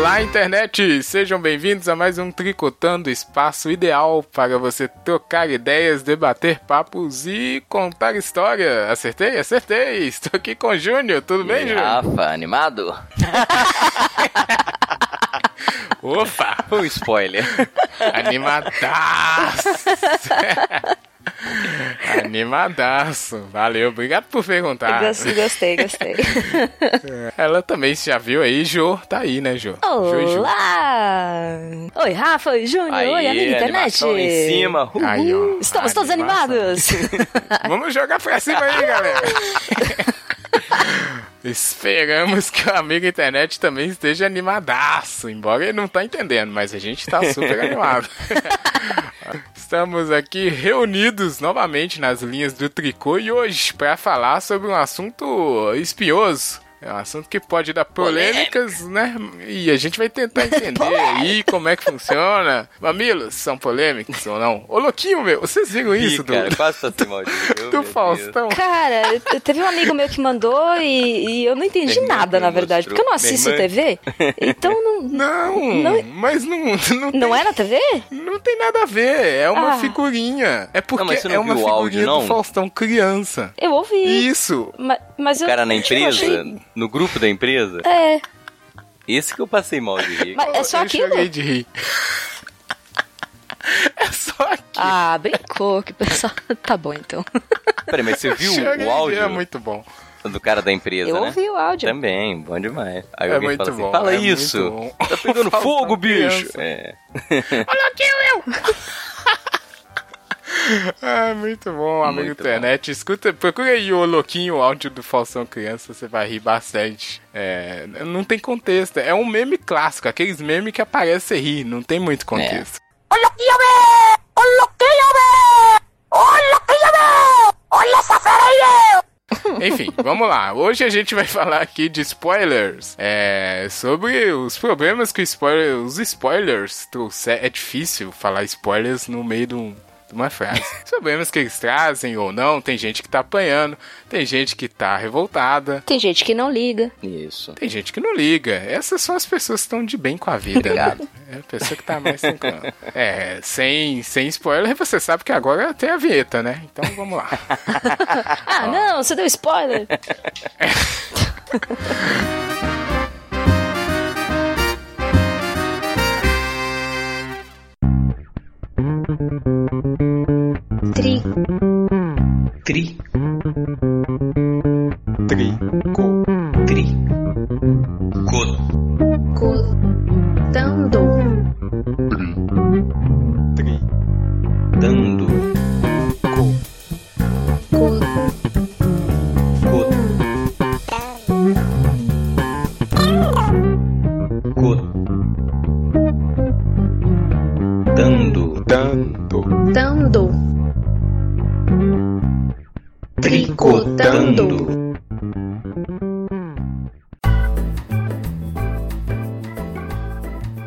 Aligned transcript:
Olá, 0.00 0.22
internet! 0.22 1.02
Sejam 1.02 1.38
bem-vindos 1.38 1.86
a 1.86 1.94
mais 1.94 2.16
um 2.16 2.32
Tricotando 2.32 3.10
Espaço 3.10 3.70
ideal 3.70 4.22
para 4.22 4.58
você 4.58 4.88
trocar 4.88 5.50
ideias, 5.50 6.02
debater 6.02 6.58
papos 6.60 7.26
e 7.26 7.62
contar 7.68 8.16
história. 8.16 8.90
Acertei? 8.90 9.38
Acertei! 9.38 10.08
Estou 10.08 10.38
aqui 10.38 10.54
com 10.54 10.68
o 10.68 10.78
Júnior, 10.78 11.20
tudo 11.20 11.44
bem, 11.44 11.68
Júnior? 11.68 11.84
Rafa, 11.84 12.32
animado? 12.32 12.88
Opa! 16.02 16.64
Um 16.72 16.84
spoiler. 16.86 17.44
Animadaço! 18.14 19.68
Animadaço. 22.24 23.46
Valeu, 23.52 23.90
obrigado 23.90 24.24
por 24.24 24.44
perguntar. 24.44 25.00
Gostei, 25.00 25.34
gostei, 25.34 25.76
gostei. 25.76 26.14
Ela 27.36 27.62
também 27.62 27.94
já 27.94 28.18
viu 28.18 28.42
aí, 28.42 28.64
Jô. 28.64 28.98
Tá 29.08 29.20
aí, 29.20 29.40
né, 29.40 29.56
Jô? 29.56 29.74
Jô 29.82 30.20
e 30.20 30.26
Jô. 30.32 30.38
Olá! 30.40 31.58
Oi, 31.94 32.12
Rafa, 32.12 32.50
oi, 32.50 32.66
Júnior, 32.66 32.94
Aí, 32.94 33.08
oi, 33.08 33.26
amiga 33.26 33.56
internet. 33.56 34.04
em 34.04 34.48
cima. 34.48 34.84
Uhul. 34.94 35.06
Aí, 35.06 35.34
ó. 35.34 35.58
Estamos 35.60 35.92
todos 35.92 36.10
animados. 36.10 36.88
Vamos 37.68 37.94
jogar 37.94 38.20
pra 38.20 38.40
cima 38.40 38.60
aí, 38.60 38.86
galera. 38.86 39.20
Esperamos 41.42 42.50
que 42.50 42.68
o 42.68 42.76
amigo 42.76 43.06
internet 43.06 43.58
também 43.58 43.88
esteja 43.88 44.26
animadaço, 44.26 45.28
embora 45.28 45.64
ele 45.64 45.72
não 45.72 45.88
tá 45.88 46.04
entendendo, 46.04 46.52
mas 46.52 46.74
a 46.74 46.78
gente 46.78 47.06
tá 47.06 47.22
super 47.32 47.58
animado. 47.64 48.08
Estamos 49.54 50.10
aqui 50.10 50.48
reunidos 50.48 51.40
novamente 51.40 52.00
nas 52.00 52.20
linhas 52.20 52.52
do 52.52 52.68
tricô 52.68 53.18
e 53.18 53.32
hoje 53.32 53.72
para 53.72 53.96
falar 53.96 54.40
sobre 54.40 54.68
um 54.68 54.74
assunto 54.74 55.72
espinhoso. 55.76 56.60
É 56.82 56.90
um 56.92 56.96
assunto 56.96 57.28
que 57.28 57.38
pode 57.38 57.72
dar 57.72 57.84
polêmicas, 57.84 58.80
né? 58.88 59.14
E 59.46 59.70
a 59.70 59.76
gente 59.76 59.98
vai 59.98 60.08
tentar 60.08 60.46
entender 60.46 60.82
aí 61.18 61.42
como 61.44 61.68
é 61.68 61.76
que 61.76 61.84
funciona. 61.84 62.68
Mamilos 62.80 63.34
são 63.34 63.58
polêmicos 63.58 64.26
ou 64.26 64.38
não? 64.38 64.64
Ô, 64.68 64.78
louquinho, 64.78 65.22
meu, 65.22 65.40
vocês 65.42 65.70
viram 65.70 65.94
Ih, 65.94 66.06
isso 66.06 66.22
do, 66.22 66.32
cara, 66.32 66.48
quase 66.56 66.78
passei 66.80 67.06
mal 67.06 67.22
de 67.24 67.30
do 67.70 67.82
Faustão? 67.82 68.48
Cara, 68.48 69.14
eu- 69.14 69.40
teve 69.40 69.60
um 69.62 69.68
amigo 69.68 69.92
meu 69.94 70.08
que 70.08 70.20
mandou 70.20 70.76
e, 70.80 71.42
e 71.42 71.44
eu 71.44 71.54
não 71.54 71.64
entendi 71.64 72.00
nada, 72.02 72.40
na 72.40 72.48
verdade, 72.50 72.88
mostrou. 72.88 72.96
porque 72.96 73.02
eu 73.02 73.06
não 73.06 73.14
assisto 73.14 73.50
TV. 73.56 73.98
Então 74.40 74.72
não. 74.82 75.00
Não, 75.20 75.74
Não- 75.74 76.02
mas 76.02 76.44
não, 76.44 76.58
não, 76.58 77.10
Não 77.12 77.30
tem, 77.30 77.40
é 77.40 77.44
na 77.44 77.52
TV? 77.52 77.78
não 78.10 78.38
tem 78.38 78.58
nada 78.58 78.82
a 78.82 78.86
ver. 78.86 79.34
É 79.36 79.50
uma 79.50 79.74
Ah. 79.74 79.78
figurinha. 79.78 80.68
É 80.72 80.80
porque 80.80 81.02
Não, 81.02 81.10
mas 81.10 81.20
você 81.20 81.28
não 81.28 81.34
é 81.34 81.38
uma 81.38 81.54
figurinha 81.56 81.74
áudio, 81.74 82.06
do? 82.06 82.22
Faustão 82.26 82.68
criança. 82.68 83.52
Eu 83.60 83.72
ouvi. 83.72 84.26
Isso. 84.28 84.72
Ma- 84.78 84.98
Mas, 85.20 85.40
O 85.40 85.44
eu. 85.44 85.48
cara 85.48 85.64
na 85.66 85.74
tipo, 85.74 85.86
empresa, 85.94 86.08
achei- 86.24 86.60
no 86.74 86.88
grupo 86.88 87.18
da 87.18 87.28
empresa, 87.28 87.80
É, 87.84 88.20
esse 89.06 89.34
que 89.34 89.40
eu 89.40 89.46
passei 89.46 89.80
mal 89.80 89.98
de 89.98 90.14
rir. 90.14 90.34
mas 90.34 90.54
é 90.54 90.64
só 90.64 90.78
Eu 90.78 90.82
aquilo? 90.84 91.08
chorei 91.08 91.28
de 91.28 91.40
rir. 91.42 91.66
É 93.96 94.06
só 94.10 94.32
aquilo. 94.42 94.60
Ah, 94.76 95.18
brincou, 95.18 95.82
que 95.82 95.92
pessoal. 95.92 96.32
Tá 96.62 96.76
bom 96.76 96.94
então. 96.94 97.24
Peraí, 97.84 98.02
mas 98.02 98.18
você 98.18 98.34
viu 98.34 98.52
o 98.86 98.90
áudio 98.90 99.18
É 99.20 99.28
muito 99.28 99.58
bom. 99.60 99.84
do 100.24 100.40
cara 100.40 100.62
da 100.62 100.72
empresa, 100.72 101.10
Eu 101.10 101.20
né? 101.20 101.26
ouvi 101.26 101.48
o 101.48 101.56
áudio. 101.56 101.88
Também, 101.88 102.40
bom 102.40 102.58
demais. 102.58 103.04
Aí 103.16 103.30
É 103.30 103.34
alguém 103.34 103.48
muito 103.50 103.58
fala 103.64 103.70
assim, 103.70 103.82
bom, 103.82 103.92
fala 103.92 104.14
é 104.14 104.16
isso, 104.18 104.92
tá 104.98 105.16
pegando 105.18 105.50
fogo, 105.50 105.96
bicho. 105.96 106.48
É. 106.58 106.94
Olha 107.30 107.86
aqui, 107.88 108.02
eu! 108.02 108.44
Ah, 111.02 111.34
muito 111.34 111.72
bom, 111.72 112.02
amigo 112.02 112.26
Muito 112.26 112.40
internet. 112.40 112.90
Escuta, 112.90 113.32
procura 113.32 113.70
aí 113.70 113.92
o 113.92 114.04
louquinho, 114.04 114.56
o 114.56 114.62
áudio 114.62 114.90
do 114.90 115.02
Falsão 115.02 115.46
Criança, 115.46 115.92
você 115.94 116.06
vai 116.08 116.28
rir 116.28 116.40
bastante. 116.40 117.20
É, 117.32 117.86
não 118.04 118.24
tem 118.24 118.38
contexto, 118.38 118.98
é 118.98 119.14
um 119.14 119.24
meme 119.24 119.56
clássico, 119.56 120.08
aqueles 120.08 120.40
memes 120.40 120.72
que 120.72 120.82
aparece 120.82 121.34
e 121.34 121.40
ri, 121.40 121.64
não 121.64 121.82
tem 121.82 121.98
muito 122.00 122.26
contexto. 122.26 122.78
Olha 123.12 123.26
aqui, 123.26 123.42
eu 123.42 123.56
Olha 124.36 124.64
aqui, 124.64 124.84
eu 124.84 126.18
Olha 126.18 126.56
aqui, 126.56 126.72
eu 126.72 127.54
Olha 127.72 127.96
essa 127.98 128.20
fera 128.20 128.42
aí, 128.42 129.00
Enfim, 129.68 129.92
vamos 130.02 130.28
lá. 130.28 130.52
Hoje 130.52 130.82
a 130.84 130.88
gente 130.88 131.14
vai 131.14 131.24
falar 131.24 131.62
aqui 131.62 131.88
de 131.88 132.00
spoilers. 132.00 132.94
É, 132.98 133.68
sobre 133.70 134.32
os 134.32 134.58
problemas 134.58 135.12
que 135.12 135.20
o 135.20 135.22
spoiler, 135.22 135.76
os 135.76 135.98
spoilers 135.98 136.86
trouxeram. 136.90 137.44
É 137.44 137.48
difícil 137.48 138.10
falar 138.10 138.42
spoilers 138.44 139.06
no 139.08 139.22
meio 139.22 139.46
de, 139.46 139.54
um- 139.54 139.76
de 140.10 140.14
uma 140.14 140.28
frase. 140.28 140.60
Os 140.84 140.90
problemas 140.90 141.30
que 141.30 141.38
eles 141.38 141.58
trazem 141.58 142.16
ou 142.16 142.32
não. 142.32 142.60
Tem 142.60 142.76
gente 142.76 143.02
que 143.02 143.08
tá 143.08 143.20
apanhando, 143.20 143.76
tem 144.08 144.26
gente 144.26 144.54
que 144.56 144.68
tá 144.68 144.96
revoltada. 144.96 145.82
Tem 145.86 145.98
gente 145.98 146.24
que 146.24 146.34
não 146.34 146.50
liga. 146.50 146.90
Isso. 147.02 147.52
Tem 147.52 147.68
gente 147.68 147.92
que 147.92 148.00
não 148.00 148.14
liga. 148.14 148.52
Essas 148.52 149.00
são 149.00 149.16
as 149.16 149.24
pessoas 149.24 149.60
que 149.60 149.66
estão 149.66 149.84
de 149.84 149.96
bem 149.96 150.18
com 150.18 150.30
a 150.30 150.36
vida, 150.36 150.74
né? 150.74 150.98
É 151.30 151.36
a 151.36 151.42
pessoa 151.44 151.76
que 151.76 151.84
tá 151.84 152.00
mais 152.00 152.20
tranquila. 152.20 152.74
É, 152.92 153.38
sem, 153.40 154.02
sem 154.02 154.26
spoiler, 154.26 154.74
você 154.74 154.98
sabe 154.98 155.22
que 155.22 155.30
agora 155.30 155.72
tem 155.72 155.88
a 155.88 155.96
vinheta, 155.96 156.42
né? 156.42 156.60
Então 156.64 156.84
vamos 156.96 157.16
lá. 157.16 157.30
Ah, 158.46 158.66
não, 158.66 159.02
você 159.02 159.14
deu 159.14 159.24
spoiler. 159.26 159.86
Три. 170.94 171.22
Три. 172.64 172.96
Три. 175.28 175.58
Ко. 175.94 176.19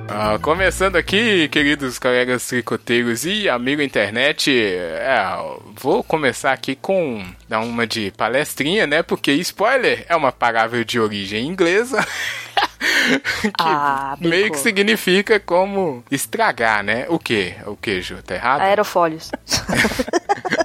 Ah, 0.07 0.37
começando 0.39 0.97
aqui, 0.97 1.47
queridos 1.47 1.97
colegas 1.97 2.45
tricoteiros 2.45 3.25
e 3.25 3.49
amigo 3.49 3.81
internet, 3.81 4.51
é, 4.55 5.35
vou 5.75 6.03
começar 6.03 6.53
aqui 6.53 6.75
com 6.75 7.25
dar 7.49 7.61
uma 7.61 7.87
de 7.87 8.11
palestrinha, 8.11 8.85
né? 8.85 9.01
Porque 9.01 9.31
spoiler 9.33 10.05
é 10.07 10.15
uma 10.15 10.31
palavra 10.31 10.85
de 10.85 10.99
origem 10.99 11.47
inglesa. 11.47 12.05
que 13.41 13.51
Ah, 13.59 14.15
meio 14.21 14.51
que 14.51 14.59
significa 14.59 15.39
como 15.39 16.03
estragar, 16.11 16.83
né? 16.83 17.07
O 17.09 17.17
que? 17.17 17.55
O 17.65 17.75
que, 17.75 17.99
Ju? 17.99 18.21
Tá 18.21 18.35
errado? 18.35 18.61
Aerofólios. 18.61 19.31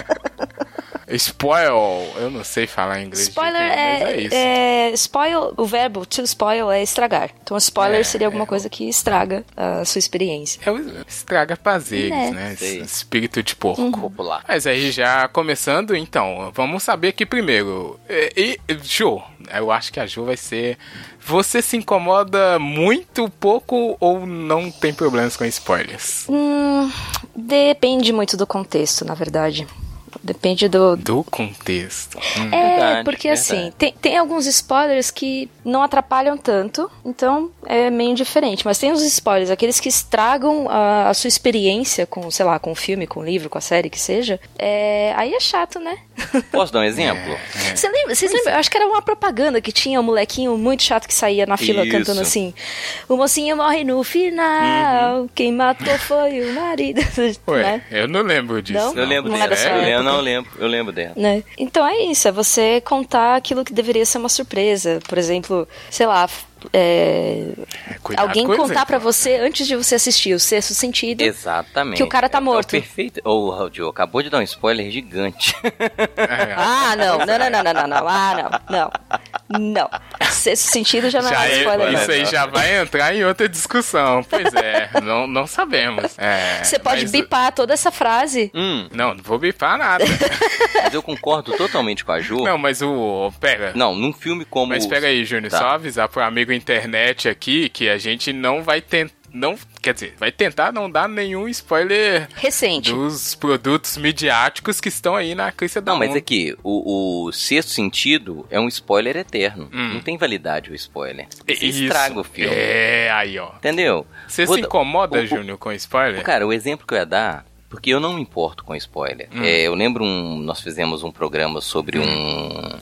Spoil, 1.11 2.07
eu 2.17 2.31
não 2.31 2.45
sei 2.45 2.67
falar 2.67 3.01
inglês. 3.01 3.29
Spoiler 3.29 3.61
é, 3.63 4.03
é 4.03 4.21
isso. 4.21 4.35
é- 4.35 4.91
Spoil, 4.95 5.53
o 5.57 5.65
verbo 5.65 6.05
to 6.07 6.23
spoil 6.23 6.71
é 6.71 6.83
estragar. 6.83 7.31
Então, 7.43 7.57
spoiler 7.57 8.01
É, 8.01 8.05
seria 8.05 8.27
alguma 8.27 8.45
é. 8.45 8.47
coisa 8.47 8.69
que 8.69 8.89
estraga 8.89 9.45
a 9.57 9.85
sua 9.85 9.99
experiência. 9.99 10.61
É 10.65 10.71
o 10.71 10.79
estraga 11.07 11.57
prazeres, 11.57 12.13
É. 12.13 12.31
né? 12.31 12.53
Esse 12.55 12.67
Sei. 12.67 12.81
espírito 12.81 13.43
de 13.43 13.55
porco. 13.57 13.91
Popular. 13.93 14.45
Mas 14.47 14.67
aí 14.67 14.91
já 14.91 15.29
começando, 15.29 15.95
então, 15.97 16.51
vamos 16.55 16.83
saber 16.83 17.09
aqui 17.09 17.25
primeiro. 17.27 17.99
E, 18.09 18.59
e 18.69 18.75
Jo, 18.83 19.23
eu 19.55 19.71
acho 19.71 19.93
que 19.93 20.01
a 20.01 20.07
Jo 20.07 20.25
vai 20.25 20.37
ser. 20.37 20.79
Você 21.21 21.61
se 21.61 21.77
incomoda 21.77 22.59
muito 22.59 23.29
pouco 23.29 23.97
ou 24.01 24.25
não 24.27 24.71
tem 24.71 24.95
problemas 24.95 25.37
com 25.37 25.45
spoilers? 25.45 26.25
Hum, 26.29 26.91
depende 27.37 28.13
muito 28.13 28.37
do 28.37 28.47
contexto, 28.47 29.05
na 29.05 29.15
verdade. 29.15 29.67
Depende 30.29 30.69
do. 30.69 30.95
Do 30.95 31.25
contexto. 31.25 32.19
Hum. 32.19 32.49
É, 32.53 32.69
Verdade, 32.69 33.05
porque 33.05 33.29
verdade. 33.29 33.53
assim, 33.53 33.73
tem, 33.79 33.93
tem 33.95 34.19
alguns 34.19 34.47
spoilers 34.47 35.11
que 35.11 35.51
não 35.65 35.83
atrapalham 35.83 36.37
tanto, 36.37 36.91
então 37.03 37.51
é 37.65 37.89
meio 37.89 38.15
diferente. 38.15 38.65
Mas 38.65 38.79
tem 38.79 38.93
os 38.93 39.03
spoilers, 39.03 39.51
aqueles 39.51 39.81
que 39.81 39.89
estragam 39.89 40.69
a, 40.69 41.09
a 41.09 41.15
sua 41.15 41.29
experiência 41.29 42.07
com, 42.07 42.31
sei 42.31 42.45
lá, 42.45 42.59
com 42.59 42.73
o 42.73 42.75
filme, 42.75 43.07
com 43.07 43.21
o 43.21 43.25
livro, 43.25 43.49
com 43.49 43.57
a 43.57 43.63
série 43.63 43.89
que 43.89 43.99
seja. 43.99 44.39
É, 44.59 45.15
aí 45.17 45.33
é 45.33 45.41
chato, 45.41 45.81
né? 45.81 45.97
Posso 46.51 46.73
dar 46.73 46.81
um 46.81 46.85
exemplo? 46.85 47.33
É. 47.33 47.77
Você 47.77 47.89
lembra, 47.89 48.15
vocês 48.15 48.33
lembram? 48.33 48.53
Eu 48.55 48.59
acho 48.59 48.71
que 48.71 48.77
era 48.77 48.87
uma 48.87 49.03
propaganda 49.03 49.61
que 49.61 49.73
tinha 49.73 50.01
um 50.01 50.03
molequinho 50.03 50.57
muito 50.57 50.83
chato 50.83 51.07
que 51.07 51.15
saía 51.15 51.47
na 51.47 51.57
fila 51.57 51.83
Isso. 51.83 51.93
cantando 51.93 52.21
assim: 52.21 52.53
O 53.09 53.17
mocinho 53.17 53.57
morre 53.57 53.85
no 53.85 54.03
final, 54.05 55.29
quem 55.35 55.53
matou 55.53 55.99
foi 55.99 56.41
o 56.41 56.55
marido. 56.55 57.01
Ué, 57.49 57.63
né? 57.63 57.83
eu 57.91 58.09
não 58.09 58.23
lembro 58.23 58.61
disso. 58.63 58.79
Não? 58.79 58.95
Eu 58.95 59.07
lembro 59.07 59.31
Não 59.31 59.39
é 59.39 59.49
dela. 59.49 59.57
sua 59.57 59.89
eu 59.89 60.03
não, 60.03 60.21
lembro, 60.21 60.51
eu 60.59 60.67
lembro 60.67 60.93
dela. 60.93 61.13
Né? 61.17 61.43
Então 61.57 61.87
é 61.87 61.99
isso, 62.05 62.29
é 62.29 62.33
você 62.33 62.81
contar 62.81 63.37
aquilo 63.37 63.65
que 63.65 63.73
deveria 63.73 64.05
ser 64.05 64.19
uma 64.19 64.29
surpresa. 64.29 65.01
Por 65.09 65.19
exemplo, 65.19 65.69
sei 65.91 66.07
lá, 66.07 66.29
é, 66.73 67.45
Cuidado 68.03 68.27
alguém 68.29 68.47
contar 68.47 68.85
pra 68.87 68.99
você 68.99 69.37
antes 69.37 69.67
de 69.67 69.77
você 69.77 69.95
assistir 69.97 70.33
o 70.35 70.41
sexto 70.41 70.75
sentido. 70.75 71.21
Exatamente. 71.23 71.97
Que 71.97 72.03
o 72.03 72.09
cara 72.09 72.29
tá 72.29 72.39
É- 72.39 72.41
é 72.41 72.43
o 72.43 72.45
morto. 72.45 72.71
perfeito. 72.71 73.21
Ô, 73.25 73.51
oh, 73.53 73.69
Diogo, 73.69 73.91
acabou 73.91 74.23
de 74.23 74.31
dar 74.31 74.39
um 74.39 74.43
spoiler 74.43 74.91
gigante. 74.91 75.55
É, 76.19 76.55
Ah, 76.57 76.95
não, 76.97 77.19
não, 77.19 77.27
não, 77.39 77.51
não, 77.51 77.63
não, 77.63 77.73
não, 77.75 77.87
não. 77.87 78.09
Ah, 78.09 78.61
não, 78.69 78.91
não. 79.51 79.69
Não. 79.75 79.91
Sexto 80.31 80.71
sentido 80.71 81.09
já 81.11 81.23
não 81.23 81.31
já 81.31 81.47
é 81.47 81.53
é- 81.55 81.59
spoiler. 81.61 81.93
isso 81.95 82.11
aí 82.11 82.25
já 82.27 82.47
vai 82.47 82.79
entrar 82.81 83.15
em 83.15 83.25
outra 83.25 83.49
discussão. 83.49 84.23
Pois 84.29 84.53
é, 84.55 84.91
não, 85.03 85.27
não 85.27 85.47
sabemos. 85.47 86.19
É, 86.19 86.63
Você 86.63 86.79
pode 86.79 87.03
mas- 87.03 87.11
bipar 87.13 87.53
toda 87.53 87.73
essa 87.73 87.91
frase. 87.91 88.51
hum, 88.55 88.89
Não, 88.93 89.15
não 89.15 89.23
vou 89.23 89.39
bipar 89.39 89.79
nada. 89.79 90.05
mas 90.83 90.93
eu 90.95 91.03
concordo 91.03 91.53
totalmente 91.57 92.05
com 92.05 92.13
a 92.13 92.21
Ju. 92.21 92.43
não, 92.45 92.59
mas 92.59 92.83
o. 92.83 93.33
Pera. 93.41 93.73
Não, 93.75 93.95
num 93.95 94.13
filme 94.13 94.45
como. 94.45 94.69
Mas 94.69 94.87
pega 94.87 95.07
aí, 95.07 95.25
Júnior, 95.25 95.51
Tá. 95.51 95.59
só 95.59 95.69
avisar 95.71 96.09
pro 96.09 96.23
amigo 96.23 96.48
internet 96.57 97.29
aqui 97.29 97.69
que 97.69 97.89
a 97.89 97.99
gente 97.99 98.33
não 98.33 98.63
vai 98.63 98.81
tentar. 98.81 99.17
Não, 99.31 99.59
quer 99.83 99.93
dizer, 99.93 100.15
vai 100.19 100.33
tentar 100.33 100.73
não 100.73 100.91
dar 100.91 101.07
nenhum 101.07 101.47
spoiler 101.49 102.27
Recente. 102.35 102.91
dos 102.91 103.35
produtos 103.35 103.99
midiáticos 103.99 104.81
que 104.81 104.89
estão 104.89 105.15
aí 105.15 105.35
na 105.35 105.53
crista 105.53 105.83
da 105.83 105.93
Não, 105.93 105.99
mas 105.99 106.17
aqui, 106.17 106.57
o, 106.63 107.27
o 107.27 107.31
sexto 107.33 107.71
sentido 107.73 108.47
é 108.51 108.59
um 108.59 108.67
spoiler 108.69 109.19
eterno. 109.19 109.69
Hum. 109.71 109.95
Não 109.95 110.01
tem 110.01 110.17
validade 110.17 110.71
o 110.71 110.75
spoiler. 110.75 111.27
Você 111.47 111.67
Isso. 111.67 111.83
estraga 111.85 112.19
o 112.19 112.25
filme. 112.25 112.55
É, 112.57 113.11
aí, 113.13 113.39
ó. 113.39 113.51
Entendeu? 113.57 114.07
Você 114.27 114.47
Vou 114.47 114.55
se 114.57 114.63
incomoda, 114.63 115.19
o- 115.21 115.27
Júnior, 115.27 115.59
com 115.59 115.71
spoiler? 115.73 116.23
Cara, 116.23 116.47
o 116.47 116.53
exemplo 116.53 116.87
que 116.87 116.95
eu 116.95 116.99
ia 116.99 117.05
dar, 117.07 117.45
porque 117.69 117.91
eu 117.91 118.01
não 118.01 118.15
me 118.15 118.23
importo 118.23 118.65
com 118.65 118.75
spoiler. 118.77 119.29
Hum. 119.31 119.45
É, 119.45 119.61
eu 119.67 119.75
lembro 119.75 120.03
um. 120.05 120.39
Nós 120.39 120.63
fizemos 120.63 121.03
um 121.03 121.13
programa 121.13 121.61
sobre 121.61 121.99
um, 121.99 122.05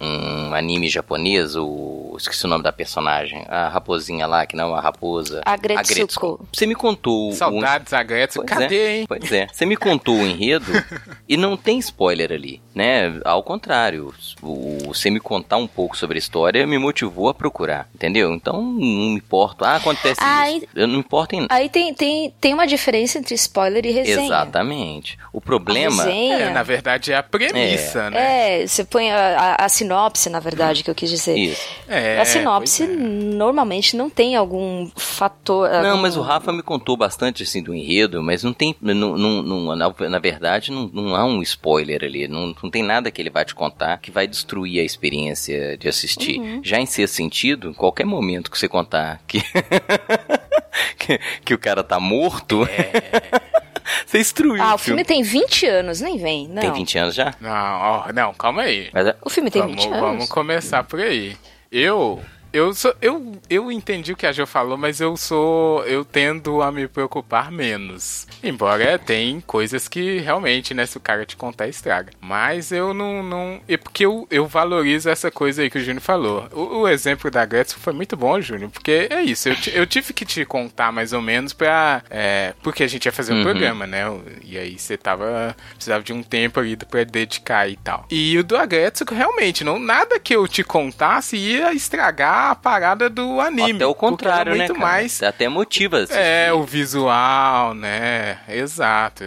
um 0.01 0.55
anime 0.55 0.89
japonês, 0.89 1.57
o. 1.57 2.06
Esqueci 2.17 2.45
o 2.45 2.49
nome 2.49 2.63
da 2.65 2.73
personagem. 2.73 3.45
A 3.49 3.69
raposinha 3.69 4.27
lá, 4.27 4.47
que 4.47 4.57
não 4.57 4.65
é 4.65 4.69
uma 4.69 4.81
raposa. 4.81 5.41
Agretsuko. 5.45 6.47
Você 6.53 6.67
me 6.67 6.75
contou. 6.75 7.31
o- 7.31 7.33
Saudades, 7.33 7.93
Agretsu. 7.93 8.41
Pois 8.45 8.49
Cadê, 8.49 8.77
é, 8.79 8.97
hein? 8.99 9.05
Pois 9.09 9.31
é. 9.33 9.47
Você 9.53 9.67
me 9.67 9.77
contou 9.77 10.17
o 10.17 10.27
enredo 10.27 10.67
e 11.29 11.37
não 11.37 11.57
tem 11.57 11.79
spoiler 11.79 12.33
ali, 12.33 12.61
né? 12.75 13.21
Ao 13.25 13.43
contrário, 13.43 14.13
o, 14.43 14.79
você 14.87 15.11
me 15.11 15.21
contar 15.21 15.57
um 15.57 15.67
pouco 15.67 15.97
sobre 15.97 16.17
a 16.17 16.21
história 16.21 16.67
me 16.67 16.79
motivou 16.79 17.29
a 17.29 17.35
procurar, 17.35 17.89
entendeu? 17.95 18.33
Então 18.35 18.55
não 18.63 18.73
me 18.73 19.15
importo. 19.15 19.65
Ah, 19.65 19.77
acontece 19.77 20.21
Ah, 20.23 20.51
isso. 20.51 20.67
Eu 20.75 20.87
não 20.87 20.95
me 20.95 21.01
importo 21.01 21.35
em 21.35 21.47
Aí 21.51 21.69
tem, 21.69 21.93
tem, 21.95 22.33
tem 22.41 22.55
uma 22.55 22.67
diferença 22.67 23.19
entre 23.19 23.35
spoiler 23.35 23.85
e 23.87 23.91
resenha. 23.93 24.27
Exatamente. 24.27 25.19
O 25.33 25.41
problema. 25.41 26.03
A 26.03 26.07
resenha, 26.07 26.37
É, 26.37 26.51
na 26.51 26.63
verdade 26.63 27.13
é 27.13 27.17
a 27.17 27.23
premissa, 27.23 28.11
né? 28.11 28.63
É, 28.63 28.67
você 28.67 28.85
põe 28.85 29.11
a, 29.11 29.57
a- 29.59 29.65
a 29.65 29.69
sinopse, 29.69 30.29
na 30.31 30.41
verdade, 30.41 30.83
que 30.83 30.91
eu 30.91 30.95
quis 30.95 31.11
dizer. 31.11 31.37
Isso. 31.37 31.61
É, 31.89 32.06
a 32.20 32.25
sinopse 32.25 32.82
é. 32.85 32.87
normalmente 32.87 33.97
não 33.97 34.08
tem 34.11 34.37
algum 34.37 34.88
fator. 34.97 35.69
Não, 35.70 35.91
algum- 35.91 36.03
mas 36.03 36.17
o 36.17 36.20
Rafa 36.23 36.53
me 36.53 36.62
contou 36.62 36.97
bastante 36.97 37.43
assim 37.43 37.62
do 37.62 37.75
enredo, 37.75 38.23
mas 38.23 38.43
não 38.43 38.53
tem. 38.53 38.75
Não, 38.81 38.94
não, 39.17 39.43
não- 39.43 39.76
na, 39.76 39.93
na 40.08 40.19
verdade, 40.19 40.70
não, 40.73 40.88
não 40.93 41.14
há 41.17 41.25
um 41.25 41.43
spoiler 41.43 42.03
ali. 42.05 42.26
Não, 42.29 42.55
não 42.62 42.70
tem 42.70 42.82
nada 42.82 43.11
que 43.11 43.20
ele 43.20 43.31
vai 43.31 43.44
te 43.44 43.55
contar 43.55 43.99
que 43.99 44.11
vai 44.11 44.26
destruir 44.26 44.81
a 44.81 44.85
experiência 44.85 45.76
de 45.76 45.88
assistir. 45.88 46.38
Uhum. 46.38 46.61
Já 46.62 46.79
em 46.79 46.87
ser 46.87 47.06
sentido, 47.08 47.70
em 47.70 47.75
qualquer 47.75 48.05
momento 48.06 48.50
que 48.50 48.58
você 48.58 48.69
contar 48.69 49.20
que, 49.26 49.41
que, 50.99 51.19
que 51.44 51.55
o 51.55 51.58
cara 51.58 51.82
tá 51.82 51.99
morto, 51.99 52.67
você 54.06 54.19
destruiu. 54.19 54.62
Ah, 54.62 54.75
o 54.75 54.79
filme 54.79 55.05
tem 55.05 55.23
20 55.23 55.67
anos, 55.67 56.00
nem 56.00 56.19
vem. 56.19 56.49
Não. 56.49 56.61
tem 56.61 56.73
20 56.73 56.99
anos 56.99 57.14
já? 57.14 57.35
Não, 57.41 57.50
ó, 57.50 58.12
não, 58.12 58.35
calma 58.35 58.62
aí. 58.62 58.88
Mas 58.93 59.06
é- 59.06 59.17
O 59.25 59.31
filme 59.31 59.50
tem 59.50 59.62
vamos, 59.62 59.76
20 59.76 59.87
anos. 59.88 60.00
vamos 60.00 60.29
começar 60.29 60.85
por 60.85 61.00
aí. 61.00 61.37
Eu. 61.76 62.23
Eu, 62.56 62.73
sou, 62.75 62.94
eu, 63.03 63.32
eu 63.50 63.70
entendi 63.70 64.12
o 64.12 64.17
que 64.17 64.26
a 64.26 64.32
Jo 64.32 64.47
falou, 64.47 64.76
mas 64.79 65.00
eu 65.00 65.17
sou. 65.17 65.85
Eu 65.85 66.05
tendo 66.05 66.62
a 66.62 66.73
me 66.73 66.88
preocupar 66.88 67.50
menos. 67.50 68.26
Embora 68.43 68.99
tem 68.99 69.41
coisas 69.41 69.88
que 69.88 70.19
realmente, 70.19 70.73
né, 70.75 70.87
se 70.87 70.97
o 70.97 71.00
cara 71.00 71.26
te 71.26 71.37
contar, 71.37 71.69
estraga. 71.69 72.12
Mas 72.20 72.73
eu 72.73 72.94
não. 72.94 73.23
não 73.23 73.61
é 73.69 73.76
porque 73.76 74.06
eu, 74.06 74.26
eu 74.31 74.47
valorizo 74.47 75.08
essa 75.11 75.31
coisa 75.31 75.62
aí 75.62 75.70
que 75.70 75.79
o 75.79 75.81
Júnior 75.85 76.00
falou. 76.03 76.49
O, 76.53 76.79
o 76.81 76.88
exemplo 76.88 77.31
da 77.31 77.44
Gretchen 77.44 77.79
foi 77.79 77.93
muito 77.93 78.17
bom, 78.17 78.41
Júnior, 78.41 78.70
porque 78.70 79.06
é 79.11 79.23
isso. 79.23 79.49
Eu, 79.49 79.56
eu 79.75 79.87
tive 79.87 80.12
que 80.12 80.25
te 80.25 80.44
contar 80.44 80.91
mais 80.93 81.12
ou 81.12 81.20
menos 81.20 81.53
pra. 81.53 82.03
é, 82.11 82.55
porque 82.62 82.82
a 82.82 82.87
gente 82.88 83.05
ia 83.06 83.12
fazer 83.12 83.32
um 83.32 83.37
Uhum. 83.37 83.43
programa, 83.43 83.87
né? 83.87 84.05
E 84.43 84.56
aí 84.58 84.79
você 84.79 84.97
tava. 84.97 85.55
Precisava 85.75 86.03
de 86.03 86.12
um 86.12 86.23
tempo 86.23 86.58
ali 86.58 86.75
pra 86.76 87.05
dedicar 87.05 87.69
e 87.69 87.76
tal. 87.76 88.06
E 88.11 88.38
o 88.38 88.43
do 88.44 88.56
Agretsuko, 88.56 89.14
realmente, 89.14 89.62
não, 89.62 89.79
nada 89.79 90.19
que 90.19 90.35
eu 90.35 90.49
te 90.49 90.64
contasse 90.64 91.37
ia 91.37 91.73
estragar 91.75 92.45
a 92.50 92.54
parada 92.54 93.08
do 93.08 93.40
anime. 93.40 93.72
Até 93.72 93.87
o 93.87 93.94
contrário, 93.94 94.52
né? 94.52 94.58
muito 94.58 94.75
cara? 94.75 94.87
mais 94.87 95.22
Até 95.22 95.48
motiva. 95.48 96.04
é, 96.10 96.52
o 96.52 96.62
visual, 96.64 97.75
né? 97.75 98.38
Exato. 98.48 99.25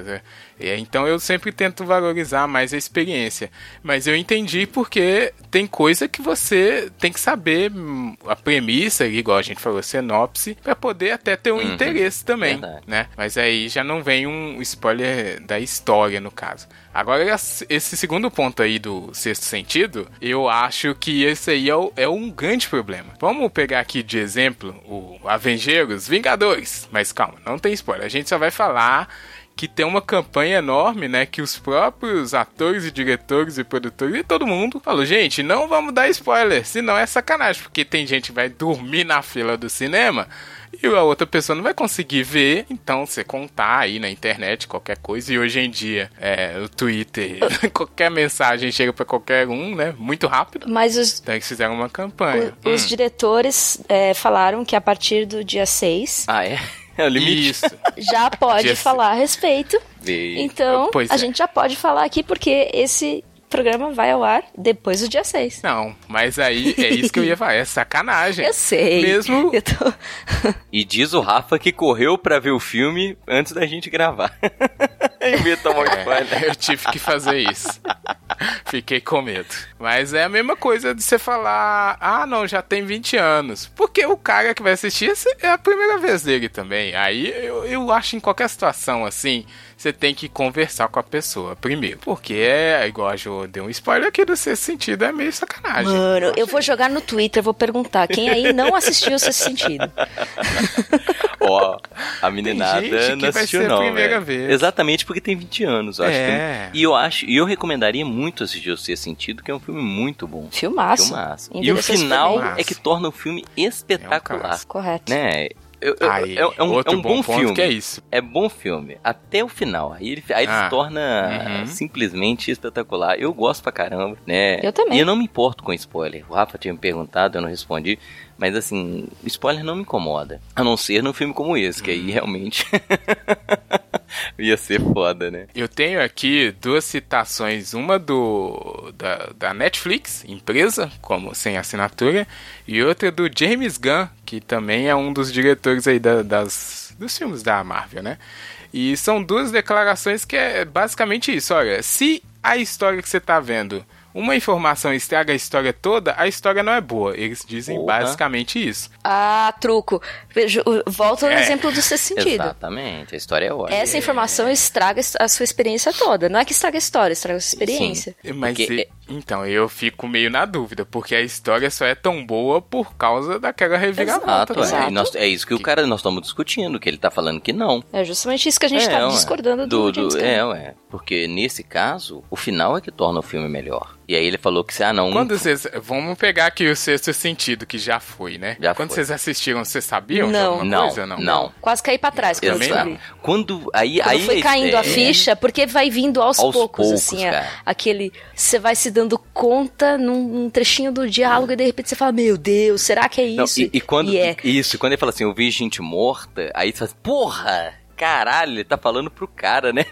É, 0.59 0.77
Então 0.77 1.07
eu 1.07 1.19
sempre 1.19 1.51
tento 1.51 1.85
valorizar 1.85 2.47
mais 2.47 2.73
a 2.73 2.77
experiência. 2.77 3.51
Mas 3.81 4.07
eu 4.07 4.15
entendi 4.15 4.65
porque 4.67 5.33
tem 5.51 5.65
coisa 5.65 6.07
que 6.07 6.21
você 6.21 6.91
tem 6.99 7.11
que 7.11 7.19
saber 7.19 7.71
hum, 7.71 8.15
a 8.27 8.35
premissa, 8.35 9.05
igual 9.05 9.37
a 9.37 9.41
gente 9.41 9.61
falou, 9.61 9.81
sinopse, 9.81 10.57
pra 10.61 10.75
poder 10.75 11.11
até 11.11 11.35
ter 11.35 11.51
um 11.51 11.57
Uhum. 11.57 11.73
interesse 11.73 12.23
também, 12.25 12.59
Verdade. 12.59 12.83
né? 12.87 13.07
Mas 13.17 13.37
aí 13.37 13.67
já 13.69 13.83
não 13.83 14.01
vem 14.03 14.25
um 14.27 14.61
spoiler 14.61 15.41
da 15.41 15.59
história, 15.59 16.19
no 16.19 16.31
caso. 16.31 16.67
Agora, 16.93 17.23
esse 17.69 17.95
segundo 17.97 18.29
ponto 18.31 18.61
aí 18.63 18.79
do 18.79 19.09
sexto 19.13 19.43
sentido, 19.43 20.09
eu 20.21 20.49
acho 20.49 20.95
que 20.95 21.23
esse 21.23 21.51
aí 21.51 21.69
é, 21.69 21.75
o- 21.75 21.93
é 21.95 22.07
um 22.07 22.29
grande 22.31 22.67
problema. 22.67 23.13
Vamos 23.19 23.51
pegar 23.51 23.79
aqui 23.79 24.01
de 24.01 24.17
exemplo 24.17 24.71
o 24.85 25.19
Avengers 25.27 26.07
Vingadores. 26.07 26.87
Mas 26.91 27.11
calma, 27.11 27.35
não 27.45 27.59
tem 27.59 27.73
spoiler. 27.73 28.05
A 28.05 28.09
gente 28.09 28.27
só 28.27 28.37
vai 28.37 28.51
falar 28.51 29.07
que 29.59 29.67
tem 29.67 29.85
uma 29.85 30.01
campanha 30.01 30.59
enorme, 30.59 31.09
né? 31.09 31.25
Que 31.25 31.41
os 31.41 31.59
próprios 31.59 32.33
atores 32.33 32.85
e 32.85 32.91
diretores 32.91 33.57
e 33.57 33.63
produtores 33.65 34.15
e 34.15 34.23
todo 34.23 34.47
mundo 34.47 34.79
falou: 34.79 35.03
gente, 35.05 35.43
não 35.43 35.67
vamos 35.67 35.93
dar 35.93 36.07
spoiler, 36.07 36.65
senão 36.65 36.97
é 36.97 37.05
sacanagem, 37.05 37.61
porque 37.63 37.83
tem 37.83 38.07
gente 38.07 38.27
que 38.27 38.31
vai 38.31 38.47
dormir 38.47 39.03
na 39.03 39.21
fila 39.21 39.57
do 39.57 39.69
cinema 39.69 40.29
e 40.81 40.87
a 40.87 41.01
outra 41.03 41.27
pessoa 41.27 41.57
não 41.57 41.63
vai 41.63 41.73
conseguir 41.73 42.23
ver. 42.23 42.65
Então, 42.69 43.05
você 43.05 43.21
contar 43.21 43.79
aí 43.79 43.99
na 43.99 44.09
internet 44.09 44.65
qualquer 44.65 44.97
coisa, 44.99 45.33
e 45.33 45.37
hoje 45.37 45.59
em 45.59 45.69
dia, 45.69 46.09
é, 46.21 46.57
o 46.63 46.69
Twitter, 46.69 47.39
qualquer 47.73 48.09
mensagem 48.09 48.71
chega 48.71 48.93
pra 48.93 49.03
qualquer 49.03 49.45
um, 49.45 49.75
né? 49.75 49.93
Muito 49.97 50.25
rápido. 50.25 50.69
Mas 50.69 50.95
os, 50.95 51.19
Então, 51.19 51.35
eles 51.35 51.45
fizeram 51.45 51.73
uma 51.73 51.89
campanha. 51.89 52.53
o- 52.63 52.69
os 52.69 52.83
Hum, 52.85 52.87
diretores 52.87 53.81
é, 53.89 54.13
falaram 54.13 54.63
que 54.63 54.73
a 54.73 54.79
partir 54.79 55.25
do 55.25 55.43
dia 55.43 55.65
6 55.65 56.23
Ah, 56.29 56.45
é? 56.45 56.57
É 56.99 57.05
o 57.05 57.09
limite. 57.09 57.49
Isso. 57.49 57.65
já 57.97 58.29
pode 58.29 58.75
falar 58.75 59.11
a 59.11 59.13
respeito. 59.13 59.79
Veio. 60.01 60.39
Então, 60.39 60.89
Pois 60.91 61.09
a 61.11 61.15
é. 61.15 61.17
gente 61.17 61.37
já 61.37 61.47
pode 61.47 61.75
falar 61.75 62.03
aqui 62.05 62.21
porque 62.23 62.69
esse 62.73 63.23
programa 63.49 63.91
vai 63.91 64.11
ao 64.11 64.23
ar 64.23 64.43
depois 64.55 65.01
do 65.01 65.09
dia 65.09 65.23
6. 65.23 65.61
Não, 65.63 65.95
mas 66.07 66.37
aí 66.37 66.75
é 66.77 66.89
isso 66.89 67.11
que 67.11 67.19
eu 67.19 67.23
ia 67.23 67.35
falar. 67.35 67.53
É 67.55 67.65
sacanagem. 67.65 68.45
Eu 68.45 68.53
sei. 68.53 69.01
Mesmo- 69.01 69.49
Eu 69.55 69.61
tô... 69.61 69.93
E 70.71 70.85
diz 70.85 71.13
o 71.13 71.19
Rafa 71.19 71.57
que 71.57 71.71
correu 71.71 72.15
pra 72.17 72.39
ver 72.39 72.51
o 72.51 72.59
filme 72.59 73.17
antes 73.27 73.51
da 73.53 73.65
gente 73.65 73.89
gravar. 73.89 74.37
spoiler. 75.35 76.43
É, 76.43 76.47
eu 76.49 76.55
tive 76.55 76.85
que 76.91 76.99
fazer 76.99 77.37
isso. 77.37 77.81
Fiquei 78.65 79.01
com 79.01 79.21
medo. 79.21 79.53
Mas 79.77 80.13
é 80.13 80.23
a 80.23 80.29
mesma 80.29 80.55
coisa 80.55 80.93
de 80.93 81.01
você 81.01 81.19
falar: 81.19 81.97
ah, 81.99 82.25
não, 82.25 82.47
já 82.47 82.61
tem 82.61 82.85
20 82.85 83.17
anos. 83.17 83.71
Porque 83.75 84.05
o 84.05 84.17
cara 84.17 84.53
que 84.53 84.63
vai 84.63 84.73
assistir 84.73 85.11
é 85.41 85.49
a 85.49 85.57
primeira 85.57 85.97
vez 85.97 86.23
dele 86.23 86.49
também. 86.49 86.95
Aí 86.95 87.29
eu, 87.29 87.65
eu 87.65 87.91
acho 87.91 88.15
em 88.15 88.19
qualquer 88.19 88.49
situação 88.49 89.05
assim, 89.05 89.45
você 89.79 89.93
tem 89.93 90.13
que 90.13 90.27
conversar 90.27 90.89
com 90.89 90.99
a 90.99 91.03
pessoa 91.03 91.55
primeiro. 91.55 91.99
Porque 91.99 92.33
é 92.33 92.85
igual 92.85 93.07
a 93.07 93.15
Jo 93.15 93.47
deu 93.47 93.63
um 93.63 93.69
spoiler 93.69 94.09
aqui 94.09 94.25
do 94.25 94.35
sexto 94.35 94.63
sentido, 94.63 95.05
é 95.05 95.11
meio 95.13 95.31
sacanagem. 95.31 95.91
Mano, 95.93 96.33
eu 96.35 96.45
vou 96.45 96.61
jogar 96.61 96.89
no 96.89 96.99
Twitter, 96.99 97.41
vou 97.41 97.53
perguntar 97.53 98.05
quem 98.07 98.29
aí 98.29 98.51
não 98.51 98.75
assistiu 98.75 99.15
esse 99.15 99.31
sentido. 99.31 99.89
Ó, 101.41 101.77
a 102.21 102.29
meninada 102.29 102.81
Tem 102.81 102.91
gente 102.91 103.05
que 103.05 103.11
não 103.15 103.19
vai 103.19 103.29
assistiu 103.29 103.65
a 103.65 103.67
não, 103.69 103.77
primeira 103.79 104.19
vez. 104.19 104.49
Exatamente 104.51 105.05
porque 105.05 105.21
tem 105.21 105.37
20 105.37 105.63
anos. 105.63 105.99
eu 105.99 106.05
acho 106.05 106.13
É. 106.17 106.69
que- 106.71 106.77
E 106.79 106.83
eu 106.83 106.93
acho, 106.93 107.25
e 107.25 107.37
eu 107.37 107.45
recomendaria 107.45 108.05
muito 108.05 108.43
assistir 108.43 108.71
o 108.71 108.77
Sexto 108.77 109.03
Sentido, 109.03 109.41
que 109.41 109.49
é 109.49 109.55
um 109.55 109.59
filme 109.59 109.81
muito 109.81 110.27
bom. 110.27 110.49
Filmaço. 110.51 111.05
Filmaço. 111.05 111.49
E 111.53 111.71
o 111.71 111.81
final 111.81 112.43
é 112.57 112.63
que 112.63 112.75
torna 112.75 113.07
o 113.07 113.11
filme 113.11 113.45
espetacular. 113.55 114.41
clássico. 114.41 114.73
Correto. 114.73 115.09
né? 115.11 115.47
Eu- 115.81 115.95
Aí, 116.01 116.37
é, 116.37 116.41
é 116.41 116.63
um, 116.63 116.73
outro 116.73 116.93
é 116.93 116.97
um 116.97 117.01
bom, 117.01 117.21
ponto 117.23 117.37
filme. 117.39 117.53
que 117.55 117.61
é 117.61 117.69
isso. 117.69 118.03
É 118.11 118.19
bom 118.19 118.49
filme. 118.49 118.97
Até 119.03 119.43
o 119.43 119.47
final. 119.47 119.93
Aí 119.93 120.09
ele, 120.09 120.23
aí 120.33 120.43
ele 120.43 120.51
Ah, 120.51 120.63
se 120.65 120.69
torna 120.69 121.59
uhum. 121.61 121.65
simplesmente 121.67 122.51
espetacular. 122.51 123.17
Eu 123.17 123.33
gosto 123.33 123.63
pra 123.63 123.71
caramba, 123.71 124.17
né? 124.27 124.59
Eu 124.61 124.73
também. 124.73 124.97
E 124.97 124.99
eu 125.01 125.05
não 125.05 125.15
me 125.15 125.23
importo 125.23 125.63
com 125.63 125.71
spoiler. 125.73 126.25
O 126.29 126.33
Rafa 126.33 126.57
tinha 126.57 126.73
me 126.73 126.79
perguntado, 126.79 127.37
eu 127.37 127.41
não 127.41 127.49
respondi. 127.49 127.97
Mas 128.37 128.55
assim, 128.55 129.07
spoiler 129.25 129.63
não 129.63 129.75
me 129.75 129.81
incomoda. 129.81 130.41
A 130.55 130.63
não 130.63 130.75
ser 130.77 131.01
num 131.03 131.13
filme 131.13 131.33
como 131.33 131.55
esse, 131.57 131.81
que 131.83 131.91
aí 131.91 132.11
realmente. 132.11 132.65
Ia 134.37 134.57
ser 134.57 134.81
foda, 134.81 135.29
né? 135.31 135.47
Eu 135.55 135.67
tenho 135.67 136.01
aqui 136.01 136.51
duas 136.61 136.83
citações, 136.85 137.73
uma 137.73 137.97
do 137.99 138.91
da, 138.97 139.29
da 139.37 139.53
Netflix, 139.53 140.23
empresa, 140.27 140.91
como 141.01 141.33
sem 141.35 141.57
assinatura, 141.57 142.27
e 142.67 142.81
outra 142.83 143.11
do 143.11 143.29
James 143.35 143.77
Gunn, 143.77 144.07
que 144.25 144.39
também 144.41 144.87
é 144.87 144.95
um 144.95 145.11
dos 145.13 145.31
diretores 145.31 145.87
aí 145.87 145.99
da- 145.99 146.23
das, 146.23 146.93
dos 146.99 147.17
filmes 147.17 147.43
da 147.43 147.63
Marvel, 147.63 148.03
né? 148.03 148.17
E 148.73 148.95
são 148.97 149.23
duas 149.23 149.51
declarações 149.51 150.25
que 150.25 150.35
é 150.35 150.63
basicamente 150.65 151.35
isso, 151.35 151.53
olha, 151.53 151.81
se 151.81 152.21
a 152.43 152.55
história 152.57 153.01
que 153.01 153.09
você 153.09 153.19
tá 153.19 153.39
vendo, 153.39 153.83
uma 154.13 154.35
informação 154.35 154.93
estraga 154.93 155.33
a 155.33 155.35
história 155.35 155.71
toda, 155.73 156.13
a 156.17 156.27
história 156.27 156.61
não 156.63 156.73
é 156.73 156.81
boa. 156.81 157.15
Eles 157.17 157.43
dizem 157.47 157.75
Porra. 157.77 157.99
basicamente 157.99 158.67
isso. 158.67 158.89
Ah, 159.03 159.53
truco. 159.59 160.01
Volta 160.87 161.25
ao 161.25 161.31
É. 161.31 161.41
exemplo 161.41 161.71
do 161.71 161.81
sexto 161.81 162.03
sentido. 162.15 162.43
Exatamente, 162.43 163.13
a 163.15 163.17
história 163.17 163.47
é 163.47 163.53
ótima. 163.53 163.77
Essa 163.77 163.97
informação 163.97 164.49
estraga 164.49 165.01
a 165.19 165.27
sua 165.27 165.43
experiência 165.43 165.93
toda. 165.93 166.27
Não 166.29 166.39
é 166.39 166.45
que 166.45 166.51
estraga 166.51 166.77
a 166.77 166.79
história, 166.79 167.13
estraga 167.13 167.37
a 167.37 167.41
sua 167.41 167.49
experiência. 167.49 168.15
Mas 168.35 168.57
Porque 168.57 168.73
e- 168.73 168.89
então, 169.09 169.45
eu 169.45 169.67
fico 169.67 170.07
meio 170.07 170.29
na 170.29 170.45
dúvida, 170.45 170.85
porque 170.85 171.15
a 171.15 171.21
história 171.21 171.69
só 171.69 171.85
é 171.85 171.95
tão 171.95 172.25
boa 172.25 172.61
por 172.61 172.95
causa 172.95 173.39
daquela 173.39 173.77
reviravolta. 173.77 174.53
Exato, 174.59 174.75
né? 174.81 174.87
é. 174.87 174.91
Nós- 174.91 175.15
é 175.15 175.27
isso 175.27 175.45
que 175.47 175.53
o 175.53 175.59
cara 175.59 175.85
nós 175.87 175.99
estamos 175.99 176.21
discutindo, 176.21 176.79
que 176.79 176.87
ele 176.89 176.97
tá 176.97 177.09
falando 177.11 177.41
que 177.41 177.51
não. 177.53 177.83
É 177.91 178.03
justamente 178.03 178.47
isso 178.47 178.59
que 178.59 178.65
a 178.65 178.69
gente 178.69 178.85
é, 178.85 178.89
tá 178.89 179.07
ué. 179.07 179.13
discordando 179.13 179.67
do, 179.67 179.93
James 179.93 180.15
Gunn. 180.15 180.21
É, 180.23 180.45
ué. 180.45 180.75
Porque 180.89 181.27
nesse 181.27 181.63
caso, 181.63 182.23
o 182.29 182.35
final 182.35 182.77
é 182.77 182.81
que 182.81 182.91
torna 182.91 183.19
o 183.19 183.23
filme 183.23 183.47
melhor. 183.47 183.95
E 184.07 184.15
aí 184.15 184.25
ele 184.25 184.39
falou 184.39 184.63
que, 184.63 184.81
ah, 184.81 184.91
não. 184.91 185.11
Quando 185.11 185.37
vocês. 185.37 185.67
Vamos 185.83 186.17
pegar 186.17 186.47
aqui 186.47 186.67
o 186.67 186.75
sexto 186.75 187.13
sentido, 187.13 187.63
que 187.67 187.77
já 187.77 187.99
foi, 187.99 188.39
né? 188.39 188.57
Já 188.59 188.73
Quando 188.73 188.89
foi. 188.89 188.95
vocês 188.95 189.11
assistiram, 189.11 189.63
vocês 189.63 189.85
sabiam 189.85 190.25
de 190.25 190.33
Não. 190.33 190.53
alguma 190.53 190.65
Não, 190.65 190.85
coisa? 190.87 191.05
Não. 191.05 191.19
não. 191.19 191.51
Quase 191.61 191.83
caí 191.83 191.99
pra 191.99 192.09
trás 192.09 192.39
quando 192.39 192.63
eu. 192.63 192.97
Quando. 193.21 193.69
Aí, 193.71 193.99
Quando 193.99 194.09
aí 194.09 194.25
foi 194.25 194.41
caindo 194.41 194.75
a 194.75 194.79
é, 194.79 194.83
ficha, 194.83 195.35
porque 195.35 195.67
vai 195.67 195.91
vindo 195.91 196.23
aos, 196.23 196.39
Aos 196.39 196.51
poucos, 196.55 196.87
poucos, 196.87 197.03
assim, 197.03 197.23
é, 197.23 197.29
cara. 197.31 197.49
aquele. 197.63 198.11
Você 198.33 198.57
vai 198.57 198.75
se 198.75 198.89
dando 198.99 199.17
conta 199.33 199.97
num, 199.97 200.27
num 200.27 200.49
trechinho 200.49 200.91
do 200.91 201.09
diálogo 201.09 201.51
e 201.51 201.55
de 201.55 201.63
repente 201.65 201.89
você 201.89 201.95
fala: 201.95 202.11
Meu 202.11 202.37
Deus, 202.37 202.81
será 202.81 203.07
que 203.07 203.21
é 203.21 203.29
Não, 203.31 203.43
isso? 203.45 203.61
e, 203.61 203.69
e 203.73 203.81
quando. 203.81 204.11
E 204.11 204.17
é. 204.17 204.35
Isso, 204.43 204.75
e 204.75 204.79
quando 204.79 204.91
ele 204.93 204.99
fala 204.99 205.11
assim, 205.11 205.23
eu 205.23 205.33
vi 205.33 205.49
gente 205.51 205.81
morta, 205.81 206.51
aí 206.53 206.71
você 206.71 206.79
fala, 206.79 206.91
porra! 207.01 207.73
Caralho, 207.95 208.53
ele 208.53 208.63
tá 208.63 208.77
falando 208.77 209.11
pro 209.11 209.27
cara, 209.27 209.73
né? 209.73 209.83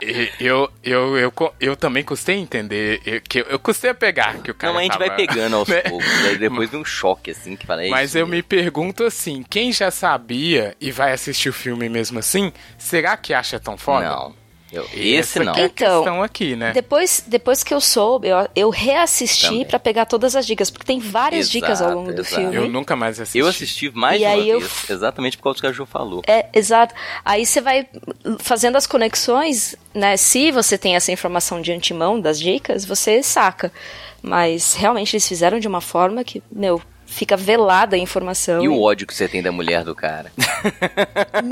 E- 0.00 0.30
Eu, 0.38 0.70
eu, 0.84 1.16
eu, 1.18 1.32
eu 1.60 1.76
também 1.76 2.04
custei 2.04 2.36
a 2.36 2.38
entender. 2.38 3.00
Eu, 3.04 3.20
que 3.20 3.40
eu, 3.40 3.44
eu 3.46 3.58
custei 3.58 3.90
a 3.90 3.94
pegar 3.94 4.38
que 4.38 4.52
o 4.52 4.54
cara. 4.54 4.72
Não, 4.72 4.78
a 4.78 4.82
gente 4.84 4.96
vai 4.98 5.08
tava- 5.08 5.16
pegando 5.16 5.56
aos 5.56 5.66
né? 5.68 5.80
poucos. 5.80 6.06
Aí 6.26 6.38
depois 6.38 6.70
de 6.70 6.76
um 6.76 6.84
choque, 6.84 7.32
assim, 7.32 7.56
que 7.56 7.66
fala. 7.66 7.84
é 7.84 7.88
Mas 7.88 8.10
isso 8.10 8.18
eu 8.18 8.26
me 8.26 8.40
pergunto 8.42 9.02
assim: 9.04 9.42
quem 9.48 9.72
já 9.72 9.90
sabia 9.90 10.76
e 10.80 10.92
vai 10.92 11.12
assistir 11.12 11.48
o 11.48 11.52
filme 11.52 11.88
mesmo 11.88 12.18
assim, 12.20 12.52
será 12.78 13.16
que 13.16 13.34
acha 13.34 13.58
tão 13.58 13.76
foda? 13.76 14.08
Não. 14.08 14.45
Eu- 14.72 14.84
E 14.94 15.14
esse 15.14 15.38
essa 15.38 15.44
não. 15.44 15.54
é 15.54 15.62
a 15.62 15.66
Então, 15.66 16.02
questão 16.02 16.22
aqui, 16.22 16.56
né? 16.56 16.72
Depois, 16.72 17.22
depois 17.26 17.62
que 17.62 17.72
eu 17.72 17.80
soube, 17.80 18.26
eu, 18.28 18.48
eu 18.54 18.68
reassisti 18.68 19.46
Também. 19.46 19.64
pra 19.64 19.78
pegar 19.78 20.06
todas 20.06 20.34
as 20.34 20.44
dicas, 20.46 20.70
porque 20.70 20.84
tem 20.84 20.98
várias 20.98 21.42
Exato, 21.46 21.52
dicas 21.52 21.80
ao 21.82 21.92
longo 21.92 22.12
do 22.12 22.20
exato. 22.22 22.34
filme. 22.34 22.56
Eu 22.56 22.68
nunca 22.68 22.96
mais 22.96 23.20
assisti. 23.20 23.38
Eu 23.38 23.46
assisti 23.46 23.90
mais 23.90 24.16
E 24.16 24.18
de 24.18 24.24
uma 24.24 24.32
aí 24.34 24.48
eu 24.50 24.58
vez, 24.58 24.70
f- 24.72 24.92
exatamente 24.92 25.36
por 25.36 25.44
causa 25.44 25.56
do 25.58 25.60
que 25.60 25.66
a 25.68 25.72
Ju 25.72 25.86
falou. 25.86 26.22
É, 26.26 26.46
exato. 26.52 26.94
Aí 27.24 27.46
você 27.46 27.60
vai 27.60 27.86
fazendo 28.40 28.74
as 28.76 28.86
conexões, 28.88 29.76
né? 29.94 30.16
Se 30.16 30.50
você 30.50 30.76
tem 30.76 30.96
essa 30.96 31.12
informação 31.12 31.60
de 31.62 31.70
antemão 31.72 32.20
das 32.20 32.38
dicas, 32.38 32.84
você 32.84 33.22
saca. 33.22 33.72
Mas 34.20 34.74
realmente 34.74 35.14
eles 35.14 35.28
fizeram 35.28 35.60
de 35.60 35.68
uma 35.68 35.80
forma 35.80 36.24
que, 36.24 36.42
meu, 36.50 36.82
fica 37.06 37.36
velada 37.36 37.96
a 37.96 37.98
informação. 37.98 38.62
E 38.62 38.68
o 38.68 38.80
ódio 38.82 39.06
que 39.06 39.14
você 39.14 39.26
tem 39.28 39.42
da 39.42 39.52
mulher 39.52 39.84
do 39.84 39.94
cara. 39.94 40.30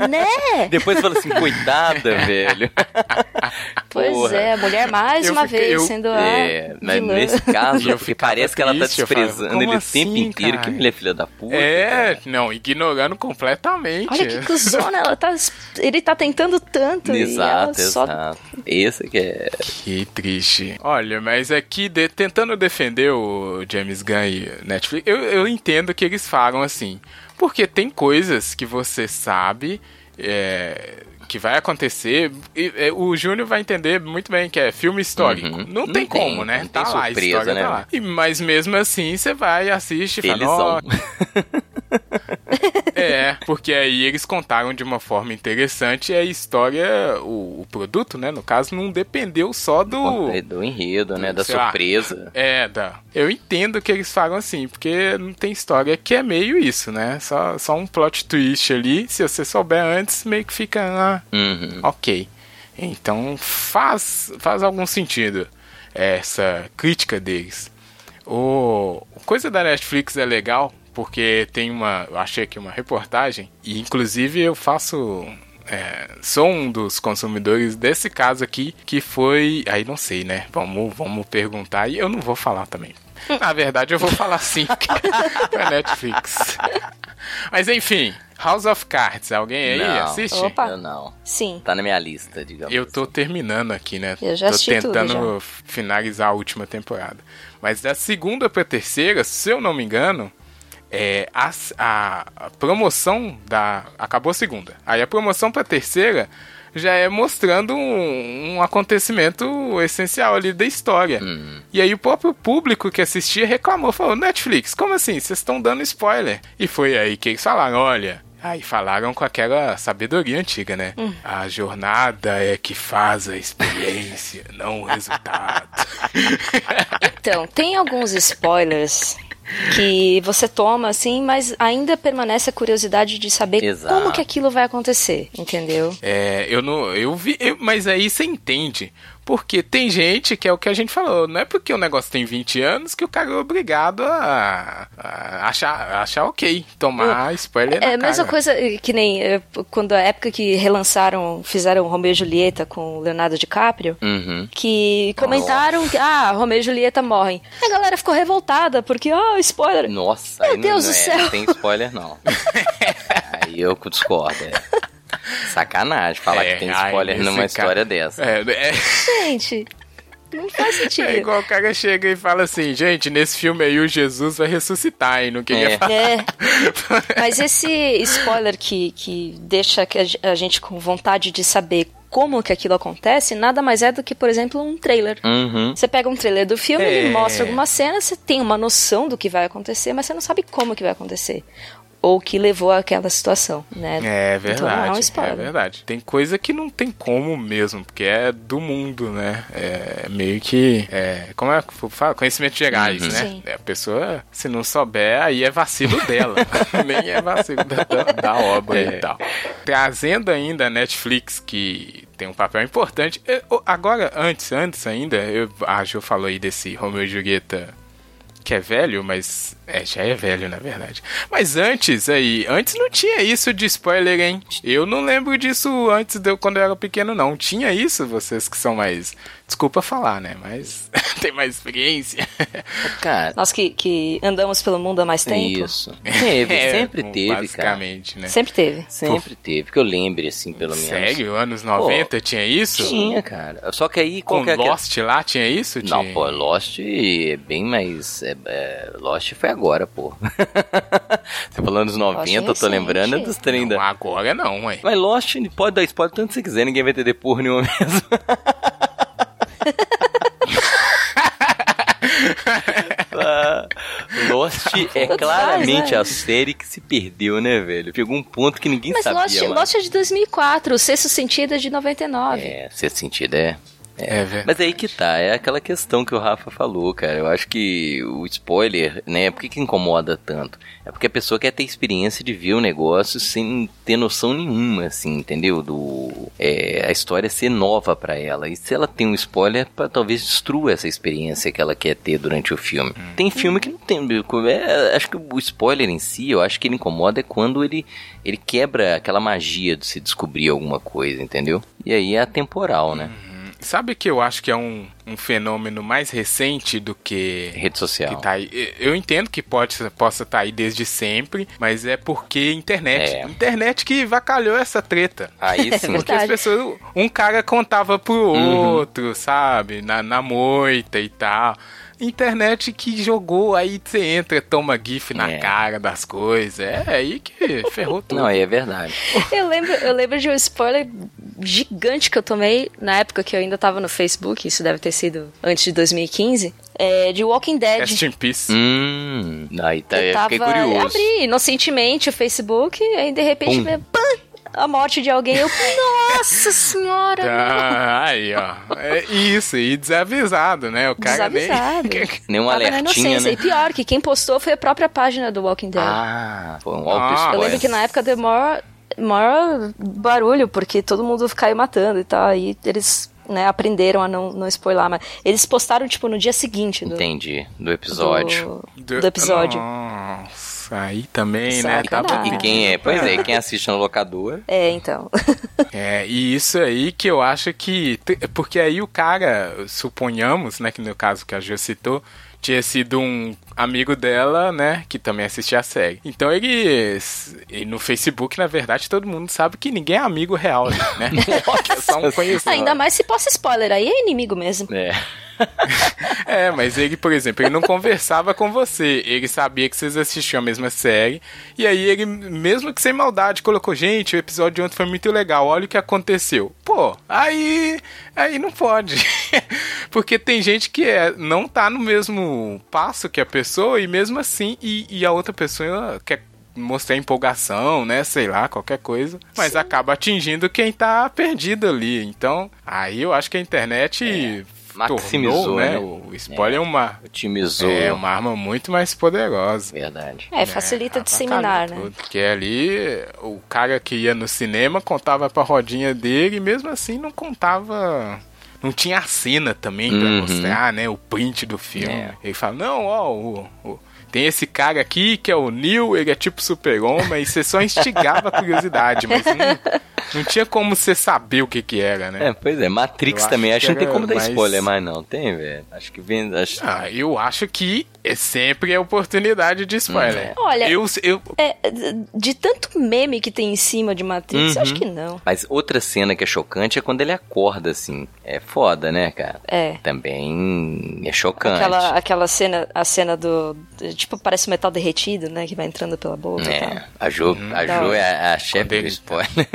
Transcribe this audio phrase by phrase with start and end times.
[0.09, 0.67] Né?
[0.69, 2.69] Depois fala assim, coitada, velho.
[3.89, 4.35] Pois Porra.
[4.35, 7.13] é, a mulher mais Eu uma fiquei- vez eu- sendo a É, mas vilã.
[7.13, 10.17] nesse caso, eu porque parece que ela tá falava, desprezando como ele o assim, tempo
[10.17, 10.57] inteiro.
[10.57, 10.63] cara?
[10.69, 11.55] Que mulher filha da puta.
[11.55, 12.19] É, cara.
[12.25, 14.07] não, ignorando completamente.
[14.11, 15.33] Olha que cuzona, ela tá,
[15.77, 17.29] ele tá tentando tanto e ela
[17.71, 18.03] Exato, só...
[18.03, 18.37] exato.
[18.65, 19.49] Esse que é.
[19.85, 20.75] Que triste.
[20.83, 25.93] Olha, mas aqui, de- tentando defender o James Gunn e o Netflix, eu, eu entendo
[25.93, 26.99] que eles falam assim.
[27.37, 29.81] Porque tem coisas que você sabe
[30.17, 32.31] é, que vai acontecer.
[32.55, 35.47] E, é, o Júnior vai entender muito bem que é filme histórico.
[35.47, 35.65] Uhum.
[35.67, 36.59] Não, Não tem como, né?
[36.59, 37.61] não tá tem lá, a surpresa, história né?
[37.61, 37.87] tá lá.
[37.91, 40.81] E, mas mesmo assim, você vai, assiste e fala.
[41.95, 42.35] "Ó,
[42.95, 48.31] É, porque aí eles contaram de uma forma interessante a história, o, o produto, né,
[48.31, 50.31] no caso, não dependeu só do...
[50.43, 51.33] do enredo, né?
[51.33, 51.63] Da sei lá.
[51.65, 52.31] surpresa.
[52.33, 52.99] É, da.
[53.13, 57.19] Eu entendo que eles falam assim, porque não tem história que é meio isso, né?
[57.19, 59.07] Só, só um plot twist ali.
[59.09, 60.81] Se você souber antes, meio que fica.
[60.81, 61.79] Ah, Uhum.
[61.83, 62.27] ok.
[62.77, 65.47] Então faz, faz algum sentido
[65.93, 67.71] essa crítica deles.
[68.25, 73.79] O coisa da Netflix é legal porque tem uma, eu achei aqui uma reportagem e
[73.79, 75.27] inclusive eu faço
[75.67, 80.47] é, sou um dos consumidores desse caso aqui que foi, aí não sei, né?
[80.51, 82.95] Vamos, vamos perguntar e eu não vou falar também.
[83.39, 84.87] Na verdade eu vou falar sim, porque
[85.57, 86.57] é Netflix.
[87.51, 90.03] Mas enfim, House of Cards, alguém aí Não.
[90.05, 90.37] assiste?
[90.37, 90.67] Opa.
[90.67, 91.13] Eu não.
[91.23, 91.61] Sim.
[91.63, 92.73] Tá na minha lista, digamos.
[92.73, 94.17] Eu tô terminando aqui, né?
[94.21, 97.17] Eu já tô tentando finalizar a última temporada.
[97.61, 100.31] Mas da segunda pra terceira, se eu não me engano,
[100.95, 103.83] é, a, a- promoção da.
[103.97, 104.75] Acabou a segunda.
[104.85, 106.29] Aí a promoção pra terceira
[106.73, 111.19] já é mostrando um, um acontecimento essencial ali da história.
[111.23, 111.61] Hum.
[111.71, 115.19] E aí o próprio público que assistia reclamou, falou, Netflix, como assim?
[115.19, 116.41] Vocês estão dando spoiler.
[116.59, 118.23] E foi aí que eles falaram, olha.
[118.43, 120.93] Aí falaram com aquela sabedoria antiga, né?
[121.23, 125.67] A jornada é que faz a experiência, não o resultado.
[127.27, 129.17] Então, tem alguns spoilers
[129.75, 133.93] que você toma assim, mas ainda permanece a curiosidade de saber Exato.
[133.93, 135.95] como que aquilo vai acontecer, entendeu?
[136.01, 136.93] É, eu não.
[136.95, 137.35] Eu vi.
[137.39, 138.91] eu- mas aí você entende.
[139.25, 142.11] Porque tem gente que é o que a gente falou, não é porque o negócio
[142.11, 147.83] tem 20 anos que o cara é obrigado a, a achar, achar ok, tomar spoiler
[147.83, 148.27] É a mesma cara.
[148.29, 149.41] coisa que nem eh,
[149.71, 153.97] quando a época que relançaram, fizeram Romeu e Julieta com o Leonardo DiCaprio.
[153.99, 154.47] Uhum.
[154.51, 157.41] Que comentaram que, ah, Romeu e Julieta morrem.
[157.63, 159.89] A galera ficou revoltada, porque, ah, spoiler.
[159.89, 161.17] Nossa, Meu Deus não, do é, céu.
[161.17, 162.17] não tem spoiler, não.
[163.41, 164.43] aí eu discordo.
[164.43, 164.94] É.
[165.53, 168.23] Sacanagem falar É, que tem ai, spoiler nesse numa cara- história dessa.
[168.23, 168.73] É, é,
[169.23, 169.65] Gente,
[170.33, 171.07] Não faz sentido.
[171.07, 174.47] É igual o cara chega e fala assim, gente, nesse filme aí o Jesus vai
[174.47, 175.77] ressuscitar e não queria É.
[175.77, 175.91] falar.
[175.93, 176.25] É.
[177.17, 177.67] Mas esse
[178.01, 182.51] spoiler que, que deixa que a ge- a gente com vontade de saber como que
[182.51, 185.19] aquilo acontece, nada mais é do que, por exemplo, um trailer.
[185.23, 185.73] Uhum.
[185.75, 186.93] Você pega um trailer do filme, É.
[186.93, 190.21] ele mostra alguma cena, você tem uma noção do que vai acontecer, mas você não
[190.21, 191.43] sabe como que vai acontecer.
[192.05, 193.99] Ou o que levou àquela situação, né?
[194.03, 195.35] É Então não é um verdade, é spoiler.
[195.37, 195.83] verdade.
[195.87, 199.43] Tem coisa que não tem como mesmo, porque é do mundo, né?
[199.51, 200.87] É meio que.
[200.91, 202.13] É, como é que fala?
[202.13, 203.07] Conhecimentos gerais, Uhum.
[203.11, 203.19] né?
[203.21, 203.43] Sim.
[203.43, 206.35] É, a pessoa, se não souber, aí é vacilo dela.
[206.85, 208.85] Nem é vacilo da, da- da obra É.
[208.85, 209.17] e tal.
[209.65, 213.19] Trazendo ainda a Netflix, que tem um papel importante.
[213.27, 217.73] Eu- agora, antes, antes ainda, eu, a Jo falou aí desse Romeo e Julieta
[218.43, 221.01] que é velho, mas é, já é velho na verdade.
[221.31, 224.41] Mas antes aí, antes não tinha isso de spoiler, hein?
[224.63, 227.35] Eu não lembro disso antes de eu, quando eu era pequeno não.
[227.37, 229.15] Tinha isso, vocês que são mais,
[229.47, 230.89] desculpa falar, né, mas
[231.21, 232.27] tem mais experiência.
[233.01, 235.65] Cara, Nós que, que andamos pelo mundo há mais tempo.
[235.65, 235.93] isso.
[236.03, 237.41] Teve, É, sempre teve, cara.
[237.41, 238.27] basicamente, né?
[238.27, 238.85] Sempre teve.
[238.89, 240.89] Sempre teve, que eu lembre, assim, pelo menos.
[240.89, 242.87] Sério, anos 90 tinha isso?
[242.87, 243.71] Tinha, cara.
[243.71, 245.79] Só que aí, Com qual que é a que- Lost lá tinha isso?
[245.85, 246.13] Não, Tinha?
[246.13, 248.23] pô, Lost é bem mais.
[248.23, 250.13] é, é, Lost foi agora, pô.
[251.49, 253.83] Você falando dos 90, eu tô lembrando dos trem Não, da.
[253.83, 254.79] agora não, ué.
[254.83, 258.01] Mas Lost pode dar spoiler tanto que você quiser, ninguém vai entender porra nenhuma mesmo.
[263.17, 263.67] Ah,
[264.29, 265.97] Lost é claramente faz, né?
[265.97, 267.93] a série que se perdeu, né, velho?
[267.93, 269.21] Pegou um ponto que ninguém Mas sabia.
[269.21, 269.51] Lost, mais.
[269.51, 272.41] Lost é de 2004, o Sexto Sentido é de 99.
[272.41, 273.57] É, sexto sentido é.
[273.97, 274.43] É, velho.
[274.45, 277.17] Mas aí que tá, é aquela questão que o Rafa falou, cara.
[277.17, 279.31] Eu acho que o spoiler, né?
[279.31, 280.59] Por que, que incomoda tanto?
[280.85, 284.85] É porque a pessoa quer ter experiência de ver o negócio sem ter noção nenhuma,
[284.85, 285.61] assim, entendeu?
[285.61, 288.49] Do é, a história ser nova pra ela.
[288.49, 292.17] E se ela tem um spoiler, pra, talvez destrua essa experiência que ela quer ter
[292.17, 292.93] durante o filme.
[293.15, 293.99] Tem filme que não tem.
[294.49, 297.85] é, acho que o spoiler em si, eu acho que ele incomoda é quando ele,
[298.23, 301.61] ele quebra aquela magia de se descobrir alguma coisa, entendeu?
[301.85, 303.09] E aí é atemporal, né?
[303.59, 308.15] Sabe que eu acho que é um, um fenômeno mais recente do que Rede social.
[308.15, 308.73] que tá aí.
[308.79, 313.13] Eu entendo que pode, possa estar aí desde sempre, mas é porque internet.
[313.15, 313.23] É.
[313.23, 315.31] Internet que vacalhou essa treta.
[315.39, 315.93] Aí sim.
[315.93, 316.77] Porque as pessoas.
[316.95, 319.81] Um cara contava pro outro, sabe?
[319.81, 321.55] Na, na moita e tal.
[321.99, 325.37] Internet que jogou, aí você entra, toma GIF na É.
[325.37, 326.59] cara das coisas.
[326.59, 328.19] É aí que ferrou tudo.
[328.19, 328.93] Não, é verdade.
[329.31, 330.87] Eu lembro, eu lembro de um spoiler
[331.39, 334.91] gigante que eu tomei na época que eu ainda tava no Facebook, isso deve ter
[334.91, 337.79] sido antes de 2015, é, de Walking Dead.
[337.79, 338.51] Rest in Peace.
[338.51, 340.85] Hum, aí tá, eu eu tava, fiquei curioso.
[340.87, 343.81] abri inocentemente o Facebook, aí de repente, Pum.
[343.91, 343.99] pã,
[344.53, 345.35] a morte de alguém.
[345.35, 345.49] Eu,
[346.17, 347.21] nossa senhora!
[347.23, 348.55] Tá, aí, ó.
[348.77, 350.89] É isso, e desavisado, né?
[350.89, 351.89] O cara Desavisado.
[351.91, 352.09] nem.
[352.29, 353.31] Nem um alertinha, né?
[353.33, 355.83] E pior, que quem postou foi a própria página do Walking Dead.
[355.83, 358.15] Ah, foi um Ah, alto eu lembro que na época deu
[358.97, 362.27] maior, barulho, porque todo mundo caiu matando e tal.
[362.27, 364.89] Aí eles né, aprenderam a não, não spoiler.
[364.89, 368.63] Mas eles postaram, tipo, no dia seguinte do, Entendi, do episódio.
[368.75, 369.59] do, do episódio.
[369.59, 371.83] Nossa, aí também, né?
[371.83, 371.89] Sacanagem.
[371.89, 372.77] Tava E quem é?
[372.77, 374.39] Pois é, quem assiste no locador.
[374.47, 375.09] É, então.
[375.77, 377.99] É, e isso aí que eu acho que.
[378.33, 382.01] Porque aí o cara, suponhamos, né, que no caso que a Gil citou,
[382.45, 385.99] tinha sido um amigo dela, né, que também assistia a série.
[386.05, 386.99] Então ele.
[387.49, 391.11] E no Facebook, na verdade, todo mundo sabe que ninguém é amigo real, né?
[391.67, 392.49] É só um conhecido.
[392.49, 394.67] Ainda mais se possa spoiler, aí é inimigo mesmo.
[394.73, 394.91] É.
[396.25, 399.03] É, mas ele, por exemplo, ele não conversava com você.
[399.05, 401.21] Ele sabia que vocês assistiam a mesma série.
[401.57, 405.11] E aí ele, mesmo que sem maldade, colocou, gente, o episódio de ontem foi muito
[405.11, 406.53] legal, olha o que aconteceu.
[406.63, 407.79] Pô, aí.
[408.15, 408.95] Aí não pode.
[409.91, 414.19] Porque tem gente que é, não tá no mesmo passo que a pessoa, e mesmo
[414.19, 416.23] assim, e, e a outra pessoa quer
[416.55, 418.03] mostrar empolgação, né?
[418.03, 419.19] Sei lá, qualquer coisa.
[419.37, 422.03] Mas acaba atingindo quem tá perdido ali.
[422.05, 424.45] Então, aí eu acho que a internet.
[424.75, 425.71] Maximizou, tornou, né?
[425.71, 425.77] né?
[425.79, 427.69] O spoiler é, uma, Otimizou.
[427.69, 429.73] é uma arma muito mais poderosa.
[429.73, 430.27] Verdade.
[430.31, 431.75] É, facilita É, disseminar, né?
[431.75, 431.91] tudo.
[431.93, 432.69] Porque ali
[433.21, 438.19] o cara que ia no cinema contava pra rodinha dele e mesmo assim não contava.
[438.63, 440.21] Não tinha a cena também pra Uhum.
[440.21, 440.89] mostrar, né?
[440.89, 441.93] O print do filme.
[441.93, 442.13] É.
[442.23, 443.79] Ele fala, não, ó, o, o-
[444.15, 447.61] tem esse cara aqui que é o Neil, ele é tipo super-homem, e você só
[447.61, 449.59] instigava a curiosidade, mas não,
[450.13, 452.29] Não tinha como você saber o que que era, né?
[452.29, 453.51] É, pois é, Matrix Eu também.
[453.51, 455.03] acho Acho que não tem que como dar mais- spoiler mais, não.
[455.03, 455.65] Tem, velho.
[455.71, 456.33] Acho que vem.
[456.35, 456.59] Acho...
[456.63, 460.33] Ah, eu acho que é sempre a oportunidade de spoiler.
[460.37, 461.55] Olha- eu, eu, É,
[462.13, 464.61] de tanto meme que tem em cima de Matrix, Uhum.
[464.61, 465.19] acho que não.
[465.25, 468.07] Mas outra cena que é chocante é quando ele acorda, assim.
[468.23, 469.41] É foda, né, cara?
[469.47, 469.77] É.
[469.83, 471.55] Também é chocante.
[471.61, 475.47] Aquela, aquela cena, a cena do, do- Tipo, parece metal derretido, né?
[475.47, 476.69] Que vai entrando pela boca e tal.
[476.69, 477.97] É, a Jo, a Da jo hora.
[477.97, 479.27] é a, a chefe do spoiler.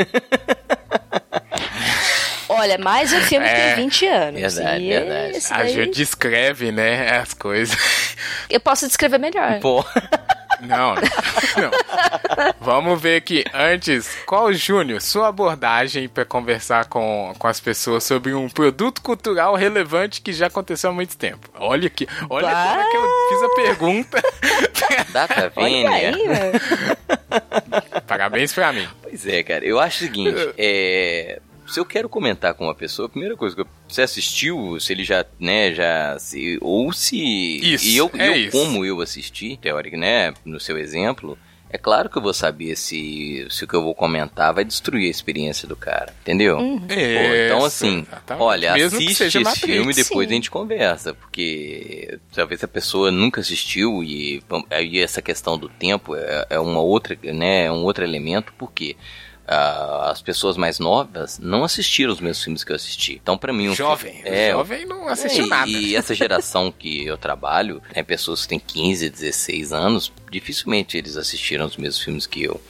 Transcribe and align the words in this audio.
Olha, 2.49 2.77
mais 2.79 3.13
um 3.13 3.21
filme 3.21 3.47
que 3.47 3.53
É, 3.55 3.75
tem 3.77 3.85
20 3.85 4.07
anos. 4.09 4.41
verdade, 4.55 4.83
e 4.85 4.89
verdade. 4.89 5.39
a 5.53 5.67
Ju 5.69 5.87
descreve, 5.93 6.73
né, 6.73 7.17
as 7.19 7.33
coisas. 7.33 7.79
Eu 8.51 8.59
posso 8.59 8.89
descrever 8.89 9.19
melhor. 9.19 9.61
Pô, 9.61 9.85
Não, 10.63 10.95
não. 11.57 11.71
Vamos 12.61 13.01
ver 13.01 13.17
aqui. 13.17 13.45
Antes, 13.53 14.17
qual, 14.27 14.53
Júnior, 14.53 15.01
sua 15.01 15.29
abordagem 15.29 16.09
para 16.09 16.25
conversar 16.25 16.87
com, 16.87 17.35
com 17.39 17.47
as 17.47 17.61
pessoas 17.61 18.05
sobre 18.05 18.35
um 18.35 18.49
produto 18.49 19.01
cultural 19.03 19.55
relevante 19.55 20.21
que 20.21 20.33
já 20.33 20.47
aconteceu 20.47 20.91
há 20.91 20.93
muito 20.93 21.17
tempo? 21.17 21.49
Olha 21.55 21.87
aqui, 21.87 22.07
olha 22.29 22.47
Bah. 22.49 22.65
como 22.67 22.81
é 22.81 22.91
que 22.91 22.97
eu 22.97 23.29
fiz 23.29 23.43
a 23.43 23.55
pergunta. 23.55 24.23
data 25.13 25.53
Olha 25.57 25.67
vênia. 25.67 25.91
aí, 25.91 26.29
velho. 26.29 26.61
Parabéns 28.07 28.53
pra 28.53 28.73
mim. 28.73 28.87
Pois 29.03 29.27
é, 29.27 29.43
cara. 29.43 29.65
Eu 29.65 29.79
acho 29.79 30.05
o 30.05 30.07
seguinte, 30.07 30.53
é... 30.59 31.41
Se 31.71 31.79
eu 31.79 31.85
quero 31.85 32.09
comentar 32.09 32.53
com 32.55 32.65
uma 32.65 32.75
pessoa, 32.75 33.07
a 33.07 33.09
primeira 33.09 33.37
coisa 33.37 33.55
que 33.55 33.63
eu, 33.63 33.67
você 33.89 34.03
assistiu, 34.03 34.79
se 34.81 34.93
ele 34.93 35.05
já, 35.05 35.25
né, 35.39 35.73
já 35.73 36.19
se 36.19 36.59
ou 36.61 36.93
se 36.93 37.17
Isso, 37.17 37.87
e 37.87 37.97
eu, 37.97 38.11
é 38.19 38.29
eu 38.29 38.37
isso. 38.37 38.51
como 38.51 38.85
eu 38.85 39.01
assisti, 39.01 39.57
teórico, 39.57 39.97
né, 39.97 40.35
no 40.45 40.59
seu 40.59 40.77
exemplo, 40.77 41.39
é 41.73 41.79
claro 41.79 42.11
que 42.11 42.19
eu 42.19 42.23
vou 42.23 42.35
saber 42.35 42.75
se, 42.75 43.47
se 43.49 43.63
o 43.63 43.69
que 43.69 43.75
eu 43.75 43.83
vou 43.83 43.95
comentar 43.95 44.53
vai 44.53 44.65
destruir 44.65 45.07
a 45.07 45.11
experiência 45.11 45.69
do 45.69 45.77
cara, 45.77 46.13
entendeu? 46.21 46.59
Uhum. 46.59 46.81
Pô, 46.81 46.87
então 47.47 47.65
assim, 47.65 48.01
exatamente. 48.01 48.43
olha, 48.43 48.73
Mesmo 48.73 48.99
assiste 48.99 49.23
esse 49.23 49.39
Matrix. 49.39 49.65
filme 49.65 49.93
e 49.93 49.95
depois 49.95 50.27
Sim. 50.27 50.33
a 50.33 50.35
gente 50.35 50.51
conversa, 50.51 51.15
porque 51.15 52.19
talvez 52.35 52.65
a 52.65 52.69
pessoa 52.69 53.13
nunca 53.13 53.41
assistiu 53.41 54.03
e 54.03 54.43
aí 54.69 54.99
essa 54.99 55.23
questão 55.23 55.57
do 55.57 55.69
tempo 55.69 56.17
é, 56.17 56.47
é 56.51 56.59
uma 56.59 56.81
outra, 56.81 57.17
né, 57.23 57.67
é 57.67 57.71
um 57.71 57.85
outro 57.85 58.03
elemento, 58.03 58.53
porque 58.59 58.97
as 59.53 60.23
pessoas 60.23 60.57
mais 60.57 60.79
novas 60.79 61.39
não 61.41 61.65
assistiram 61.65 62.13
os 62.13 62.21
mesmos 62.21 62.45
filmes 62.45 62.63
que 62.65 62.71
eu 62.71 62.77
assisti. 62.77 63.15
Então, 63.21 63.37
pra 63.37 63.53
mim, 63.53 63.69
um 63.69 63.75
Jovem. 63.75 64.13
filme- 64.15 64.29
é, 64.29 64.53
jovem 64.53 64.87
não 64.87 65.09
assistiu 65.09 65.47
e, 65.47 65.49
nada. 65.49 65.71
E 65.71 65.95
essa 65.97 66.15
geração 66.15 66.71
que 66.71 67.05
eu 67.07 67.19
trabalho, 67.19 67.83
né, 67.95 68.03
pessoas 68.03 68.43
que 68.43 68.49
têm 68.51 68.61
15, 68.61 69.11
16 69.11 69.73
anos, 69.73 70.13
dificilmente 70.31 70.97
eles 70.97 71.17
assistiram 71.17 71.67
os 71.67 71.77
mesmos 71.77 72.01
filmes 72.03 72.27
que 72.27 72.43
eu. 72.45 72.61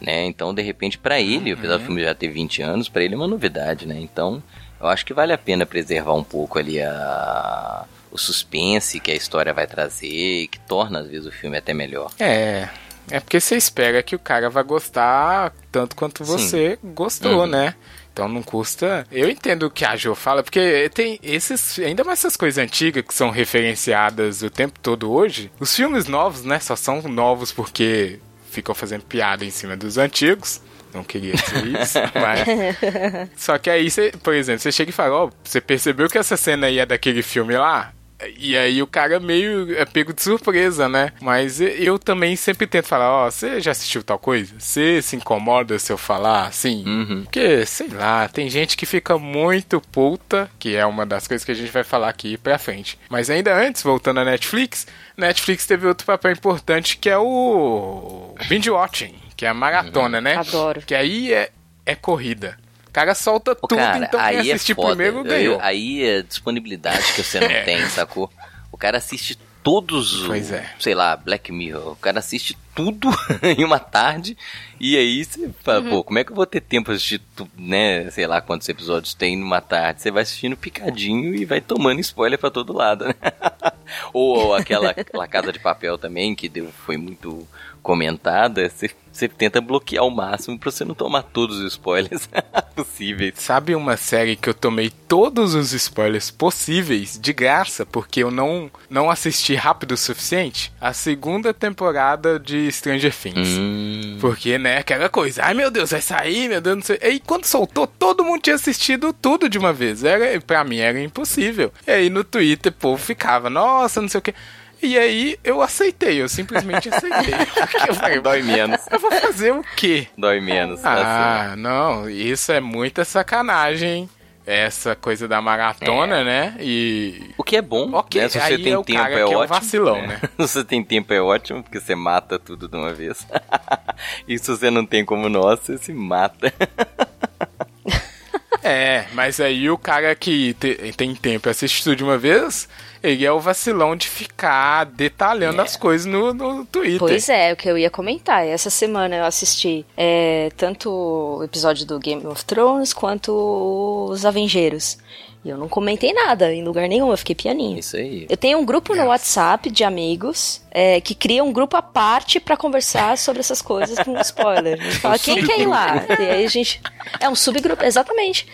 Né? 0.00 0.26
Então, 0.26 0.54
de 0.54 0.62
repente, 0.62 0.96
pra 0.96 1.20
ele, 1.20 1.50
apesar 1.52 1.72
Uhum. 1.74 1.78
do 1.80 1.84
filme 1.86 2.04
já 2.04 2.14
ter 2.14 2.28
20 2.28 2.62
anos, 2.62 2.88
pra 2.88 3.02
ele 3.02 3.14
é 3.14 3.16
uma 3.16 3.26
novidade, 3.26 3.84
né? 3.84 3.98
Então, 3.98 4.40
eu 4.80 4.86
acho 4.86 5.04
que 5.04 5.12
vale 5.12 5.32
a 5.32 5.38
pena 5.38 5.66
preservar 5.66 6.14
um 6.14 6.22
pouco 6.22 6.58
ali 6.58 6.80
a 6.80 7.84
o 8.10 8.16
suspense 8.16 9.00
que 9.00 9.10
a 9.10 9.14
história 9.14 9.52
vai 9.52 9.66
trazer 9.66 10.06
e 10.42 10.48
que 10.48 10.58
torna 10.60 11.00
às 11.00 11.08
vezes 11.08 11.26
o 11.26 11.30
filme 11.32 11.58
até 11.58 11.74
melhor. 11.74 12.10
É. 12.18 12.68
É 13.10 13.20
porque 13.20 13.40
você 13.40 13.56
espera 13.56 14.02
que 14.02 14.14
o 14.14 14.18
cara 14.18 14.48
vai 14.50 14.62
gostar 14.62 15.52
tanto 15.72 15.96
quanto 15.96 16.24
Sim. 16.24 16.32
você 16.32 16.78
gostou, 16.82 17.40
Uhum. 17.40 17.46
né? 17.46 17.74
Então 18.12 18.28
não 18.28 18.42
custa. 18.42 19.06
Eu 19.12 19.30
entendo 19.30 19.64
o 19.66 19.70
que 19.70 19.84
a 19.84 19.94
Jo 19.94 20.14
fala, 20.14 20.42
porque 20.42 20.90
tem 20.92 21.20
esses. 21.22 21.78
Ainda 21.78 22.02
mais 22.02 22.18
essas 22.18 22.36
coisas 22.36 22.62
antigas 22.62 23.04
que 23.06 23.14
são 23.14 23.30
referenciadas 23.30 24.42
o 24.42 24.50
tempo 24.50 24.78
todo 24.80 25.10
hoje. 25.12 25.50
Os 25.60 25.74
filmes 25.74 26.06
novos, 26.08 26.42
né? 26.42 26.58
Só 26.58 26.74
são 26.74 27.00
novos 27.02 27.52
porque 27.52 28.18
ficam 28.50 28.74
fazendo 28.74 29.02
piada 29.04 29.44
em 29.44 29.50
cima 29.50 29.76
dos 29.76 29.98
antigos. 29.98 30.60
Não 30.92 31.04
queria 31.04 31.34
dizer 31.34 31.66
isso, 31.80 31.98
mas. 32.14 33.28
Só 33.36 33.56
que 33.58 33.70
aí 33.70 33.88
você, 33.90 34.10
por 34.22 34.34
exemplo, 34.34 34.60
você 34.62 34.72
chega 34.72 34.90
e 34.90 34.92
fala, 34.92 35.14
ó, 35.24 35.30
você 35.44 35.60
percebeu 35.60 36.08
que 36.08 36.18
essa 36.18 36.36
cena 36.36 36.66
aí 36.66 36.78
é 36.78 36.86
daquele 36.86 37.22
filme 37.22 37.56
lá? 37.56 37.92
E 38.36 38.56
aí 38.56 38.82
o 38.82 38.86
cara 38.86 39.20
meio 39.20 39.76
é 39.76 39.84
pego 39.84 40.12
de 40.12 40.22
surpresa, 40.22 40.88
né? 40.88 41.12
Mas 41.20 41.60
eu 41.60 41.98
também 41.98 42.34
sempre 42.34 42.66
tento 42.66 42.86
falar, 42.86 43.10
ó, 43.10 43.30
você 43.30 43.60
já 43.60 43.70
assistiu 43.70 44.02
tal 44.02 44.18
coisa? 44.18 44.54
Você 44.58 45.00
se 45.00 45.16
incomoda 45.16 45.78
se 45.78 45.92
eu 45.92 45.98
falar 45.98 46.46
assim? 46.46 46.84
Uhum. 46.86 47.22
Porque, 47.22 47.64
sei 47.64 47.88
lá, 47.88 48.28
tem 48.28 48.50
gente 48.50 48.76
que 48.76 48.86
fica 48.86 49.16
muito 49.18 49.80
puta, 49.80 50.50
que 50.58 50.74
é 50.74 50.84
uma 50.84 51.06
das 51.06 51.28
coisas 51.28 51.44
que 51.44 51.52
a 51.52 51.54
gente 51.54 51.70
vai 51.70 51.84
falar 51.84 52.08
aqui 52.08 52.36
pra 52.36 52.58
frente. 52.58 52.98
Mas 53.08 53.30
ainda 53.30 53.54
antes, 53.54 53.82
voltando 53.82 54.20
à 54.20 54.24
Netflix, 54.24 54.86
Netflix 55.16 55.66
teve 55.66 55.86
outro 55.86 56.06
papel 56.06 56.32
importante 56.32 56.96
que 56.96 57.08
é 57.08 57.18
o 57.18 58.34
binge 58.48 58.70
watching, 58.70 59.14
que 59.36 59.46
é 59.46 59.48
a 59.48 59.54
maratona, 59.54 60.20
né? 60.20 60.34
Adoro. 60.36 60.82
Que 60.82 60.94
aí 60.94 61.32
é, 61.32 61.50
é 61.86 61.94
corrida. 61.94 62.58
O 62.88 62.92
cara 62.92 63.14
solta 63.14 63.54
Pô, 63.54 63.68
tudo, 63.68 63.78
cara, 63.78 63.98
então 64.06 64.18
quem 64.20 64.28
aí 64.28 64.50
é 64.50 64.54
assistir 64.54 64.74
foda. 64.74 64.88
primeiro 64.88 65.22
ganhou. 65.22 65.58
Aí, 65.60 66.02
aí 66.02 66.08
é 66.18 66.22
disponibilidade 66.22 67.12
que 67.12 67.22
você 67.22 67.38
não 67.40 67.48
É. 67.48 67.62
tem, 67.64 67.86
sacou? 67.88 68.30
O 68.72 68.76
cara 68.78 68.98
assiste 68.98 69.38
todos, 69.62 70.22
Pois 70.26 70.50
o, 70.50 70.54
é. 70.54 70.72
sei 70.80 70.94
lá, 70.94 71.14
Black 71.16 71.52
Mirror. 71.52 71.92
O 71.92 71.96
cara 71.96 72.20
assiste 72.20 72.56
tudo 72.74 73.08
em 73.42 73.64
uma 73.64 73.78
tarde 73.78 74.36
e 74.80 74.96
aí 74.96 75.24
você 75.24 75.50
fala, 75.62 75.80
Uhum. 75.80 75.90
pô, 75.90 76.04
como 76.04 76.18
é 76.18 76.24
que 76.24 76.30
eu 76.30 76.36
vou 76.36 76.46
ter 76.46 76.60
tempo 76.60 76.86
pra 76.86 76.94
assistir, 76.94 77.20
né, 77.56 78.08
sei 78.10 78.26
lá 78.26 78.40
quantos 78.40 78.68
episódios 78.68 79.12
tem 79.14 79.36
numa 79.36 79.60
tarde? 79.60 80.00
Você 80.00 80.10
vai 80.10 80.22
assistindo 80.22 80.56
picadinho 80.56 81.34
e 81.34 81.44
vai 81.44 81.60
tomando 81.60 82.00
spoiler 82.00 82.38
pra 82.38 82.50
todo 82.50 82.72
lado, 82.72 83.04
né? 83.06 83.14
Ou 84.12 84.54
aquela, 84.54 84.90
aquela 84.90 85.26
Casa 85.26 85.52
de 85.52 85.58
Papel 85.58 85.98
também, 85.98 86.34
que 86.34 86.48
deu, 86.48 86.70
foi 86.86 86.96
muito 86.96 87.46
comentada, 87.82 88.68
você, 88.68 88.90
você 89.10 89.28
tenta 89.28 89.60
bloquear 89.60 90.04
o 90.04 90.10
máximo 90.10 90.58
pra 90.58 90.70
você 90.70 90.84
não 90.84 90.94
tomar 90.94 91.22
todos 91.22 91.58
os 91.58 91.72
spoilers 91.72 92.28
possíveis. 92.76 93.34
Sabe 93.36 93.74
uma 93.74 93.96
série 93.96 94.36
que 94.36 94.48
eu 94.48 94.54
tomei 94.54 94.90
todos 94.90 95.54
os 95.54 95.72
spoilers 95.72 96.30
possíveis 96.30 97.18
de 97.20 97.32
graça 97.32 97.84
porque 97.86 98.22
eu 98.22 98.30
não, 98.30 98.70
não 98.88 99.10
assisti 99.10 99.54
rápido 99.54 99.92
o 99.92 99.96
suficiente? 99.96 100.72
A 100.80 100.92
segunda 100.92 101.52
temporada 101.52 102.38
de 102.38 102.70
Stranger 102.70 103.14
Things. 103.14 103.48
Hum. 103.58 104.18
Porque, 104.20 104.58
né, 104.58 104.78
aquela 104.78 105.08
coisa, 105.08 105.44
ai 105.44 105.54
meu 105.54 105.70
Deus, 105.70 105.90
vai 105.90 106.00
sair, 106.00 106.48
meu 106.48 106.60
Deus, 106.60 106.76
não 106.76 106.82
sei. 106.82 106.98
E 107.02 107.20
quando 107.20 107.44
soltou, 107.44 107.86
todo 107.86 108.24
mundo 108.24 108.42
tinha 108.42 108.56
assistido 108.56 109.12
tudo 109.12 109.48
de 109.48 109.58
uma 109.58 109.72
vez. 109.72 110.04
Era, 110.04 110.40
pra 110.40 110.64
mim 110.64 110.78
era 110.78 111.00
impossível. 111.00 111.72
E 111.86 111.90
aí 111.90 112.10
no 112.10 112.22
Twitter, 112.22 112.72
o 112.72 112.76
povo 112.76 113.02
ficava, 113.02 113.50
nossa, 113.50 114.00
não 114.00 114.08
sei 114.08 114.18
o 114.18 114.22
que. 114.22 114.34
E 114.82 114.96
aí 114.98 115.36
eu 115.42 115.60
aceitei, 115.60 116.22
eu 116.22 116.28
simplesmente 116.28 116.88
aceitei. 116.88 117.34
Eu 117.88 117.94
falei, 117.94 118.20
Dói 118.20 118.42
menos. 118.42 118.80
eu 118.90 118.98
vou 118.98 119.10
fazer 119.12 119.52
o 119.52 119.62
quê? 119.76 120.06
Dói 120.16 120.40
menos. 120.40 120.78
assim. 120.84 121.02
Ah, 121.04 121.54
não, 121.56 122.08
isso 122.08 122.52
é 122.52 122.60
muita 122.60 123.04
sacanagem. 123.04 124.08
Essa 124.46 124.94
coisa 124.96 125.28
da 125.28 125.42
maratona, 125.42 126.24
né? 126.24 126.56
E. 126.58 127.32
O 127.36 127.44
que 127.44 127.56
é 127.56 127.60
bom, 127.62 127.92
Ok, 127.92 128.18
né? 128.20 128.28
Se 128.30 128.38
você 128.38 128.44
aí 128.54 128.62
tem 128.62 128.72
é 128.72 128.78
o 128.78 128.82
tempo 128.84 128.98
cara 128.98 129.12
é 129.12 129.16
que 129.16 129.20
é 129.32 129.36
ótimo. 129.36 129.46
vacilão, 129.46 130.06
né? 130.06 130.18
Se 130.40 130.48
você 130.48 130.64
tem 130.64 130.82
tempo 130.82 131.12
é 131.12 131.20
ótimo, 131.20 131.62
porque 131.62 131.78
você 131.80 131.94
mata 131.94 132.38
tudo 132.38 132.66
de 132.68 132.74
uma 132.76 132.92
vez. 132.94 133.26
e 134.26 134.38
se 134.38 134.46
você 134.50 134.70
não 134.70 134.86
tem 134.86 135.04
como 135.04 135.28
nós, 135.28 135.60
você 135.60 135.76
se 135.76 135.92
mata. 135.92 136.50
É, 138.62 139.06
mas 139.12 139.40
aí 139.40 139.70
o 139.70 139.78
cara 139.78 140.14
que 140.14 140.54
te- 140.54 140.92
tem 140.96 141.14
tempo 141.14 141.48
e 141.48 141.50
assiste 141.50 141.82
tudo 141.84 141.96
de 141.96 142.04
uma 142.04 142.18
vez, 142.18 142.68
ele 143.02 143.24
é 143.24 143.32
o 143.32 143.40
vacilão 143.40 143.94
de 143.96 144.08
ficar 144.08 144.84
detalhando 144.84 145.60
as 145.60 145.76
coisas 145.76 146.06
no, 146.06 146.32
no 146.34 146.64
Twitter. 146.66 146.98
Pois 146.98 147.28
é, 147.28 147.52
o 147.52 147.56
que 147.56 147.68
eu 147.68 147.78
ia 147.78 147.90
comentar. 147.90 148.46
Essa 148.46 148.70
semana 148.70 149.16
eu 149.16 149.24
assisti 149.24 149.84
é, 149.96 150.50
tanto 150.56 150.90
o 150.90 151.44
episódio 151.44 151.86
do 151.86 151.98
Game 151.98 152.26
of 152.26 152.44
Thrones 152.44 152.92
quanto 152.92 154.08
os 154.10 154.24
Avengeiros. 154.24 154.98
E 155.44 155.50
eu 155.50 155.56
não 155.56 155.68
comentei 155.68 156.12
nada 156.12 156.52
em 156.52 156.64
lugar 156.64 156.88
nenhum, 156.88 157.10
eu 157.10 157.16
fiquei 157.16 157.34
pianinho. 157.34 157.78
Isso 157.78 157.96
aí. 157.96 158.26
Eu 158.28 158.36
tenho 158.36 158.58
um 158.58 158.64
grupo 158.64 158.94
no 158.94 159.04
WhatsApp 159.06 159.70
de 159.70 159.84
amigos 159.84 160.60
é, 160.70 161.00
que 161.00 161.14
cria 161.14 161.44
um 161.44 161.52
grupo 161.52 161.76
à 161.76 161.82
parte 161.82 162.40
pra 162.40 162.56
conversar 162.56 163.16
sobre 163.16 163.40
essas 163.40 163.62
coisas 163.62 163.98
com 164.00 164.18
spoiler. 164.20 164.80
A 164.80 164.84
gente 164.84 164.98
fala, 164.98 165.18
quem 165.18 165.44
quer 165.44 165.60
ir 165.60 165.66
lá? 165.66 166.04
E 166.18 166.22
aí 166.22 166.44
a 166.44 166.48
gente. 166.48 166.80
É 167.20 167.28
um 167.28 167.36
subgrupo, 167.36 167.84
exatamente. 167.84 168.46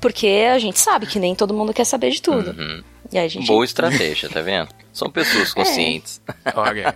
Porque 0.00 0.48
a 0.50 0.58
gente 0.58 0.80
sabe 0.80 1.06
que 1.06 1.18
nem 1.18 1.34
todo 1.34 1.52
mundo 1.52 1.74
quer 1.74 1.84
saber 1.84 2.10
de 2.10 2.22
tudo. 2.22 2.54
A 2.99 2.99
gente. 3.28 3.46
Boa 3.46 3.64
estratégia, 3.64 4.28
tá 4.28 4.40
vendo? 4.40 4.68
São 4.92 5.10
pessoas 5.10 5.52
conscientes. 5.54 6.20
Olha, 6.54 6.94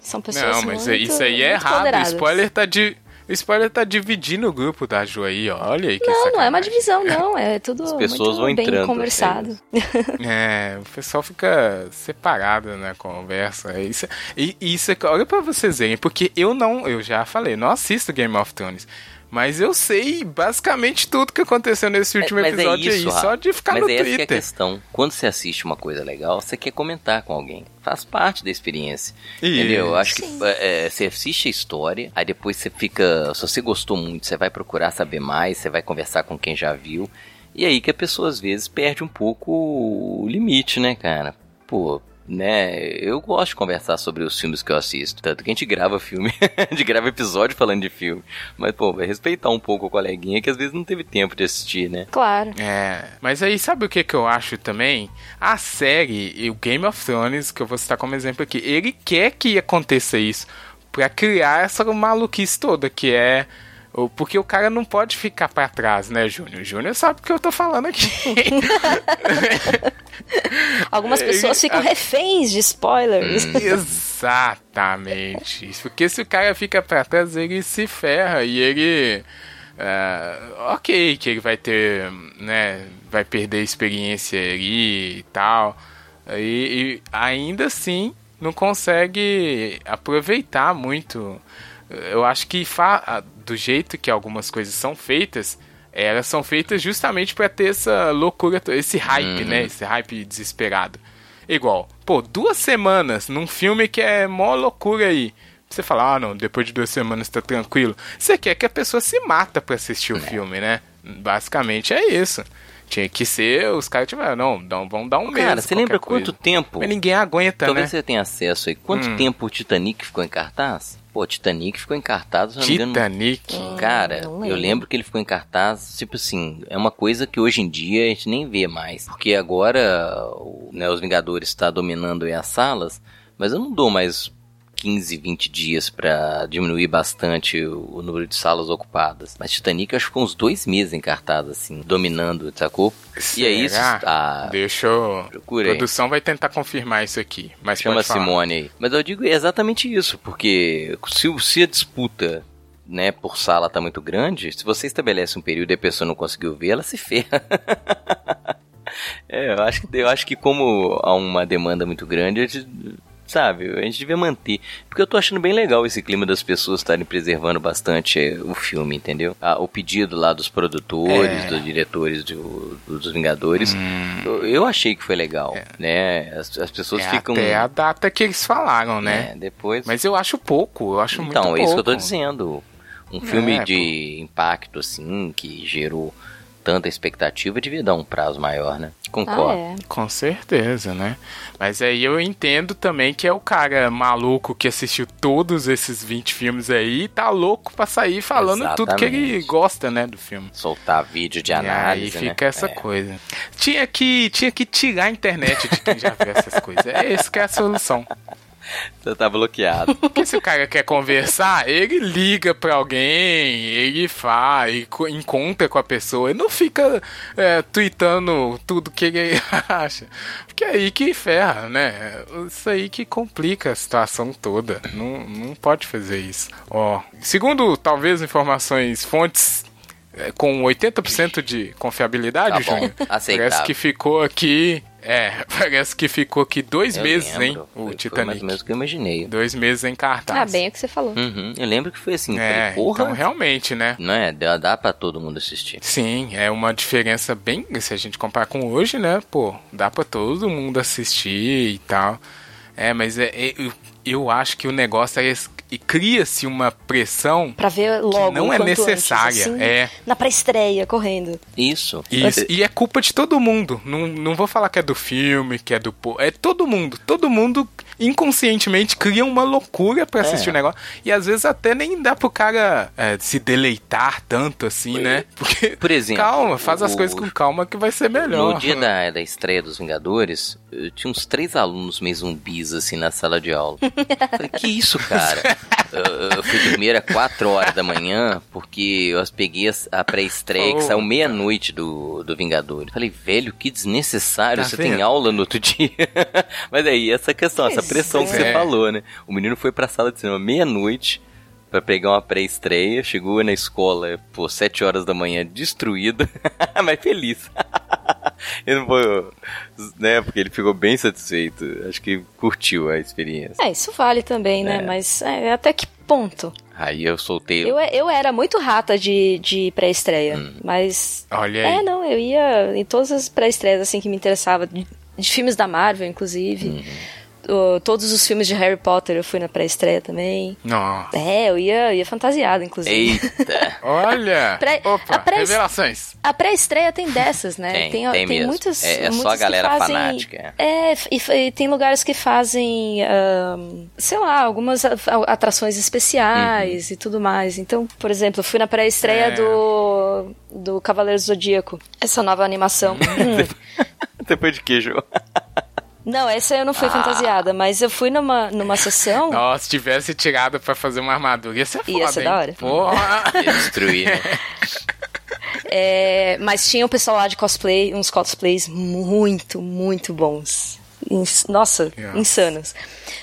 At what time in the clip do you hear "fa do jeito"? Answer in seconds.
92.64-93.96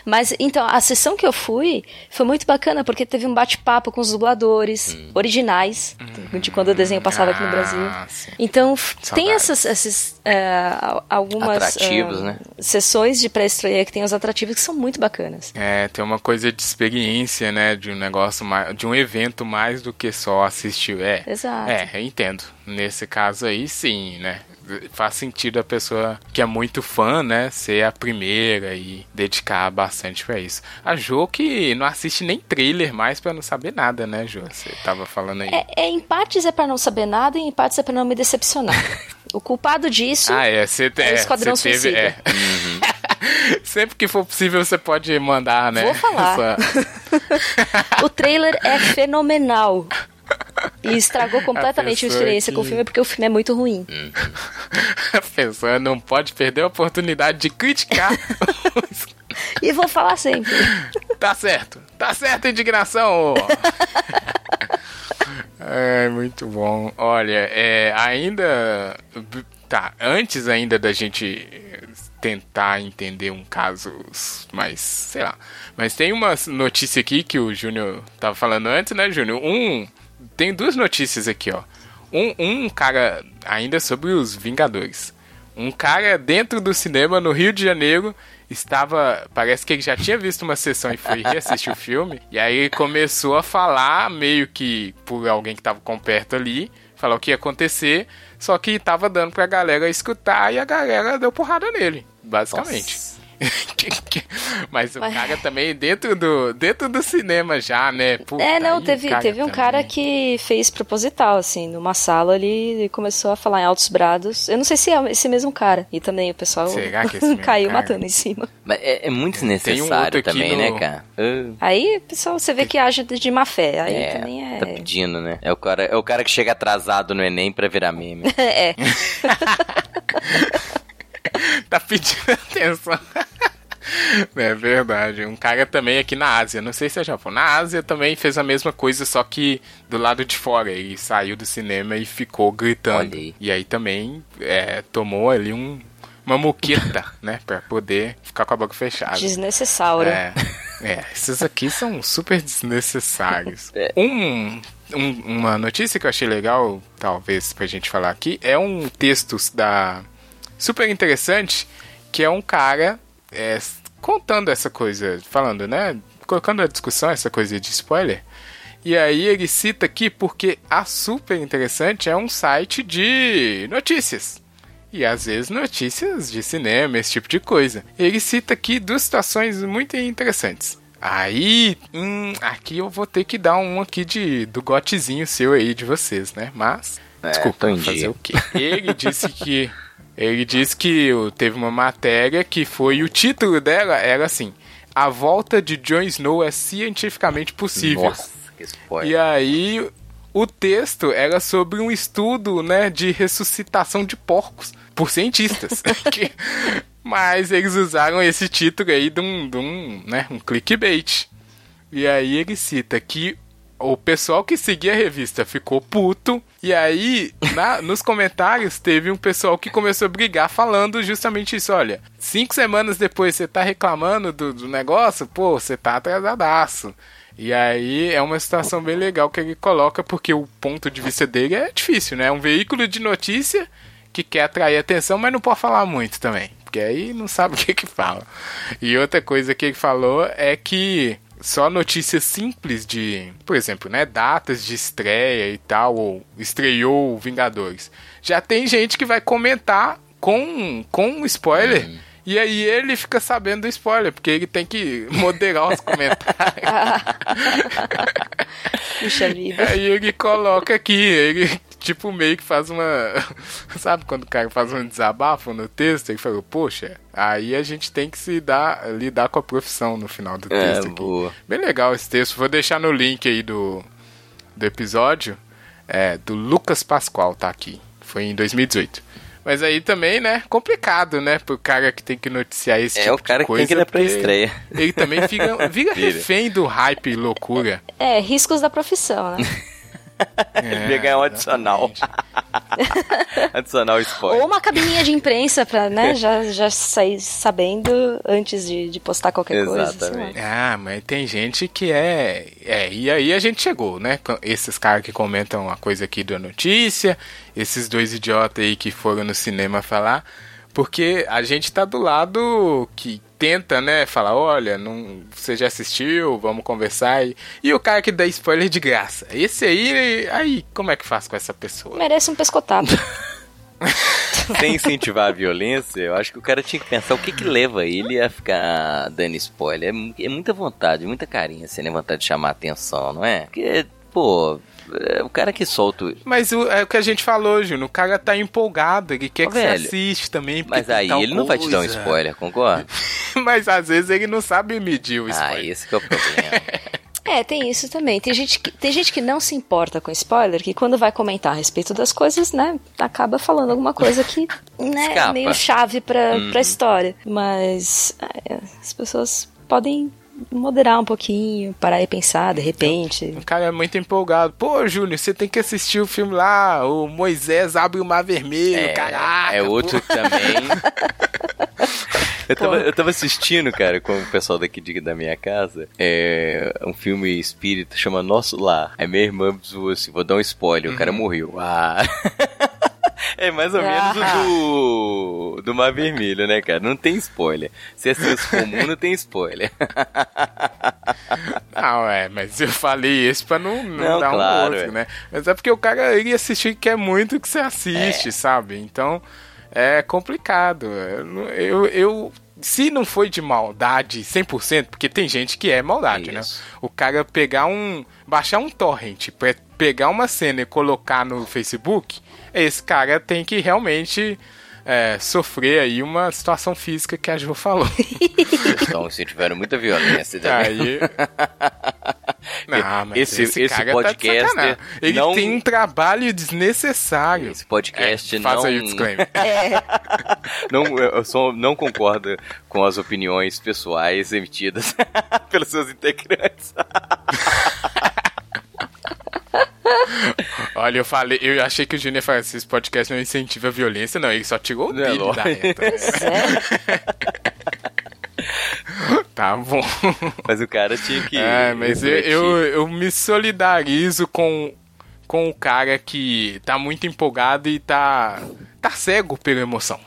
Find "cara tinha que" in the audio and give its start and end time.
326.41-326.87, 450.67-451.37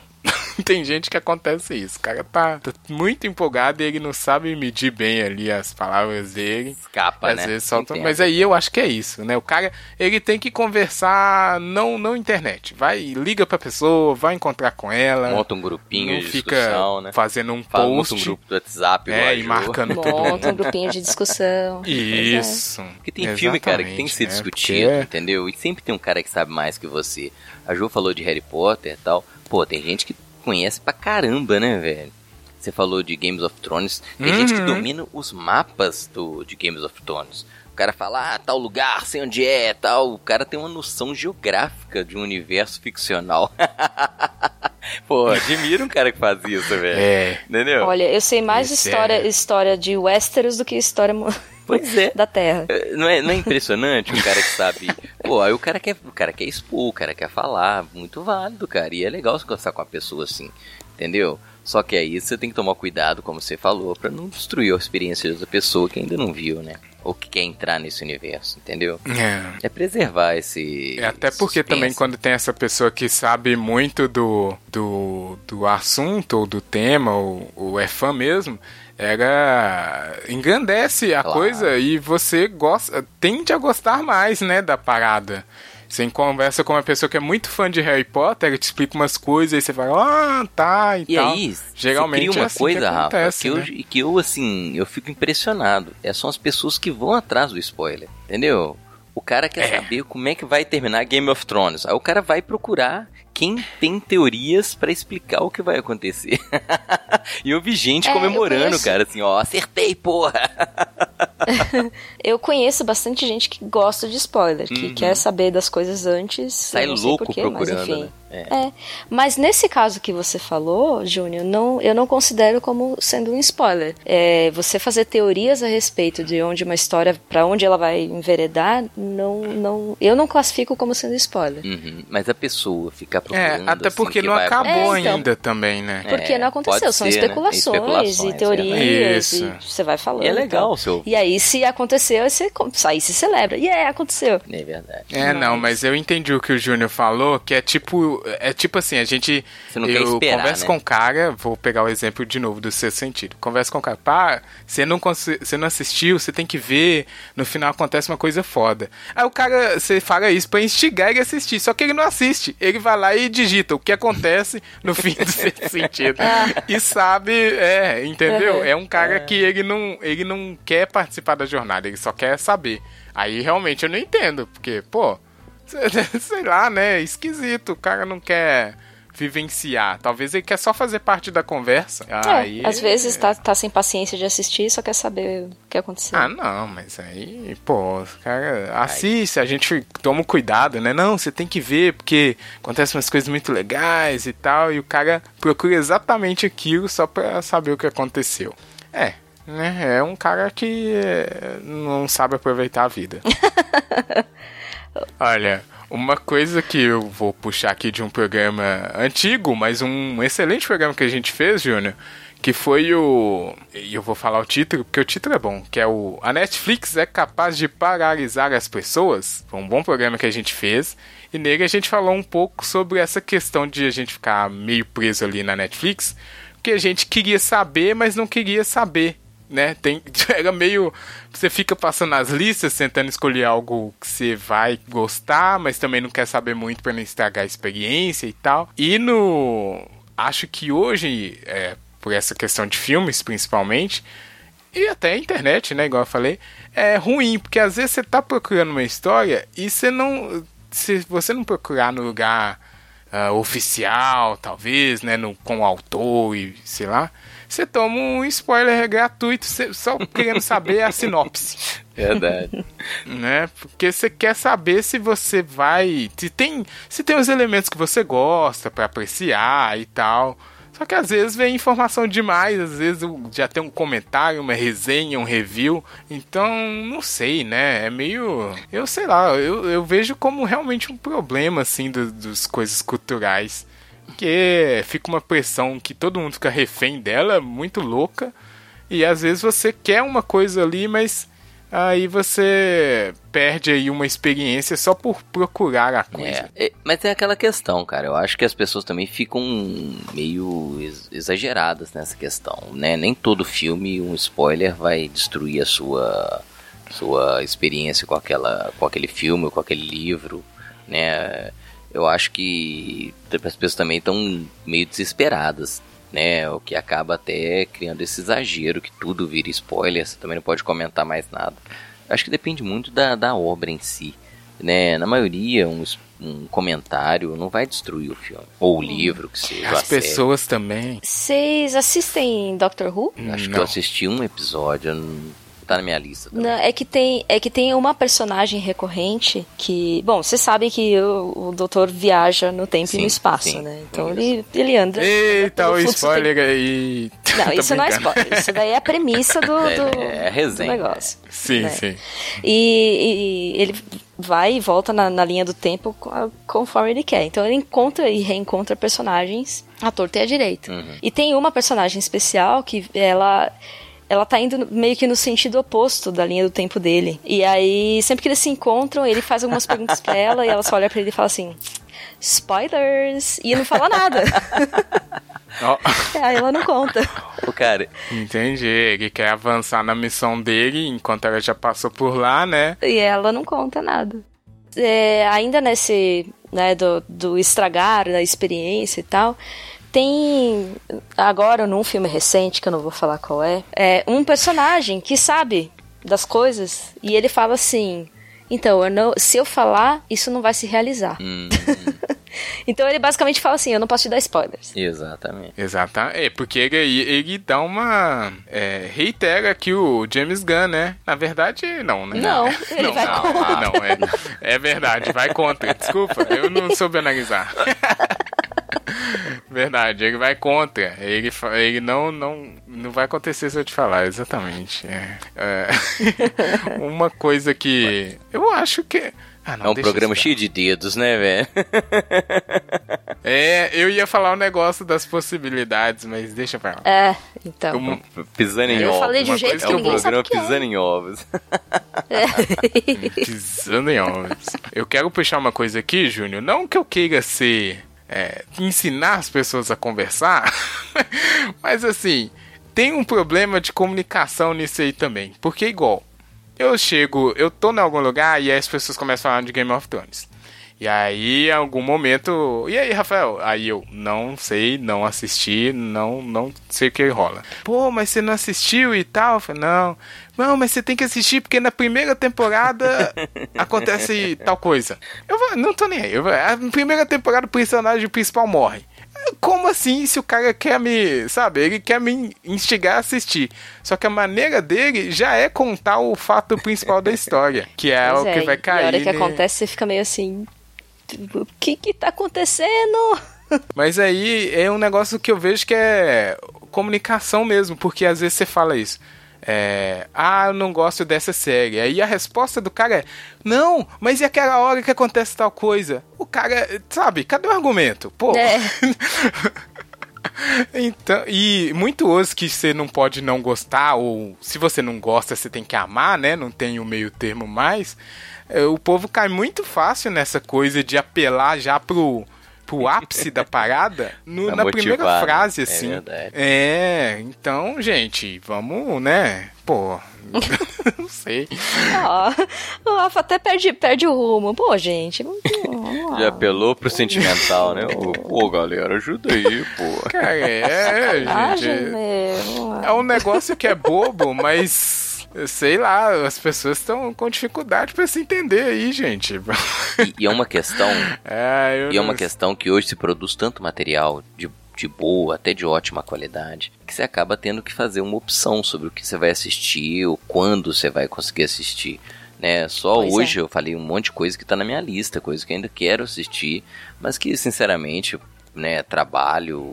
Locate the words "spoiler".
97.59-98.09, 114.17-114.67, 123.39-123.95, 131.13-131.63, 258.25-258.87, 304.15-304.75, 319.49-320.05, 345.79-346.37, 347.89-348.27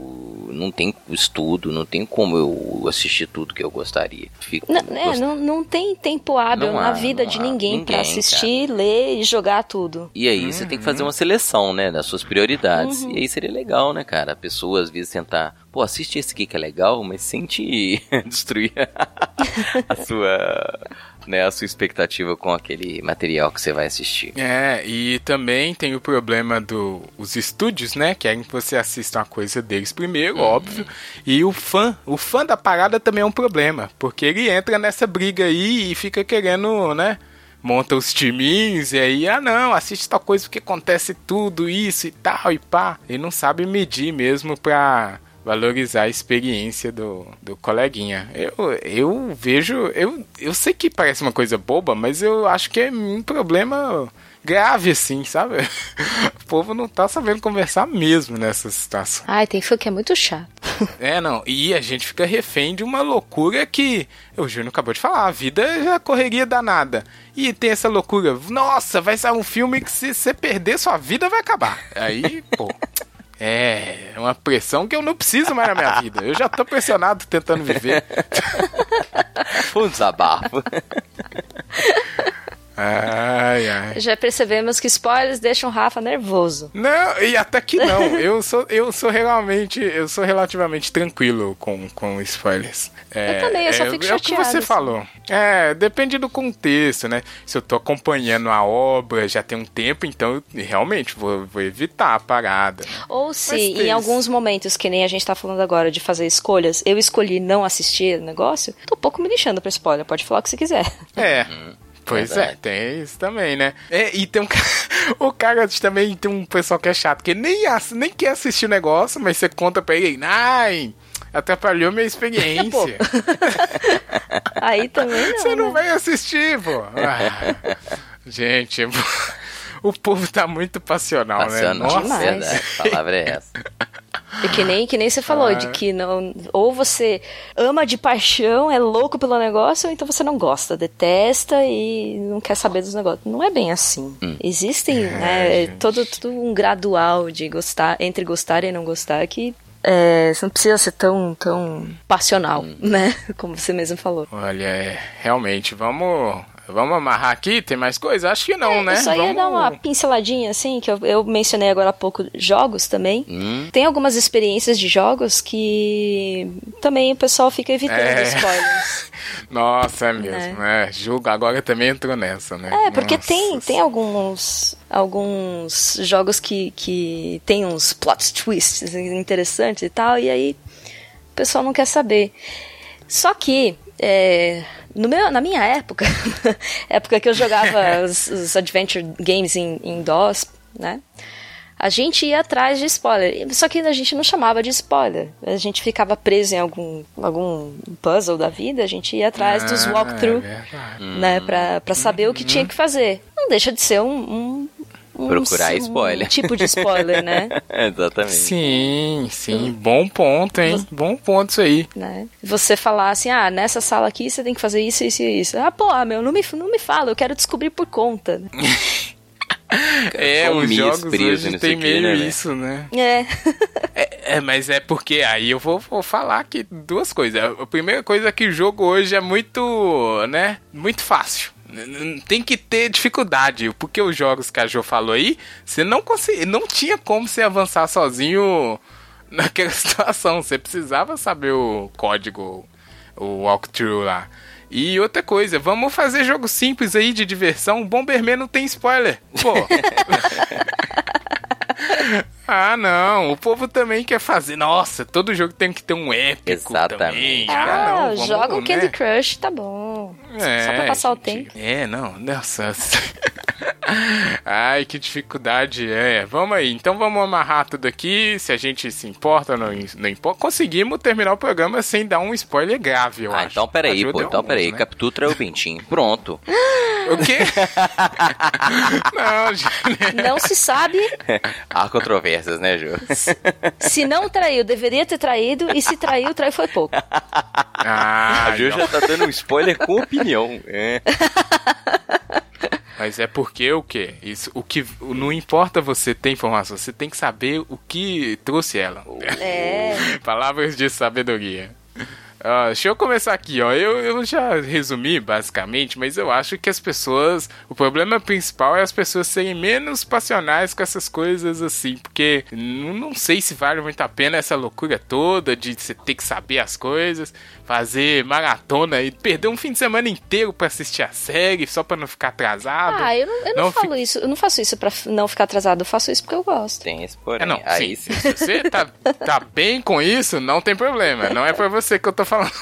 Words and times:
não 0.52 0.70
tem 0.70 0.94
estudo, 1.08 1.72
não 1.72 1.84
tem 1.84 2.04
como 2.06 2.36
eu 2.36 2.84
assistir 2.88 3.26
tudo 3.26 3.54
que 3.54 3.62
eu 3.64 3.70
gostaria. 3.70 4.28
Fico 4.40 4.70
Não, 4.72 4.82
né, 4.82 5.04
gost- 5.04 5.20
não, 5.20 5.34
não 5.36 5.64
tem 5.64 5.94
tempo 5.96 6.36
hábil 6.38 6.68
Não 6.68 6.74
na 6.80 6.88
há, 6.88 6.92
vida 6.92 7.26
de 7.26 7.38
ninguém, 7.40 7.84
pra 7.84 7.96
Ninguém, 7.98 8.00
assistir, 8.00 8.70
ler 8.70 9.18
e 9.18 9.24
jogar 9.24 9.64
tudo. 9.64 10.10
E 10.14 10.28
aí 10.28 10.52
você 10.52 10.66
tem 10.66 10.78
que 10.78 10.84
fazer 10.84 11.02
uma 11.02 11.12
seleção, 11.12 11.72
né, 11.72 11.90
das 11.90 12.06
suas 12.06 12.22
prioridades. 12.22 13.02
E 13.02 13.18
aí 13.18 13.28
seria 13.28 13.50
legal, 13.50 13.92
né, 13.92 14.04
cara? 14.04 14.32
A 14.32 14.36
pessoa 14.36 14.80
às 14.82 14.90
vezes 14.90 15.10
tentar, 15.12 15.54
pô, 15.70 15.82
assiste 15.82 16.18
esse 16.18 16.32
aqui 16.32 16.46
que 16.46 16.56
é 16.56 16.60
legal, 16.60 17.02
mas 17.02 17.22
sem 17.22 17.46
te 17.46 18.02
destruir 18.26 18.72
a 19.88 19.94
sua, 19.96 20.78
né, 21.26 21.44
a 21.44 21.50
sua 21.50 21.64
expectativa 21.64 22.36
com 22.36 22.52
aquele 22.52 23.00
material 23.02 23.50
que 23.50 23.60
você 23.60 23.72
vai 23.72 23.86
assistir. 23.86 24.32
É, 24.36 24.82
e 24.86 25.18
também 25.20 25.74
tem 25.74 25.94
o 25.94 26.00
problema 26.00 26.60
dos 26.60 27.36
estúdios, 27.36 27.94
né? 27.94 28.14
Querem 28.14 28.42
que 28.42 28.52
você 28.52 28.76
assista 28.76 29.18
uma 29.18 29.24
coisa 29.24 29.62
deles 29.62 29.92
primeiro, 29.92 30.38
óbvio. 30.38 30.86
E 31.26 31.44
o 31.44 31.52
fã, 31.52 31.96
o 32.04 32.16
fã 32.16 32.44
da 32.44 32.56
parada 32.56 32.98
também 33.00 33.22
é 33.22 33.26
um 33.26 33.32
problema, 33.32 33.90
porque 33.98 34.26
ele 34.26 34.48
entra 34.48 34.78
nessa 34.78 35.06
briga 35.06 35.44
aí 35.44 35.90
e 35.90 35.94
fica 35.94 36.24
querendo, 36.24 36.94
né? 36.94 37.18
Monta 37.62 37.94
os 37.94 38.12
timinhos 38.12 38.92
e 38.92 38.98
aí, 38.98 39.28
ah 39.28 39.40
não, 39.40 39.72
assiste 39.72 40.08
tal 40.08 40.18
coisa 40.18 40.44
porque 40.44 40.58
acontece 40.58 41.14
tudo 41.14 41.70
isso 41.70 42.08
e 42.08 42.10
tal 42.10 42.50
e 42.50 42.58
pá. 42.58 42.98
Ele 43.08 43.22
não 43.22 43.30
sabe 43.30 43.64
medir 43.64 44.12
mesmo 44.12 44.58
pra 44.58 45.20
valorizar 45.44 46.02
a 46.02 46.08
experiência 46.08 46.92
do, 46.92 47.26
do 47.40 47.56
coleguinha. 47.56 48.30
Eu, 48.34 48.72
eu 48.82 49.34
vejo, 49.34 49.88
eu, 49.88 50.24
eu 50.38 50.54
sei 50.54 50.72
que 50.72 50.88
parece 50.88 51.22
uma 51.22 51.32
coisa 51.32 51.58
boba, 51.58 51.94
mas 51.94 52.22
eu 52.22 52.46
acho 52.46 52.70
que 52.70 52.80
é 52.80 52.90
um 52.90 53.22
problema 53.22 54.08
grave 54.44 54.90
assim, 54.90 55.24
sabe? 55.24 55.56
O 56.42 56.44
povo 56.52 56.74
não 56.74 56.86
tá 56.86 57.08
sabendo 57.08 57.40
conversar 57.40 57.86
mesmo 57.86 58.36
nessa 58.36 58.70
situação. 58.70 59.24
Ai, 59.26 59.46
tem 59.46 59.62
fã 59.62 59.74
que 59.78 59.88
é 59.88 59.90
muito 59.90 60.14
chato. 60.14 60.48
É, 61.00 61.20
não. 61.20 61.42
E 61.46 61.72
a 61.72 61.80
gente 61.80 62.06
fica 62.06 62.26
refém 62.26 62.74
de 62.74 62.82
uma 62.82 63.00
loucura 63.00 63.64
que 63.64 64.06
o 64.36 64.48
Júnior 64.48 64.68
acabou 64.68 64.92
de 64.92 65.00
falar. 65.00 65.26
A 65.26 65.30
vida 65.30 65.62
é 65.62 65.94
a 65.94 66.00
correria 66.00 66.44
danada. 66.44 67.04
E 67.36 67.52
tem 67.52 67.70
essa 67.70 67.88
loucura. 67.88 68.38
Nossa, 68.50 69.00
vai 69.00 69.16
sair 69.16 69.32
um 69.32 69.42
filme 69.42 69.80
que 69.80 69.90
se 69.90 70.12
você 70.12 70.34
perder, 70.34 70.78
sua 70.78 70.96
vida 70.96 71.28
vai 71.28 71.40
acabar. 71.40 71.78
Aí, 71.94 72.42
pô. 72.56 72.68
É, 73.44 74.12
uma 74.16 74.36
pressão 74.36 74.86
que 74.86 74.94
eu 74.94 75.02
não 75.02 75.16
preciso 75.16 75.52
mais 75.52 75.66
na 75.66 75.74
minha 75.74 76.00
vida. 76.00 76.22
Eu 76.22 76.32
já 76.32 76.48
tô 76.48 76.64
pressionado 76.64 77.26
tentando 77.26 77.64
viver. 77.64 78.04
Foi 79.72 79.82
um 79.82 79.88
desabafo. 79.88 80.62
Ai, 82.76 83.68
ai. 83.68 84.00
Já 84.00 84.16
percebemos 84.16 84.80
que 84.80 84.86
spoilers 84.86 85.38
deixam 85.38 85.68
o 85.68 85.72
Rafa 85.72 86.00
nervoso. 86.00 86.70
Não, 86.74 87.18
e 87.22 87.36
até 87.36 87.60
que 87.60 87.76
não. 87.76 88.02
Eu 88.22 88.42
sou, 88.42 88.64
eu 88.68 88.90
sou 88.92 89.10
realmente, 89.10 89.80
eu 89.80 90.06
sou 90.08 90.24
relativamente 90.24 90.92
tranquilo 90.92 91.56
com, 91.58 91.88
com 91.90 92.20
spoilers. 92.22 92.90
É, 93.10 93.36
Eu 93.36 93.40
também, 93.46 93.66
eu 93.66 93.72
só 93.72 93.84
é, 93.84 93.90
fico 93.90 94.04
É 94.04 94.14
o 94.14 94.20
que 94.20 94.34
você 94.34 94.58
assim. 94.58 94.60
falou. 94.66 95.06
É, 95.28 95.74
depende 95.74 96.18
do 96.18 96.28
contexto, 96.28 97.08
né? 97.08 97.22
Se 97.44 97.58
eu 97.58 97.62
tô 97.62 97.76
acompanhando 97.76 98.48
a 98.48 98.62
obra 98.64 99.26
já 99.28 99.42
tem 99.42 99.58
um 99.58 99.64
tempo, 99.64 100.06
então 100.06 100.34
eu 100.34 100.44
realmente 100.62 101.14
vou, 101.16 101.46
vou 101.46 101.62
evitar 101.62 102.14
a 102.14 102.20
parada. 102.20 102.84
né? 102.84 102.90
Ou 103.08 103.34
se, 103.34 103.50
Mas 103.50 103.60
em 103.86 103.90
alguns 103.90 104.28
momentos, 104.28 104.76
que 104.76 104.88
nem 104.88 105.04
a 105.04 105.08
gente 105.08 105.24
tá 105.26 105.34
falando 105.34 105.60
agora 105.60 105.90
de 105.90 106.00
fazer 106.00 106.26
escolhas, 106.26 106.82
eu 106.86 106.96
escolhi 106.98 107.40
não 107.40 107.64
assistir 107.64 108.18
o 108.20 108.24
negócio, 108.24 108.74
tô 108.86 108.94
um 108.94 108.98
pouco 109.00 109.20
me 109.20 109.28
lixando 109.28 109.60
pra 109.60 109.68
spoiler, 109.68 110.04
pode 110.04 110.24
falar 110.24 110.40
o 110.40 110.42
que 110.42 110.50
você 110.50 110.56
quiser. 110.56 110.86
É. 111.16 111.46
Pois 112.12 112.28
verdade. 112.30 112.52
é, 112.52 112.56
tem 112.60 113.02
isso 113.02 113.18
também, 113.18 113.56
né? 113.56 113.72
É, 113.90 114.14
e 114.16 114.26
tem 114.26 114.42
um 114.42 114.46
cara, 114.46 114.64
o 115.18 115.32
cara 115.32 115.68
também 115.68 116.14
tem 116.16 116.30
um 116.30 116.44
pessoal 116.46 116.78
que 116.80 116.88
é 116.88 116.94
chato, 116.94 117.22
que 117.22 117.34
nem, 117.34 117.66
ass- 117.66 117.92
nem 117.92 118.10
quer 118.10 118.30
assistir 118.30 118.66
o 118.66 118.68
negócio, 118.68 119.20
mas 119.20 119.36
você 119.36 119.48
conta 119.48 119.80
pra 119.82 119.94
ele, 119.96 120.18
ai, 120.22 120.94
atrapalhou 121.32 121.90
minha 121.92 122.04
experiência. 122.06 122.96
Aí 124.60 124.88
também 124.88 125.30
não, 125.32 125.38
Você 125.38 125.54
não 125.56 125.66
né? 125.68 125.72
vai 125.72 125.88
assistir, 125.90 126.60
pô. 126.60 126.82
Ah, 126.94 127.54
gente, 128.26 128.82
o 129.82 129.92
povo 129.92 130.30
tá 130.30 130.46
muito 130.46 130.80
passional, 130.80 131.40
né? 131.40 131.44
Passional, 131.46 131.74
Nossa. 131.88 132.02
demais. 132.02 132.22
verdade. 132.24 132.62
A 132.78 132.82
palavra 132.84 133.16
é 133.16 133.28
essa. 133.30 133.50
E 134.44 134.48
que 134.48 134.64
nem, 134.64 134.86
que 134.86 134.98
nem 134.98 135.08
você 135.08 135.22
falou, 135.22 135.46
Ah. 135.48 135.54
de 135.54 135.68
que 135.68 135.92
não, 135.92 136.34
ou 136.52 136.72
você 136.72 137.20
ama 137.56 137.86
de 137.86 137.96
paixão, 137.96 138.70
é 138.70 138.78
louco 138.78 139.18
pelo 139.18 139.38
negócio, 139.38 139.88
ou 139.88 139.92
então 139.92 140.06
você 140.06 140.24
não 140.24 140.36
gosta, 140.38 140.76
detesta 140.76 141.62
e 141.64 142.18
não 142.18 142.40
quer 142.40 142.54
saber 142.54 142.80
dos 142.82 142.94
negócios. 142.94 143.24
Não 143.24 143.42
é 143.42 143.50
bem 143.50 143.70
assim. 143.70 144.16
Existem 144.42 145.00
né, 145.00 145.66
gente. 145.66 145.76
todo, 145.78 146.04
todo 146.06 146.28
um 146.30 146.52
gradual 146.52 147.30
de 147.30 147.48
gostar, 147.48 147.96
entre 148.00 148.24
gostar 148.24 148.64
e 148.64 148.72
não 148.72 148.84
gostar, 148.84 149.26
que 149.26 149.54
é, 149.84 150.32
você 150.32 150.44
não 150.46 150.50
precisa 150.50 150.78
ser 150.78 150.92
tão, 150.92 151.34
tão 151.38 151.88
passional, 152.06 152.64
né? 152.80 153.14
Como 153.36 153.56
você 153.56 153.72
mesmo 153.72 153.96
falou. 153.96 154.28
Olha, 154.30 154.64
é, 154.64 154.98
realmente, 155.20 155.74
vamos, 155.74 156.40
vamos 156.72 156.96
amarrar 156.96 157.30
aqui? 157.30 157.62
Tem 157.62 157.76
mais 157.76 157.98
coisa? 157.98 158.30
Acho 158.30 158.46
que 158.46 158.56
não, 158.56 158.82
né? 158.82 158.94
Eu 158.94 158.96
só 158.96 159.10
ia 159.12 159.16
vamos... 159.18 159.36
dar 159.36 159.48
uma 159.48 159.70
pinceladinha, 159.70 160.50
assim, 160.50 160.80
que 160.80 160.90
eu, 160.90 160.98
eu 161.02 161.24
mencionei 161.24 161.70
agora 161.70 161.90
há 161.90 161.92
pouco 161.92 162.26
jogos 162.34 162.86
também. 162.86 163.24
Hum. 163.28 163.68
Tem 163.70 163.84
algumas 163.84 164.16
experiências 164.16 164.78
de 164.78 164.88
jogos 164.88 165.40
que 165.40 166.50
também 166.80 167.12
o 167.12 167.16
pessoal 167.16 167.50
fica 167.50 167.72
evitando 167.72 167.98
É. 167.98 168.22
spoilers. 168.22 169.10
Nossa, 169.50 170.06
é 170.06 170.12
mesmo, 170.12 170.62
é. 170.62 170.90
Jogo 170.92 171.28
agora 171.28 171.60
também 171.62 171.88
entrou 171.90 172.16
nessa, 172.16 172.56
né? 172.56 172.70
É, 172.86 172.90
porque 172.90 173.16
Nossa. 173.16 173.28
tem, 173.28 173.60
tem 173.60 173.80
alguns, 173.80 174.74
alguns 174.88 175.98
jogos 176.00 176.40
que, 176.40 176.72
que 176.74 177.40
tem 177.44 177.64
uns 177.64 177.92
plot 177.92 178.32
twists 178.34 178.94
interessantes 178.94 179.82
e 179.82 179.88
tal, 179.88 180.18
e 180.18 180.30
aí 180.30 180.56
o 181.30 181.34
pessoal 181.34 181.62
não 181.62 181.72
quer 181.72 181.86
saber. 181.86 182.32
Só 183.06 183.34
que, 183.34 183.76
é, 183.98 184.64
no 184.94 185.08
meu, 185.08 185.30
na 185.30 185.40
minha 185.40 185.62
época, 185.64 186.04
época 186.88 187.20
que 187.20 187.28
eu 187.28 187.34
jogava 187.34 188.02
os, 188.04 188.26
os 188.28 188.56
adventure 188.56 189.04
games 189.18 189.56
em, 189.56 189.80
em 189.82 190.02
DOS, 190.02 190.46
né? 190.78 191.00
A 191.78 191.88
gente 191.88 192.24
ia 192.26 192.38
atrás 192.38 192.78
de 192.78 192.84
spoiler. 192.84 193.52
Só 193.52 193.68
que 193.68 193.80
a 193.80 193.92
gente 193.92 194.14
não 194.14 194.22
chamava 194.22 194.62
de 194.62 194.68
spoiler. 194.70 195.30
A 195.44 195.56
gente 195.56 195.82
ficava 195.82 196.16
preso 196.16 196.54
em 196.54 196.58
algum, 196.60 197.02
algum 197.20 197.72
puzzle 198.00 198.38
da 198.38 198.48
vida, 198.48 198.84
a 198.84 198.86
gente 198.86 199.16
ia 199.16 199.26
atrás 199.26 199.64
dos 199.64 199.84
Ah, 199.88 199.92
walkthrough 199.92 200.36
é 200.36 200.40
verdade. 200.40 201.04
né, 201.18 201.40
pra, 201.40 201.80
pra 201.80 201.94
saber 201.96 202.28
o 202.28 202.34
que 202.34 202.44
tinha 202.44 202.64
que 202.64 202.72
fazer. 202.74 203.20
Não 203.36 203.48
deixa 203.48 203.72
de 203.72 203.80
ser 203.80 204.00
um, 204.00 204.12
um, 204.12 204.68
um- 205.14 205.28
Procurar 205.28 205.72
um 205.72 205.76
spoiler. 205.76 206.28
tipo 206.28 206.56
de 206.56 206.64
spoiler, 206.64 207.22
né? 207.22 207.48
Exatamente. 207.70 208.34
Sim, 208.34 209.28
sim, 209.30 209.72
bom 209.72 210.08
ponto, 210.08 210.60
hein? 210.60 210.86
Bom 210.90 211.16
ponto 211.16 211.50
isso 211.50 211.60
aí. 211.60 211.88
né? 211.94 212.26
Você 212.42 212.76
falar 212.76 213.10
assim, 213.10 213.30
ah, 213.30 213.50
nessa 213.50 213.80
sala 213.80 214.08
aqui 214.08 214.30
você 214.30 214.42
tem 214.42 214.54
que 214.54 214.60
fazer 214.60 214.80
isso, 214.80 215.04
isso 215.04 215.22
e 215.22 215.40
isso. 215.40 215.58
Ah, 215.58 215.70
porra, 215.70 216.04
meu, 216.04 216.22
não 216.22 216.32
me, 216.32 216.42
não 216.54 216.70
me 216.70 216.78
fala, 216.78 217.10
eu 217.10 217.16
quero 217.16 217.34
descobrir 217.34 217.70
por 217.70 217.86
conta. 217.86 218.40
É, 220.12 220.48
só 220.48 220.52
um 220.52 220.58
os 220.58 220.74
jogos 220.74 221.00
preso 221.00 221.48
hoje 221.48 221.58
tem 221.58 221.76
meio 221.76 222.02
né, 222.02 222.12
velho? 222.14 222.28
isso, 222.28 222.54
né? 222.54 222.86
É. 222.94 223.24
É, 223.94 224.36
é, 224.36 224.40
mas 224.40 224.68
é 224.70 224.80
porque 224.80 225.22
aí 225.22 225.50
eu 225.50 225.58
vou, 225.58 225.78
vou 225.78 226.02
falar 226.02 226.40
aqui 226.40 226.66
duas 226.70 227.12
coisas. 227.12 227.42
A 227.42 227.66
primeira 227.66 228.02
coisa 228.02 228.28
é 228.28 228.32
que 228.32 228.46
o 228.48 228.52
jogo 228.52 228.84
hoje 228.84 229.14
é 229.14 229.20
muito, 229.20 230.26
né, 230.28 230.58
muito 230.72 231.02
fácil. 231.02 231.51
Tem 232.26 232.42
que 232.42 232.56
ter 232.56 232.88
dificuldade, 232.88 233.70
porque 233.78 234.00
os 234.00 234.16
jogos 234.16 234.50
que 234.50 234.60
a 234.60 234.66
Jo 234.66 234.82
falou 234.82 235.14
aí, 235.14 235.38
você 235.64 235.84
não 235.84 236.02
conseguia, 236.02 236.46
não 236.46 236.66
tinha 236.66 236.98
como 236.98 237.26
você 237.26 237.42
avançar 237.42 237.86
sozinho 237.86 238.78
naquela 239.30 239.70
situação. 239.70 240.42
Você 240.42 240.58
precisava 240.58 241.16
saber 241.16 241.52
o 241.52 241.90
código, 241.96 242.68
o 243.16 243.42
walkthrough 243.42 244.04
lá. 244.04 244.28
E 244.70 244.98
outra 244.98 245.22
coisa, 245.22 245.58
vamos 245.58 245.94
fazer 245.94 246.24
jogo 246.24 246.48
simples 246.48 246.96
aí 246.96 247.12
de 247.12 247.26
diversão. 247.26 247.86
Bomberman 247.86 248.36
não 248.36 248.48
tem 248.48 248.64
spoiler. 248.64 249.20
Pô. 249.42 249.52
Ah, 252.46 252.76
não. 252.76 253.30
O 253.32 253.36
povo 253.36 253.66
também 253.68 254.02
quer 254.04 254.18
fazer. 254.18 254.56
Nossa, 254.56 255.04
todo 255.04 255.34
jogo 255.34 255.52
tem 255.54 255.72
que 255.72 255.82
ter 255.82 255.94
um 255.94 256.12
épico 256.12 256.50
Exatamente. 256.50 256.98
também. 256.98 257.46
Ah, 257.48 257.62
Ah, 257.62 257.90
não. 257.90 257.96
vamos, 258.16 258.26
joga 258.26 258.54
um 258.54 258.60
né? 258.60 258.66
Candy 258.66 258.88
Crush, 258.90 259.36
tá 259.36 259.50
bom. 259.50 260.14
É, 260.38 260.66
Só 260.66 260.72
pra 260.74 260.86
passar 260.86 261.12
o 261.12 261.14
gente. 261.14 261.24
tempo. 261.24 261.50
É, 261.54 261.86
não. 261.86 262.18
Nossa. 262.18 262.72
Ai, 264.44 264.84
que 264.84 264.98
dificuldade. 264.98 265.90
É, 265.90 266.24
vamos 266.24 266.56
aí. 266.56 266.72
Então 266.72 266.96
vamos 266.98 267.22
amarrar 267.22 267.66
tudo 267.68 267.86
aqui. 267.86 268.36
Se 268.38 268.52
a 268.52 268.56
gente 268.56 268.90
se 268.92 269.06
importa, 269.08 269.56
não, 269.56 269.68
não 269.96 270.08
importa. 270.08 270.40
Conseguimos 270.40 270.98
terminar 271.00 271.32
o 271.32 271.36
programa 271.36 271.82
sem 271.82 272.06
dar 272.06 272.18
um 272.20 272.32
spoiler 272.34 272.78
grave, 272.80 273.24
eu 273.24 273.32
Ah, 273.34 273.38
acho. 273.40 273.48
então 273.52 273.66
peraí, 273.68 273.98
Ajuda 274.02 274.12
pô. 274.12 274.22
Então 274.22 274.38
alguns, 274.38 274.48
peraí. 274.48 274.72
né? 274.72 274.78
Captura 274.78 275.28
o 275.30 275.34
pintinho. 275.36 275.82
Pronto. 275.84 276.40
O 277.10 277.16
quê? 277.18 277.38
não, 279.14 279.54
gente. 279.54 280.14
Não 280.22 280.38
se 280.38 280.54
sabe 280.54 280.98
Há 281.68 281.88
controvérsias, 281.88 282.60
né, 282.60 282.78
Ju? 282.78 282.86
se 283.80 284.04
não 284.04 284.28
traiu, 284.28 284.62
deveria 284.64 285.04
ter 285.04 285.18
traído, 285.18 285.68
e 285.74 285.82
se 285.82 285.96
traiu, 285.96 286.32
traiu 286.34 286.52
foi 286.52 286.68
pouco. 286.68 286.94
Ah, 287.74 288.46
A 288.46 288.56
Ju 288.56 288.68
não. 288.70 288.78
já 288.78 288.86
tá 288.88 289.00
dando 289.00 289.24
um 289.24 289.28
spoiler 289.30 289.76
com 289.76 290.00
opinião. 290.00 290.60
É. 290.66 291.00
Mas 293.02 293.18
é 293.18 293.26
porque 293.26 293.72
o 293.72 293.82
quê? 293.82 294.14
Isso, 294.22 294.48
o 294.54 294.62
que 294.62 294.86
não 295.00 295.32
importa 295.32 295.80
você 295.80 296.14
ter 296.14 296.30
informação, 296.30 296.76
você 296.76 296.92
tem 296.92 297.10
que 297.10 297.16
saber 297.16 297.58
o 297.68 297.76
que 297.76 298.38
trouxe 298.44 298.78
ela. 298.78 299.04
É. 299.40 299.96
Palavras 300.22 300.76
de 300.76 300.88
sabedoria. 300.88 301.74
Ah, 302.44 302.66
deixa 302.66 302.88
eu 302.88 302.96
começar 302.96 303.32
aqui, 303.32 303.62
ó. 303.62 303.72
Eu, 303.72 303.98
eu 303.98 304.24
já 304.24 304.60
resumi 304.60 305.20
basicamente, 305.20 305.98
mas 305.98 306.16
eu 306.18 306.30
acho 306.30 306.58
que 306.58 306.68
as 306.68 306.80
pessoas. 306.80 307.48
O 307.68 307.74
problema 307.74 308.18
principal 308.20 308.76
é 308.76 308.82
as 308.82 308.90
pessoas 308.92 309.26
serem 309.28 309.54
menos 309.54 310.02
passionais 310.04 310.74
com 310.74 310.82
essas 310.82 311.08
coisas 311.08 311.62
assim, 311.62 311.96
porque 311.98 312.44
não, 312.52 313.14
sei 313.14 313.40
se 313.40 313.54
vale 313.54 313.80
muito 313.80 314.00
a 314.00 314.08
pena 314.08 314.36
essa 314.38 314.56
loucura 314.56 314.98
toda 314.98 315.54
de 315.54 315.74
você 315.78 315.94
ter 315.94 316.14
que 316.14 316.24
saber 316.24 316.58
as 316.58 316.76
coisas, 316.76 317.32
fazer 317.64 318.24
maratona 318.24 319.00
e 319.02 319.10
perder 319.12 319.48
um 319.48 319.56
fim 319.56 319.72
de 319.72 319.78
semana 319.78 320.08
inteiro 320.08 320.52
pra 320.52 320.66
assistir 320.66 321.02
a 321.02 321.12
série 321.12 321.66
só 321.66 321.82
pra 321.84 321.96
não 321.96 322.06
ficar 322.08 322.28
atrasado. 322.28 322.96
Ah, 323.00 323.16
eu 323.16 323.26
não, 323.26 323.46
eu 323.46 323.54
não, 323.54 323.64
Não 323.64 323.72
falo 323.72 323.86
fica- 323.90 323.98
isso, 324.00 324.18
eu 324.18 324.26
não 324.28 324.36
faço 324.36 324.60
isso 324.60 324.76
pra 324.76 324.90
f- 324.90 325.08
não 325.08 325.28
ficar 325.28 325.44
atrasado, 325.44 325.82
eu 325.82 325.86
faço 325.86 326.10
isso 326.10 326.22
porque 326.22 326.34
eu 326.34 326.42
gosto. 326.42 326.82
Tem 326.82 327.04
esse 327.04 327.16
porém. 327.18 327.42
É, 327.42 327.46
não, 327.46 327.60
Aí 327.64 327.94
sim. 327.96 328.12
sim. 328.12 328.20
Se 328.20 328.36
você 328.36 328.62
tá, 328.68 328.86
tá 328.86 329.40
bem 329.54 329.80
com 329.80 330.02
isso, 330.02 330.40
não 330.40 330.60
tem 330.60 330.74
problema. 330.74 331.30
Não 331.30 331.46
é 331.46 331.52
pra 331.52 331.68
você 331.68 331.98
que 331.98 332.08
eu 332.08 332.12
tô 332.12 332.24
falando. 332.32 332.52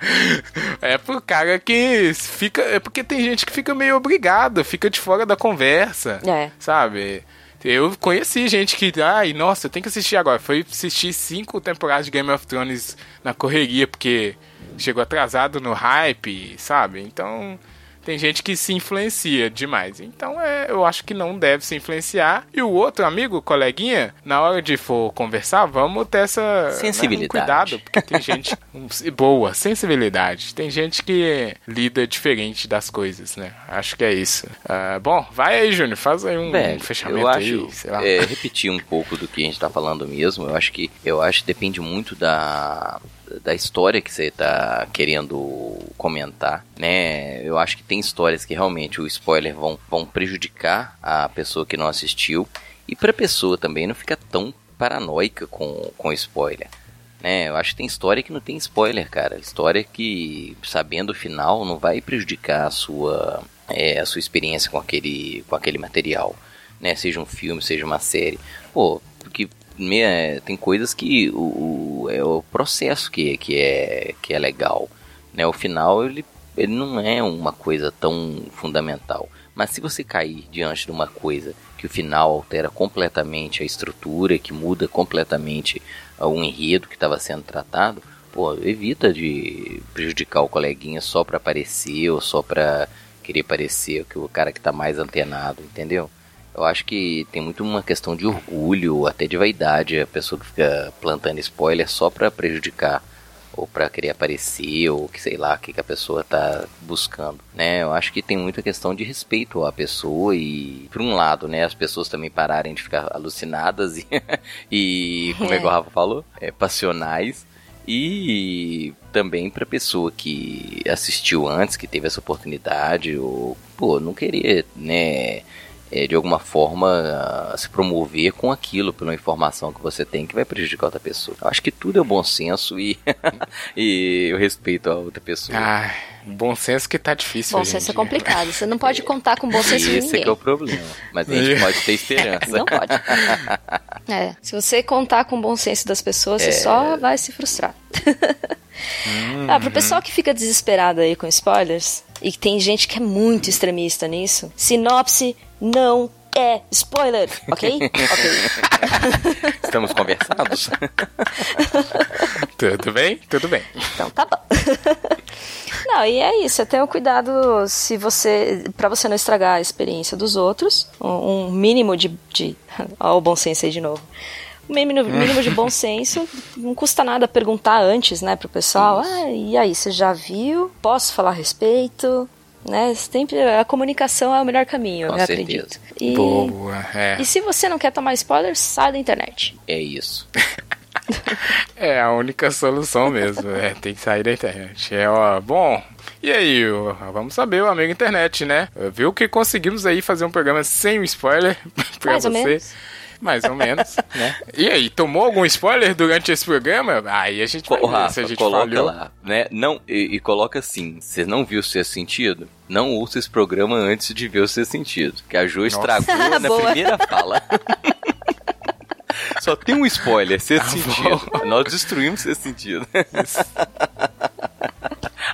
é 0.80 0.96
pro 0.96 1.20
cara 1.20 1.58
que 1.58 2.12
fica. 2.14 2.62
É 2.62 2.80
porque 2.80 3.04
tem 3.04 3.20
gente 3.20 3.44
que 3.44 3.52
fica 3.52 3.74
meio 3.74 3.96
obrigado, 3.96 4.64
fica 4.64 4.88
de 4.88 4.98
fora 4.98 5.26
da 5.26 5.36
conversa. 5.36 6.20
É. 6.26 6.50
Sabe? 6.58 7.22
Eu 7.64 7.94
conheci 8.00 8.48
gente 8.48 8.74
que, 8.76 8.92
ai, 9.00 9.32
nossa, 9.32 9.66
eu 9.66 9.70
tenho 9.70 9.82
que 9.82 9.88
assistir 9.88 10.16
agora. 10.16 10.40
Foi 10.40 10.64
assistir 10.68 11.12
cinco 11.12 11.60
temporadas 11.60 12.06
de 12.06 12.10
Game 12.10 12.30
of 12.30 12.46
Thrones 12.46 12.96
na 13.22 13.32
correria, 13.32 13.86
porque 13.86 14.34
chegou 14.76 15.02
atrasado 15.02 15.60
no 15.60 15.72
hype, 15.72 16.56
sabe? 16.58 17.00
Então, 17.00 17.58
tem 18.04 18.18
gente 18.18 18.42
que 18.42 18.56
se 18.56 18.72
influencia 18.72 19.48
demais. 19.48 20.00
Então, 20.00 20.40
é, 20.40 20.66
eu 20.68 20.84
acho 20.84 21.04
que 21.04 21.14
não 21.14 21.38
deve 21.38 21.64
se 21.64 21.74
influenciar. 21.76 22.46
E 22.52 22.62
o 22.62 22.70
outro 22.70 23.04
amigo, 23.04 23.40
coleguinha, 23.40 24.14
na 24.24 24.40
hora 24.40 24.60
de 24.60 24.76
for 24.76 25.12
conversar, 25.12 25.66
vamos 25.66 26.06
ter 26.08 26.18
essa 26.18 26.42
né, 26.42 26.68
um 26.68 26.72
Sensibilidade. 26.72 27.30
cuidado, 27.30 27.78
porque 27.80 28.02
tem 28.02 28.20
gente 28.20 28.56
um, 28.74 28.86
boa, 29.12 29.54
sensibilidade. 29.54 30.54
Tem 30.54 30.70
gente 30.70 31.02
que 31.02 31.54
lida 31.66 32.06
diferente 32.06 32.66
das 32.66 32.90
coisas, 32.90 33.36
né? 33.36 33.52
Acho 33.68 33.96
que 33.96 34.04
é 34.04 34.12
isso. 34.12 34.46
Ah, 34.68 34.98
bom, 35.00 35.26
vai 35.32 35.60
aí, 35.60 35.72
Júnior, 35.72 35.96
faz 35.96 36.24
aí 36.24 36.36
um, 36.36 36.50
Velho, 36.50 36.80
fechamento 36.80 37.20
eu 37.20 37.28
acho, 37.28 37.68
aí, 37.88 38.18
é, 38.18 38.20
repetir 38.24 38.70
um 38.70 38.78
pouco 38.78 39.16
do 39.16 39.28
que 39.28 39.42
a 39.42 39.44
gente 39.46 39.58
tá 39.58 39.70
falando 39.70 40.06
mesmo, 40.06 40.46
eu 40.46 40.56
acho 40.56 40.72
que 40.72 40.90
eu 41.04 41.22
acho 41.22 41.40
que 41.40 41.46
depende 41.46 41.80
muito 41.80 42.14
da 42.14 43.00
da 43.40 43.54
história 43.54 44.00
que 44.00 44.12
você 44.12 44.30
tá 44.30 44.86
querendo 44.92 45.78
comentar, 45.96 46.64
né? 46.76 47.42
Eu 47.46 47.58
acho 47.58 47.76
que 47.76 47.82
tem 47.82 48.00
histórias 48.00 48.44
que 48.44 48.54
realmente 48.54 49.00
o 49.00 49.06
spoiler 49.06 49.54
vão, 49.54 49.78
vão 49.88 50.04
prejudicar 50.04 50.98
a 51.02 51.28
pessoa 51.28 51.66
que 51.66 51.76
não 51.76 51.86
assistiu 51.86 52.48
e 52.86 52.96
pra 52.96 53.12
pessoa 53.12 53.56
também 53.56 53.86
não 53.86 53.94
fica 53.94 54.16
tão 54.16 54.52
paranoica 54.76 55.46
com, 55.46 55.90
com 55.96 56.12
spoiler. 56.12 56.68
Né, 57.22 57.48
eu 57.48 57.56
acho 57.56 57.70
que 57.70 57.76
tem 57.76 57.86
história 57.86 58.22
que 58.22 58.32
não 58.32 58.40
tem 58.40 58.56
spoiler, 58.56 59.08
cara. 59.08 59.38
História 59.38 59.84
que, 59.84 60.56
sabendo 60.64 61.10
o 61.10 61.14
final, 61.14 61.64
não 61.64 61.78
vai 61.78 62.00
prejudicar 62.00 62.66
a 62.66 62.70
sua, 62.70 63.44
é, 63.68 64.00
a 64.00 64.04
sua 64.04 64.18
experiência 64.18 64.68
com 64.68 64.76
aquele, 64.76 65.44
com 65.48 65.54
aquele 65.54 65.78
material. 65.78 66.34
Né? 66.80 66.96
Seja 66.96 67.20
um 67.20 67.26
filme, 67.26 67.62
seja 67.62 67.86
uma 67.86 68.00
série. 68.00 68.40
Pô, 68.74 69.00
porque 69.20 69.48
né, 69.78 70.40
tem 70.40 70.56
coisas 70.56 70.94
que 70.94 71.30
o, 71.30 72.04
o, 72.04 72.10
é 72.10 72.22
o 72.22 72.42
processo 72.50 73.10
que, 73.10 73.36
que, 73.36 73.56
é, 73.56 74.14
que 74.20 74.34
é 74.34 74.38
legal. 74.38 74.88
Né? 75.32 75.46
O 75.46 75.52
final, 75.52 76.04
ele, 76.04 76.24
ele 76.56 76.72
não 76.74 77.00
é 77.00 77.22
uma 77.22 77.52
coisa 77.52 77.92
tão 77.92 78.42
fundamental. 78.52 79.28
Mas 79.54 79.70
se 79.70 79.80
você 79.80 80.02
cair 80.02 80.46
diante 80.50 80.86
de 80.86 80.92
uma 80.92 81.06
coisa 81.06 81.54
que 81.76 81.86
o 81.86 81.90
final 81.90 82.30
altera 82.30 82.70
completamente 82.70 83.62
a 83.62 83.66
estrutura, 83.66 84.38
que 84.38 84.52
muda 84.52 84.88
completamente 84.88 85.82
o 86.18 86.42
enredo 86.42 86.88
que 86.88 86.94
estava 86.94 87.18
sendo 87.18 87.42
tratado, 87.42 88.02
pô, 88.32 88.54
evita 88.54 89.12
de 89.12 89.82
prejudicar 89.92 90.42
o 90.42 90.48
coleguinha 90.48 91.00
só 91.00 91.24
para 91.24 91.36
aparecer 91.36 92.10
ou 92.10 92.20
só 92.20 92.40
para 92.40 92.88
querer 93.22 93.42
parecer 93.42 94.04
que 94.04 94.18
o 94.18 94.28
cara 94.28 94.52
que 94.52 94.58
está 94.58 94.72
mais 94.72 94.98
antenado, 94.98 95.62
entendeu? 95.62 96.10
Eu 96.54 96.64
acho 96.64 96.84
que 96.84 97.26
tem 97.32 97.40
muito 97.40 97.64
uma 97.64 97.82
questão 97.82 98.14
de 98.14 98.26
orgulho, 98.26 99.06
até 99.06 99.26
de 99.26 99.36
vaidade, 99.36 100.00
a 100.00 100.06
pessoa 100.06 100.38
que 100.38 100.46
fica 100.46 100.92
plantando 101.00 101.38
spoiler 101.38 101.88
só 101.88 102.10
para 102.10 102.30
prejudicar 102.30 103.02
ou 103.54 103.66
para 103.66 103.88
querer 103.88 104.10
aparecer, 104.10 104.88
ou 104.90 105.08
que 105.08 105.20
sei 105.20 105.36
lá, 105.36 105.54
o 105.54 105.58
que, 105.58 105.72
que 105.72 105.80
a 105.80 105.84
pessoa 105.84 106.24
tá 106.24 106.64
buscando, 106.80 107.38
né? 107.54 107.82
Eu 107.82 107.92
acho 107.92 108.12
que 108.12 108.22
tem 108.22 108.36
muita 108.36 108.62
questão 108.62 108.94
de 108.94 109.04
respeito 109.04 109.64
à 109.64 109.72
pessoa 109.72 110.34
e, 110.34 110.88
por 110.90 111.02
um 111.02 111.14
lado, 111.14 111.46
né, 111.46 111.64
as 111.64 111.74
pessoas 111.74 112.08
também 112.08 112.30
pararem 112.30 112.74
de 112.74 112.82
ficar 112.82 113.08
alucinadas 113.14 113.98
e, 113.98 114.06
e 114.70 115.34
como 115.38 115.52
é 115.52 115.58
que 115.58 115.66
o 115.66 115.68
Rafa 115.68 115.90
falou, 115.90 116.24
é, 116.40 116.50
passionais. 116.50 117.46
E 117.86 118.94
também 119.12 119.50
para 119.50 119.66
pessoa 119.66 120.12
que 120.12 120.82
assistiu 120.88 121.48
antes, 121.48 121.76
que 121.76 121.88
teve 121.88 122.06
essa 122.06 122.20
oportunidade, 122.20 123.18
ou, 123.18 123.56
pô, 123.76 123.98
não 123.98 124.14
querer, 124.14 124.64
né, 124.76 125.42
é, 125.92 126.06
de 126.06 126.14
alguma 126.14 126.38
forma 126.38 127.54
se 127.58 127.68
promover 127.68 128.32
com 128.32 128.50
aquilo, 128.50 128.92
pela 128.92 129.14
informação 129.14 129.72
que 129.72 129.82
você 129.82 130.04
tem 130.04 130.26
que 130.26 130.34
vai 130.34 130.44
prejudicar 130.44 130.86
outra 130.86 130.98
pessoa. 130.98 131.36
Eu 131.40 131.48
acho 131.48 131.62
que 131.62 131.70
tudo 131.70 132.00
é 132.00 132.04
bom 132.04 132.24
senso 132.24 132.80
e, 132.80 132.98
e 133.76 134.28
eu 134.32 134.38
respeito 134.38 134.90
a 134.90 134.94
outra 134.94 135.20
pessoa. 135.20 135.56
Ah, 135.58 135.94
bom 136.24 136.56
senso 136.56 136.88
que 136.88 136.98
tá 136.98 137.12
difícil. 137.14 137.58
Bom 137.58 137.64
senso 137.64 137.90
é 137.90 137.94
complicado. 137.94 138.50
Você 138.52 138.64
não 138.64 138.78
pode 138.78 139.02
contar 139.02 139.38
com 139.38 139.48
bom 139.48 139.62
senso 139.62 139.84
de 139.90 139.98
Esse 139.98 140.06
ninguém. 140.06 140.22
é, 140.24 140.28
é 140.28 140.30
o 140.30 140.36
problema. 140.36 140.82
Mas 141.12 141.28
a 141.28 141.34
gente 141.34 141.60
pode 141.60 141.80
ter 141.84 141.92
esperança. 141.92 142.46
Não 142.48 142.64
pode. 142.64 142.92
É, 144.08 144.34
se 144.42 144.50
você 144.52 144.82
contar 144.82 145.24
com 145.26 145.38
o 145.38 145.40
bom 145.40 145.54
senso 145.54 145.86
das 145.86 146.02
pessoas, 146.02 146.42
É. 146.42 146.50
você 146.50 146.60
só 146.62 146.96
vai 146.96 147.16
se 147.16 147.30
frustrar. 147.30 147.72
ah, 149.48 149.60
pro 149.60 149.70
pessoal 149.70 150.02
que 150.02 150.10
fica 150.10 150.34
desesperado 150.34 151.00
aí 151.00 151.14
com 151.14 151.26
spoilers, 151.28 152.02
e 152.22 152.32
que 152.32 152.38
tem 152.38 152.58
gente 152.60 152.88
que 152.88 152.98
é 152.98 153.00
muito 153.00 153.50
extremista 153.50 154.06
nisso, 154.06 154.52
sinopse 154.56 155.36
não 155.60 156.10
é 156.34 156.62
spoiler, 156.70 157.28
ok? 157.50 157.76
ok. 157.76 158.00
Estamos 159.62 159.92
conversados? 159.92 160.70
Tudo 162.56 162.92
bem? 162.92 163.18
Tudo 163.28 163.48
bem. 163.48 163.62
Então 163.94 164.10
tá 164.10 164.24
bom. 164.24 164.38
Não, 165.86 166.04
e 166.06 166.18
é 166.18 166.44
isso, 166.44 166.64
tenha 166.64 166.86
cuidado 166.86 167.66
se 167.68 167.96
você. 167.96 168.64
para 168.76 168.88
você 168.88 169.08
não 169.08 169.16
estragar 169.16 169.56
a 169.56 169.60
experiência 169.60 170.16
dos 170.16 170.36
outros. 170.36 170.88
Um, 171.00 171.08
um 171.08 171.50
mínimo 171.50 171.96
de. 171.96 172.08
de 172.32 172.56
ó, 172.98 173.16
o 173.16 173.20
bom 173.20 173.36
senso 173.36 173.66
aí 173.66 173.72
de 173.72 173.80
novo. 173.80 174.02
Mínimo, 174.72 175.04
mínimo 175.08 175.42
de 175.42 175.50
bom 175.50 175.68
senso. 175.70 176.26
Não 176.56 176.74
custa 176.74 177.04
nada 177.04 177.28
perguntar 177.28 177.80
antes, 177.80 178.22
né, 178.22 178.36
pro 178.36 178.48
pessoal. 178.48 179.00
Ah, 179.04 179.30
e 179.30 179.56
aí, 179.56 179.74
você 179.74 179.90
já 179.90 180.12
viu? 180.12 180.70
Posso 180.80 181.12
falar 181.14 181.30
a 181.30 181.34
respeito? 181.34 182.28
Né? 182.68 182.94
Sempre 182.94 183.42
a 183.42 183.64
comunicação 183.64 184.34
é 184.34 184.40
o 184.40 184.44
melhor 184.44 184.64
caminho, 184.64 185.08
Com 185.08 185.14
eu 185.18 185.26
certeza. 185.26 185.42
acredito. 185.42 185.80
E, 186.00 186.14
Boa, 186.14 186.86
é. 186.94 187.16
e 187.20 187.24
se 187.24 187.40
você 187.40 187.68
não 187.68 187.76
quer 187.78 187.90
tomar 187.90 188.14
spoiler, 188.14 188.56
sai 188.56 188.92
da 188.92 188.98
internet. 188.98 189.56
É 189.66 189.78
isso. 189.80 190.28
É 191.76 192.00
a 192.00 192.12
única 192.12 192.50
solução 192.50 193.10
mesmo. 193.10 193.50
É, 193.50 193.70
tem 193.74 193.94
que 193.94 194.00
sair 194.00 194.22
da 194.22 194.32
internet. 194.32 194.94
É, 194.94 195.08
ó, 195.08 195.40
bom. 195.40 195.82
E 196.22 196.30
aí, 196.30 196.64
vamos 197.12 197.34
saber, 197.34 197.62
o 197.62 197.66
amigo 197.66 197.90
internet, 197.90 198.44
né? 198.44 198.68
Viu 198.92 199.12
que 199.12 199.26
conseguimos 199.26 199.84
aí 199.84 200.00
fazer 200.00 200.24
um 200.24 200.30
programa 200.30 200.62
sem 200.62 201.02
spoiler 201.04 201.56
pra 201.98 202.12
Mais 202.12 202.22
você. 202.24 202.28
ou 202.28 202.32
menos. 202.32 202.72
Mais 203.22 203.44
ou 203.44 203.54
menos, 203.54 203.94
né? 204.16 204.36
E 204.52 204.68
aí, 204.68 204.90
tomou 204.90 205.24
algum 205.24 205.44
spoiler 205.46 205.94
durante 205.94 206.32
esse 206.32 206.44
programa? 206.44 207.04
Aí 207.06 207.40
a 207.40 207.46
gente 207.46 207.68
vai 207.70 207.80
Ô, 207.80 207.86
ver 207.86 207.92
Rafa, 207.94 208.14
se 208.14 208.20
a 208.20 208.24
gente 208.24 208.36
coloca 208.36 208.66
falhou. 208.66 208.86
lá, 208.86 209.12
né? 209.22 209.46
Não, 209.52 209.80
e, 209.86 210.16
e 210.16 210.18
coloca 210.20 210.58
assim: 210.58 210.98
você 211.00 211.24
não 211.24 211.44
viu 211.44 211.60
o 211.60 211.62
seu 211.62 211.84
sentido? 211.84 212.48
Não 212.68 212.90
ouça 212.90 213.20
esse 213.20 213.30
programa 213.30 213.76
antes 213.76 214.12
de 214.12 214.26
ver 214.26 214.40
o 214.40 214.48
seu 214.48 214.64
sentido. 214.64 215.22
Que 215.28 215.36
a 215.36 215.46
Jo 215.46 215.64
estragou 215.64 216.16
na 216.40 216.48
Boa. 216.48 216.62
primeira 216.64 216.98
fala. 216.98 217.40
Só 219.40 219.54
tem 219.54 219.74
um 219.76 219.86
spoiler, 219.86 220.40
Tá 220.40 220.44
sexto 220.44 220.70
sentido. 220.70 221.46
Nós 221.46 221.64
destruímos 221.70 222.20
sexto 222.22 222.42
sentido. 222.42 222.86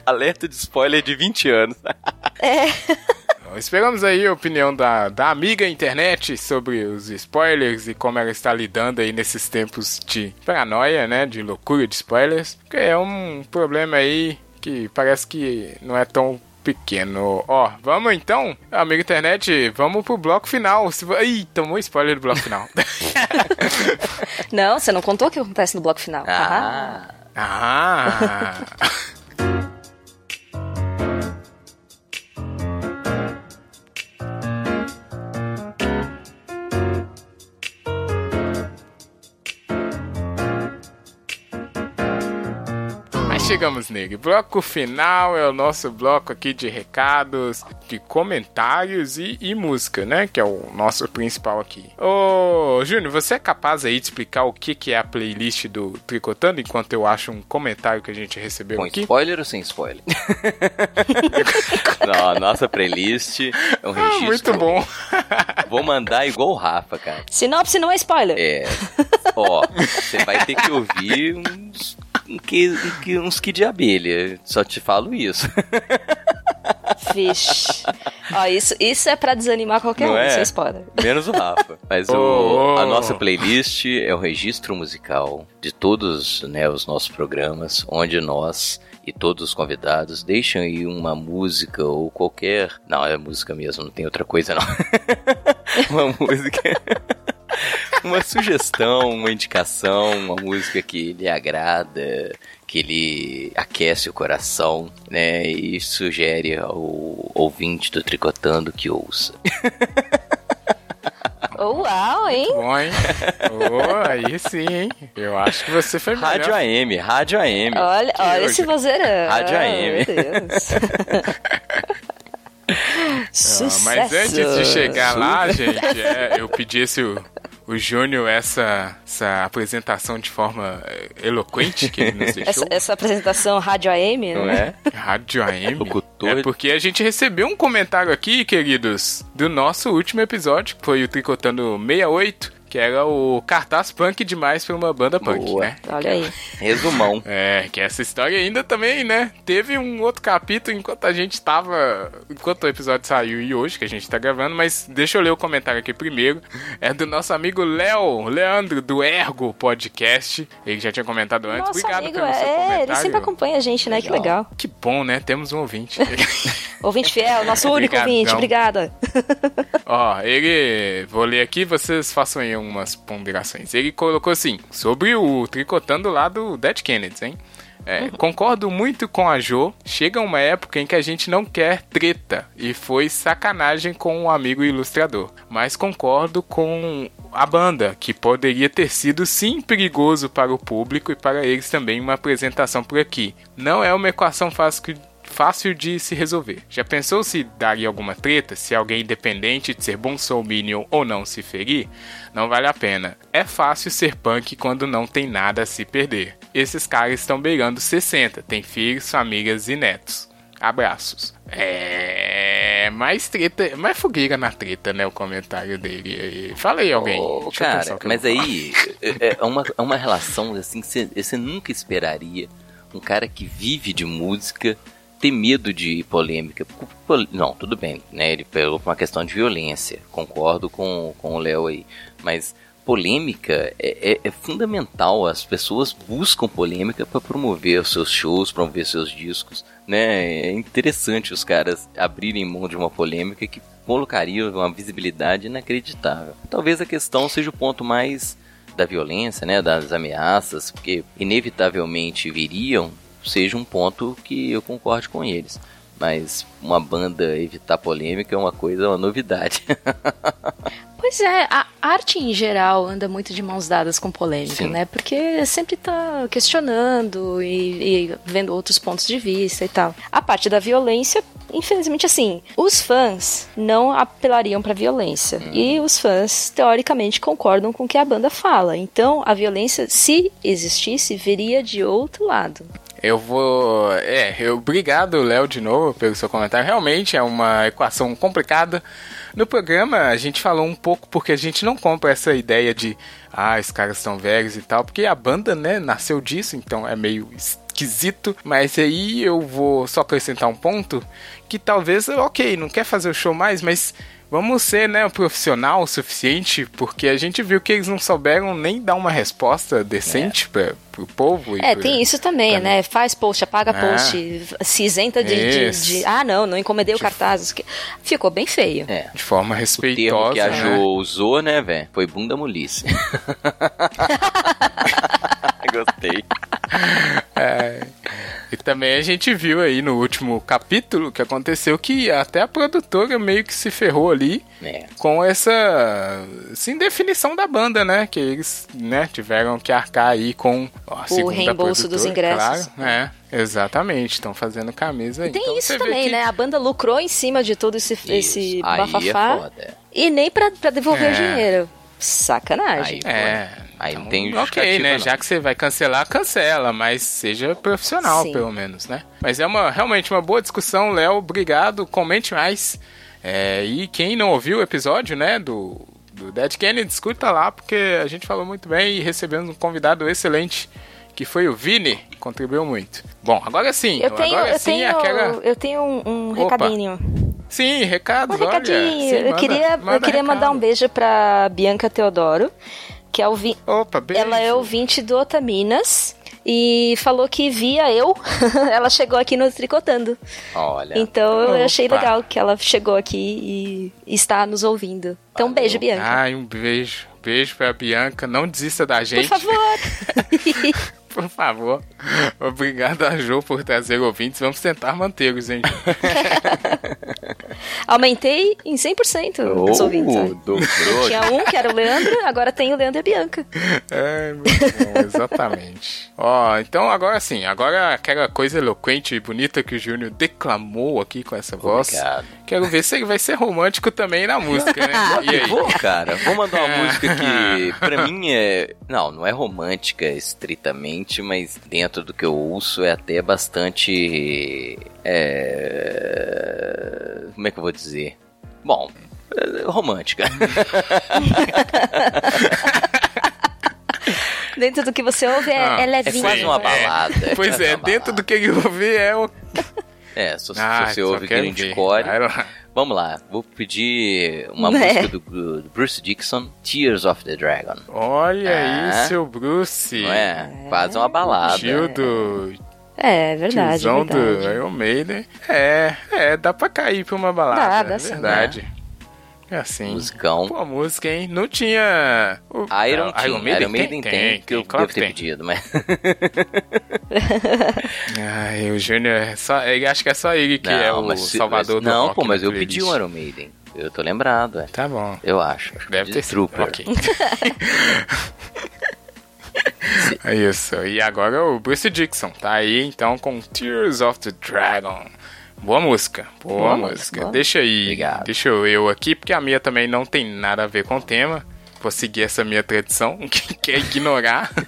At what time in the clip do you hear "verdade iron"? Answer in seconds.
464.14-464.70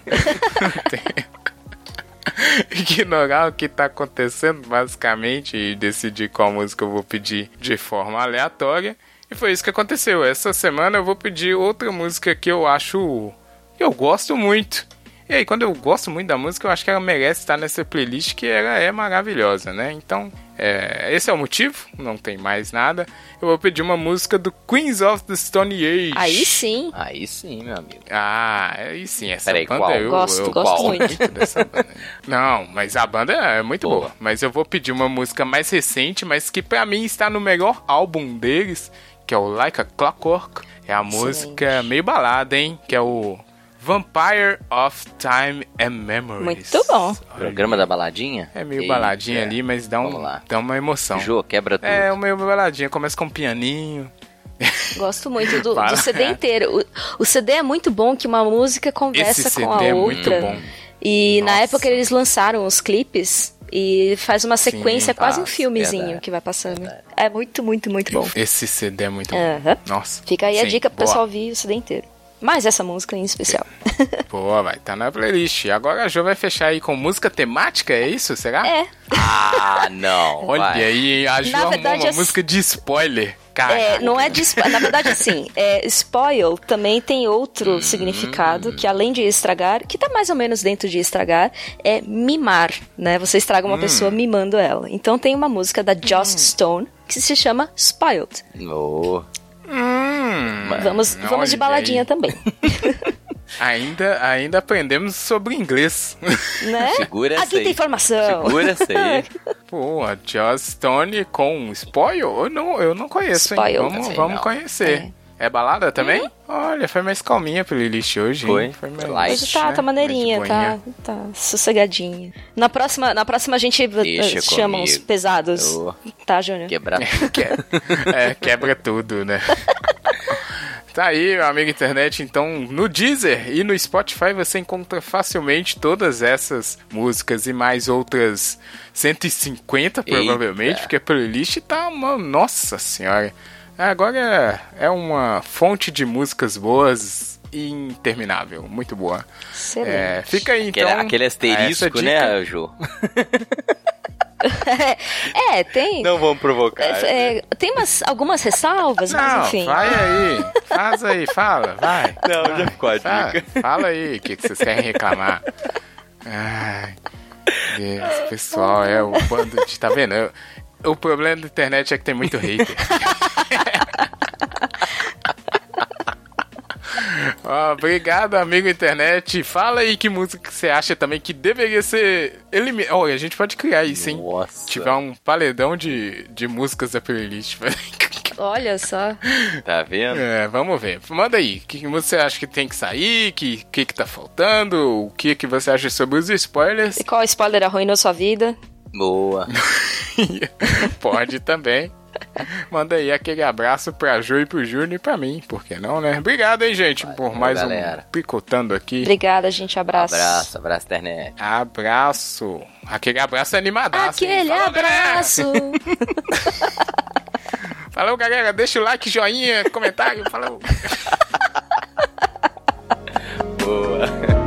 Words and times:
Ignorar 2.70 3.48
o 3.48 3.52
que 3.52 3.68
tá 3.68 3.86
acontecendo, 3.86 4.66
basicamente, 4.66 5.56
e 5.56 5.74
decidir 5.74 6.28
qual 6.30 6.50
música 6.52 6.84
eu 6.84 6.90
vou 6.90 7.02
pedir 7.02 7.50
de 7.58 7.76
forma 7.76 8.20
aleatória. 8.20 8.96
E 9.30 9.34
foi 9.34 9.52
isso 9.52 9.62
que 9.64 9.70
aconteceu. 9.70 10.24
Essa 10.24 10.52
semana 10.52 10.98
eu 10.98 11.04
vou 11.04 11.14
pedir 11.16 11.54
outra 11.54 11.90
música 11.92 12.34
que 12.34 12.50
eu 12.50 12.66
acho. 12.66 13.32
que 13.76 13.82
eu 13.82 13.90
gosto 13.92 14.36
muito. 14.36 14.86
E 15.28 15.34
aí, 15.34 15.44
quando 15.44 15.62
eu 15.62 15.72
gosto 15.74 16.10
muito 16.10 16.28
da 16.28 16.36
música, 16.38 16.66
eu 16.66 16.70
acho 16.72 16.82
que 16.84 16.90
ela 16.90 16.98
merece 17.00 17.40
estar 17.40 17.56
nessa 17.56 17.84
playlist, 17.84 18.34
que 18.34 18.46
ela 18.46 18.78
é 18.78 18.90
maravilhosa, 18.90 19.72
né? 19.72 19.92
Então, 19.92 20.32
é, 20.62 21.14
esse 21.14 21.30
é 21.30 21.32
o 21.32 21.38
motivo, 21.38 21.74
não 21.98 22.18
tem 22.18 22.36
mais 22.36 22.70
nada. 22.70 23.06
Eu 23.40 23.48
vou 23.48 23.58
pedir 23.58 23.80
uma 23.80 23.96
música 23.96 24.38
do 24.38 24.52
Queens 24.68 25.00
of 25.00 25.24
the 25.24 25.34
Stone 25.34 25.74
Age. 25.74 26.12
Aí 26.14 26.44
sim. 26.44 26.90
Aí 26.92 27.26
sim, 27.26 27.62
meu 27.64 27.76
amigo. 27.78 28.00
Ah, 28.10 28.74
aí 28.76 29.06
sim, 29.06 29.30
essa 29.30 29.46
Peraí, 29.52 29.66
banda 29.66 29.80
qual? 29.86 29.90
eu 29.92 30.10
Gosto, 30.10 30.40
eu 30.42 30.50
gosto 30.50 30.82
gosto 30.82 30.86
muito. 30.86 31.28
dessa 31.32 31.64
banda. 31.64 31.86
Não, 32.28 32.66
mas 32.72 32.94
a 32.94 33.06
banda 33.06 33.32
é 33.32 33.62
muito 33.62 33.88
Boa. 33.88 34.00
boa. 34.00 34.12
Mas 34.20 34.42
eu 34.42 34.50
vou 34.50 34.64
pedir 34.66 34.92
uma 34.92 35.08
música 35.08 35.44
mais 35.46 35.70
recente, 35.70 36.24
mas 36.26 36.50
que 36.50 36.60
pra 36.60 36.84
mim 36.84 37.04
está 37.04 37.30
no 37.30 37.40
melhor 37.40 37.82
álbum 37.88 38.36
deles, 38.36 38.92
que 39.26 39.32
é 39.32 39.38
o 39.38 39.48
Like 39.48 39.80
a 39.80 39.84
Clockwork. 39.84 40.62
É 40.86 40.92
a 40.92 41.02
música 41.02 41.82
meio 41.84 42.02
balada, 42.02 42.56
hein? 42.56 42.78
Que 42.86 42.94
é 42.96 43.00
o 43.00 43.38
Vampire 43.80 44.58
of 44.70 45.06
Time 45.18 45.66
and 45.80 45.90
Memories. 45.90 46.44
Muito 46.44 46.86
bom. 46.86 47.14
Programa 47.36 47.76
da 47.76 47.86
baladinha? 47.86 48.50
É 48.54 48.62
meio 48.62 48.82
Eita. 48.82 48.92
baladinha 48.92 49.42
ali, 49.42 49.62
mas 49.62 49.88
dá, 49.88 50.00
um, 50.00 50.22
dá 50.46 50.58
uma 50.58 50.76
emoção. 50.76 51.18
Jô, 51.18 51.42
quebra 51.42 51.78
tudo. 51.78 51.88
É, 51.88 52.12
uma 52.12 52.36
baladinha. 52.36 52.90
Começa 52.90 53.16
com 53.16 53.24
um 53.24 53.30
pianinho. 53.30 54.10
Gosto 54.96 55.30
muito 55.30 55.62
do, 55.62 55.74
do 55.88 55.96
CD 55.96 56.24
inteiro. 56.28 56.78
O, 57.18 57.22
o 57.22 57.24
CD 57.24 57.52
é 57.52 57.62
muito 57.62 57.90
bom 57.90 58.14
que 58.14 58.26
uma 58.26 58.44
música 58.44 58.92
conversa 58.92 59.48
Esse 59.48 59.60
com 59.60 59.72
a 59.72 59.78
CD 59.78 59.90
é 59.90 59.94
outra. 59.94 60.14
muito 60.14 60.30
bom. 60.30 60.60
E 61.02 61.40
na 61.42 61.52
Nossa. 61.52 61.64
época 61.64 61.88
eles 61.88 62.10
lançaram 62.10 62.66
os 62.66 62.80
clipes 62.82 63.56
e 63.72 64.14
faz 64.18 64.44
uma 64.44 64.58
sequência, 64.58 65.14
quase 65.14 65.40
um 65.40 65.46
faz, 65.46 65.56
filmezinho 65.56 66.02
verdade, 66.02 66.20
que 66.20 66.30
vai 66.30 66.40
passando. 66.42 66.86
É 67.16 67.30
muito, 67.30 67.62
muito, 67.62 67.90
muito 67.90 68.12
bom. 68.12 68.28
Esse 68.36 68.66
CD 68.66 69.04
é 69.04 69.08
muito 69.08 69.30
bom. 69.30 69.76
Nossa. 69.86 70.22
Fica 70.26 70.48
aí 70.48 70.58
a 70.58 70.62
Sim, 70.64 70.68
dica 70.68 70.90
pro 70.90 70.98
boa. 70.98 71.06
pessoal 71.06 71.24
ouvir 71.24 71.52
o 71.52 71.56
CD 71.56 71.74
inteiro. 71.74 72.06
Mas 72.40 72.64
essa 72.66 72.82
música 72.82 73.16
em 73.16 73.22
especial. 73.24 73.66
Boa, 74.30 74.62
vai 74.62 74.76
tá 74.76 74.96
na 74.96 75.10
playlist. 75.12 75.66
Agora 75.66 76.04
a 76.04 76.08
Jo 76.08 76.22
vai 76.22 76.34
fechar 76.34 76.66
aí 76.66 76.80
com 76.80 76.96
música 76.96 77.28
temática, 77.28 77.92
é 77.92 78.08
isso? 78.08 78.36
Será? 78.36 78.66
É, 78.66 78.86
Ah, 79.10 79.88
não. 79.90 80.46
Olha 80.48 80.62
vai. 80.62 80.84
aí, 80.84 81.26
a 81.28 81.42
Jo 81.42 81.52
Na 81.52 81.58
arrumou 81.58 81.72
verdade, 81.74 82.02
uma 82.04 82.08
é- 82.10 82.12
música 82.12 82.42
de 82.42 82.58
spoiler. 82.60 83.36
Caraca. 83.52 83.78
É, 83.80 83.98
não 83.98 84.18
é 84.18 84.28
de 84.30 84.42
Na 84.70 84.78
verdade, 84.78 85.08
assim, 85.08 85.48
é, 85.56 85.84
spoil 85.88 86.56
também 86.56 87.00
tem 87.00 87.26
outro 87.26 87.72
Hum. 87.76 87.82
significado, 87.82 88.72
que 88.72 88.86
além 88.86 89.12
de 89.12 89.22
estragar, 89.22 89.84
que 89.86 89.98
tá 89.98 90.08
mais 90.08 90.30
ou 90.30 90.36
menos 90.36 90.62
dentro 90.62 90.88
de 90.88 90.98
estragar, 90.98 91.50
é 91.84 92.00
mimar, 92.00 92.72
né? 92.96 93.18
Você 93.18 93.36
estraga 93.38 93.66
Hum. 93.66 93.72
uma 93.72 93.78
pessoa 93.78 94.10
mimando 94.10 94.56
ela. 94.56 94.88
Então 94.88 95.18
tem 95.18 95.34
uma 95.34 95.48
música 95.48 95.82
da 95.82 95.94
Joss 95.94 96.38
Stone 96.38 96.86
que 97.08 97.20
se 97.20 97.34
chama 97.36 97.68
Spoiled. 97.76 98.44
Oh, 98.70 99.22
Hum, 99.68 99.99
Vamos, 100.82 101.16
olha 101.16 101.28
vamos 101.28 101.50
de 101.50 101.56
baladinha 101.56 102.02
aí. 102.02 102.06
também. 102.06 102.34
Ainda, 103.58 104.24
ainda 104.24 104.58
aprendemos 104.58 105.16
sobre 105.16 105.56
inglês. 105.56 106.16
né? 106.62 106.92
Segura 106.96 107.34
essa 107.34 107.44
Aqui 107.44 107.56
aí. 107.56 107.62
tem 107.64 107.72
informação. 107.72 108.44
segura 108.44 108.70
essa 108.70 108.84
aí. 108.88 109.24
Pô, 109.66 110.04
a 110.04 110.16
Joss 110.24 110.70
Stone 110.72 111.24
com 111.26 111.70
spoil? 111.72 112.44
Eu 112.44 112.48
não, 112.48 112.80
eu 112.80 112.94
não 112.94 113.08
conheço, 113.08 113.52
hein? 113.54 113.60
Spoil 113.60 113.82
Vamos, 113.82 114.02
também 114.02 114.16
vamos 114.16 114.34
não. 114.36 114.42
conhecer. 114.42 114.98
É. 115.02 115.19
balada 115.48 115.90
também? 115.90 116.28
Olha, 116.46 116.86
foi 116.86 117.00
mais 117.00 117.22
calminha 117.22 117.62
a 117.62 117.64
playlist 117.64 118.16
hoje, 118.18 118.44
Foi. 118.46 118.64
hein? 118.66 118.72
Foi 118.72 118.90
mais 118.90 119.08
Light, 119.08 119.42
Hoje 119.42 119.52
tá, 119.52 119.66
né? 119.70 119.72
tá 119.72 119.82
maneirinha, 119.82 120.40
tá, 120.46 120.78
tá 121.02 121.16
sossegadinha. 121.32 122.32
Na 122.54 122.68
próxima, 122.68 123.14
na 123.14 123.24
próxima 123.24 123.56
a 123.56 123.58
gente 123.58 123.86
Deixa 123.86 124.38
eh, 124.38 124.40
chama 124.42 124.78
uns 124.78 124.90
comigo. 124.90 125.06
pesados. 125.06 125.72
Eu- 125.72 125.94
Tá, 126.26 126.40
Júnior? 126.42 126.68
Quebrar. 126.68 127.00
Que- 127.32 127.42
é, 128.14 128.34
quebra 128.34 128.74
tudo, 128.76 129.24
né? 129.24 129.40
Tá 130.92 131.06
aí, 131.06 131.36
meu 131.36 131.46
amigo 131.46 131.70
internet. 131.70 132.20
Então, 132.20 132.62
no 132.68 132.88
Deezer 132.88 133.48
e 133.48 133.62
no 133.62 133.78
Spotify 133.78 134.32
você 134.34 134.58
encontra 134.58 135.00
facilmente 135.00 135.78
todas 135.78 136.20
essas 136.20 136.76
músicas 136.92 137.46
e 137.46 137.52
mais 137.52 137.86
outras 137.88 138.58
150, 138.92 140.02
provavelmente, 140.02 140.68
Eita. 140.70 140.80
porque 140.80 140.96
a 140.96 141.00
playlist 141.00 141.58
tá 141.60 141.86
uma. 141.88 142.18
Nossa 142.18 142.76
senhora! 142.76 143.32
Agora 143.80 144.60
é 144.78 144.90
uma 144.90 145.40
fonte 145.42 145.90
de 145.90 146.04
músicas 146.04 146.56
boas 146.56 147.40
e 147.52 147.70
interminável. 147.70 148.62
Muito 148.68 148.94
boa. 148.94 149.24
Excelente. 149.52 149.90
É, 149.90 150.22
fica 150.26 150.52
aí, 150.52 150.68
então. 150.68 150.82
Aquele, 150.86 151.00
aquele 151.00 151.24
essa 151.24 151.36
asterisco, 151.36 152.02
né, 152.02 152.44
Jô? 152.44 152.70
É, 155.52 155.62
tem. 155.64 156.02
Não 156.02 156.18
vamos 156.18 156.38
provocar. 156.40 156.82
É, 156.82 157.36
é, 157.38 157.42
tem 157.58 157.72
umas, 157.72 158.02
algumas 158.04 158.42
ressalvas, 158.42 159.10
Não, 159.12 159.20
mas 159.20 159.48
enfim. 159.48 159.66
vai 159.66 159.86
aí. 159.88 160.44
Faz 160.64 161.04
aí, 161.04 161.26
fala, 161.34 161.76
vai. 161.78 162.14
Não, 162.26 162.56
já 162.56 162.66
ficou 162.68 162.88
a 162.88 162.98
Fala, 162.98 163.32
dica. 163.32 163.60
fala 163.60 163.88
aí 163.88 164.16
o 164.16 164.20
que, 164.20 164.36
que 164.36 164.42
vocês 164.48 164.58
querem 164.58 164.82
reclamar. 164.82 165.42
Ai, 166.24 166.94
Deus, 167.76 168.30
pessoal, 168.30 168.82
é 168.84 169.02
o 169.02 169.10
bando 169.28 169.62
de. 169.66 169.78
Tá 169.78 169.90
vendo? 169.90 170.14
Eu- 170.14 170.32
o 170.84 170.96
problema 170.96 171.42
da 171.42 171.46
internet 171.46 171.94
é 171.94 171.98
que 171.98 172.04
tem 172.04 172.14
muito 172.14 172.36
hater. 172.38 172.76
Ó, 177.44 177.72
obrigado, 177.72 178.34
amigo 178.34 178.68
internet. 178.68 179.42
Fala 179.42 179.80
aí 179.80 179.96
que 179.96 180.08
música 180.08 180.48
que 180.48 180.54
você 180.54 180.68
acha 180.68 180.96
também 180.96 181.20
que 181.20 181.32
deveria 181.32 181.82
ser 181.82 182.40
eliminada. 182.50 182.96
Olha, 182.96 183.14
a 183.14 183.18
gente 183.18 183.36
pode 183.36 183.56
criar 183.56 183.84
isso, 183.84 184.10
hein? 184.10 184.16
Nossa. 184.16 184.66
Tiver 184.68 184.92
um 184.92 185.14
paledão 185.14 185.76
de, 185.76 186.26
de 186.30 186.48
músicas 186.48 186.92
da 186.92 187.00
playlist. 187.00 187.58
Olha 188.38 188.78
só. 188.78 189.14
Tá 189.64 189.82
vendo? 189.82 190.18
É, 190.18 190.48
vamos 190.48 190.80
ver. 190.80 190.98
Manda 191.10 191.36
aí. 191.36 191.60
O 191.62 191.68
que 191.68 191.80
que 191.80 191.86
você 191.86 192.16
acha 192.16 192.38
que 192.38 192.46
tem 192.46 192.66
que 192.66 192.74
sair? 192.74 193.30
O 193.30 193.32
que, 193.34 193.66
que, 193.70 193.84
que 193.84 193.94
tá 193.94 194.06
faltando? 194.06 195.04
O 195.04 195.10
que, 195.10 195.34
que 195.34 195.46
você 195.46 195.70
acha 195.70 195.90
sobre 195.90 196.18
os 196.18 196.30
spoilers? 196.30 196.96
E 196.96 197.04
qual 197.04 197.22
spoiler 197.24 197.62
arruinou 197.62 197.96
sua 197.98 198.12
vida? 198.12 198.56
Boa. 198.92 199.46
Pode 201.00 201.40
também. 201.40 201.92
Manda 202.70 202.96
aí 202.96 203.10
aquele 203.12 203.42
abraço 203.42 203.92
pra 203.92 204.20
Ju 204.20 204.40
e 204.40 204.46
pro 204.46 204.64
Júnior 204.64 204.92
e 204.94 204.98
pra 204.98 205.16
mim, 205.16 205.42
por 205.48 205.64
que 205.64 205.76
não, 205.76 206.00
né? 206.00 206.18
Obrigado, 206.18 206.62
hein, 206.62 206.74
gente, 206.74 207.02
Valeu, 207.04 207.16
por 207.16 207.34
mais 207.34 207.60
galera. 207.60 208.04
um 208.06 208.10
Picotando 208.10 208.74
aqui. 208.74 209.02
Obrigada, 209.02 209.50
gente, 209.50 209.78
abraço. 209.78 210.14
Abraço, 210.14 210.58
abraço, 210.58 210.86
internet. 210.86 211.34
Abraço. 211.38 212.60
Aquele 212.86 213.18
abraço 213.18 213.56
animador. 213.56 214.00
Aquele 214.00 214.48
Falou, 214.48 214.64
abraço. 214.66 215.42
Falou, 217.90 218.16
galera. 218.16 218.52
Deixa 218.52 218.80
o 218.80 218.84
like, 218.84 219.10
joinha, 219.10 219.68
comentário. 219.70 220.24
Falou. 220.30 220.60
Boa. 223.58 224.39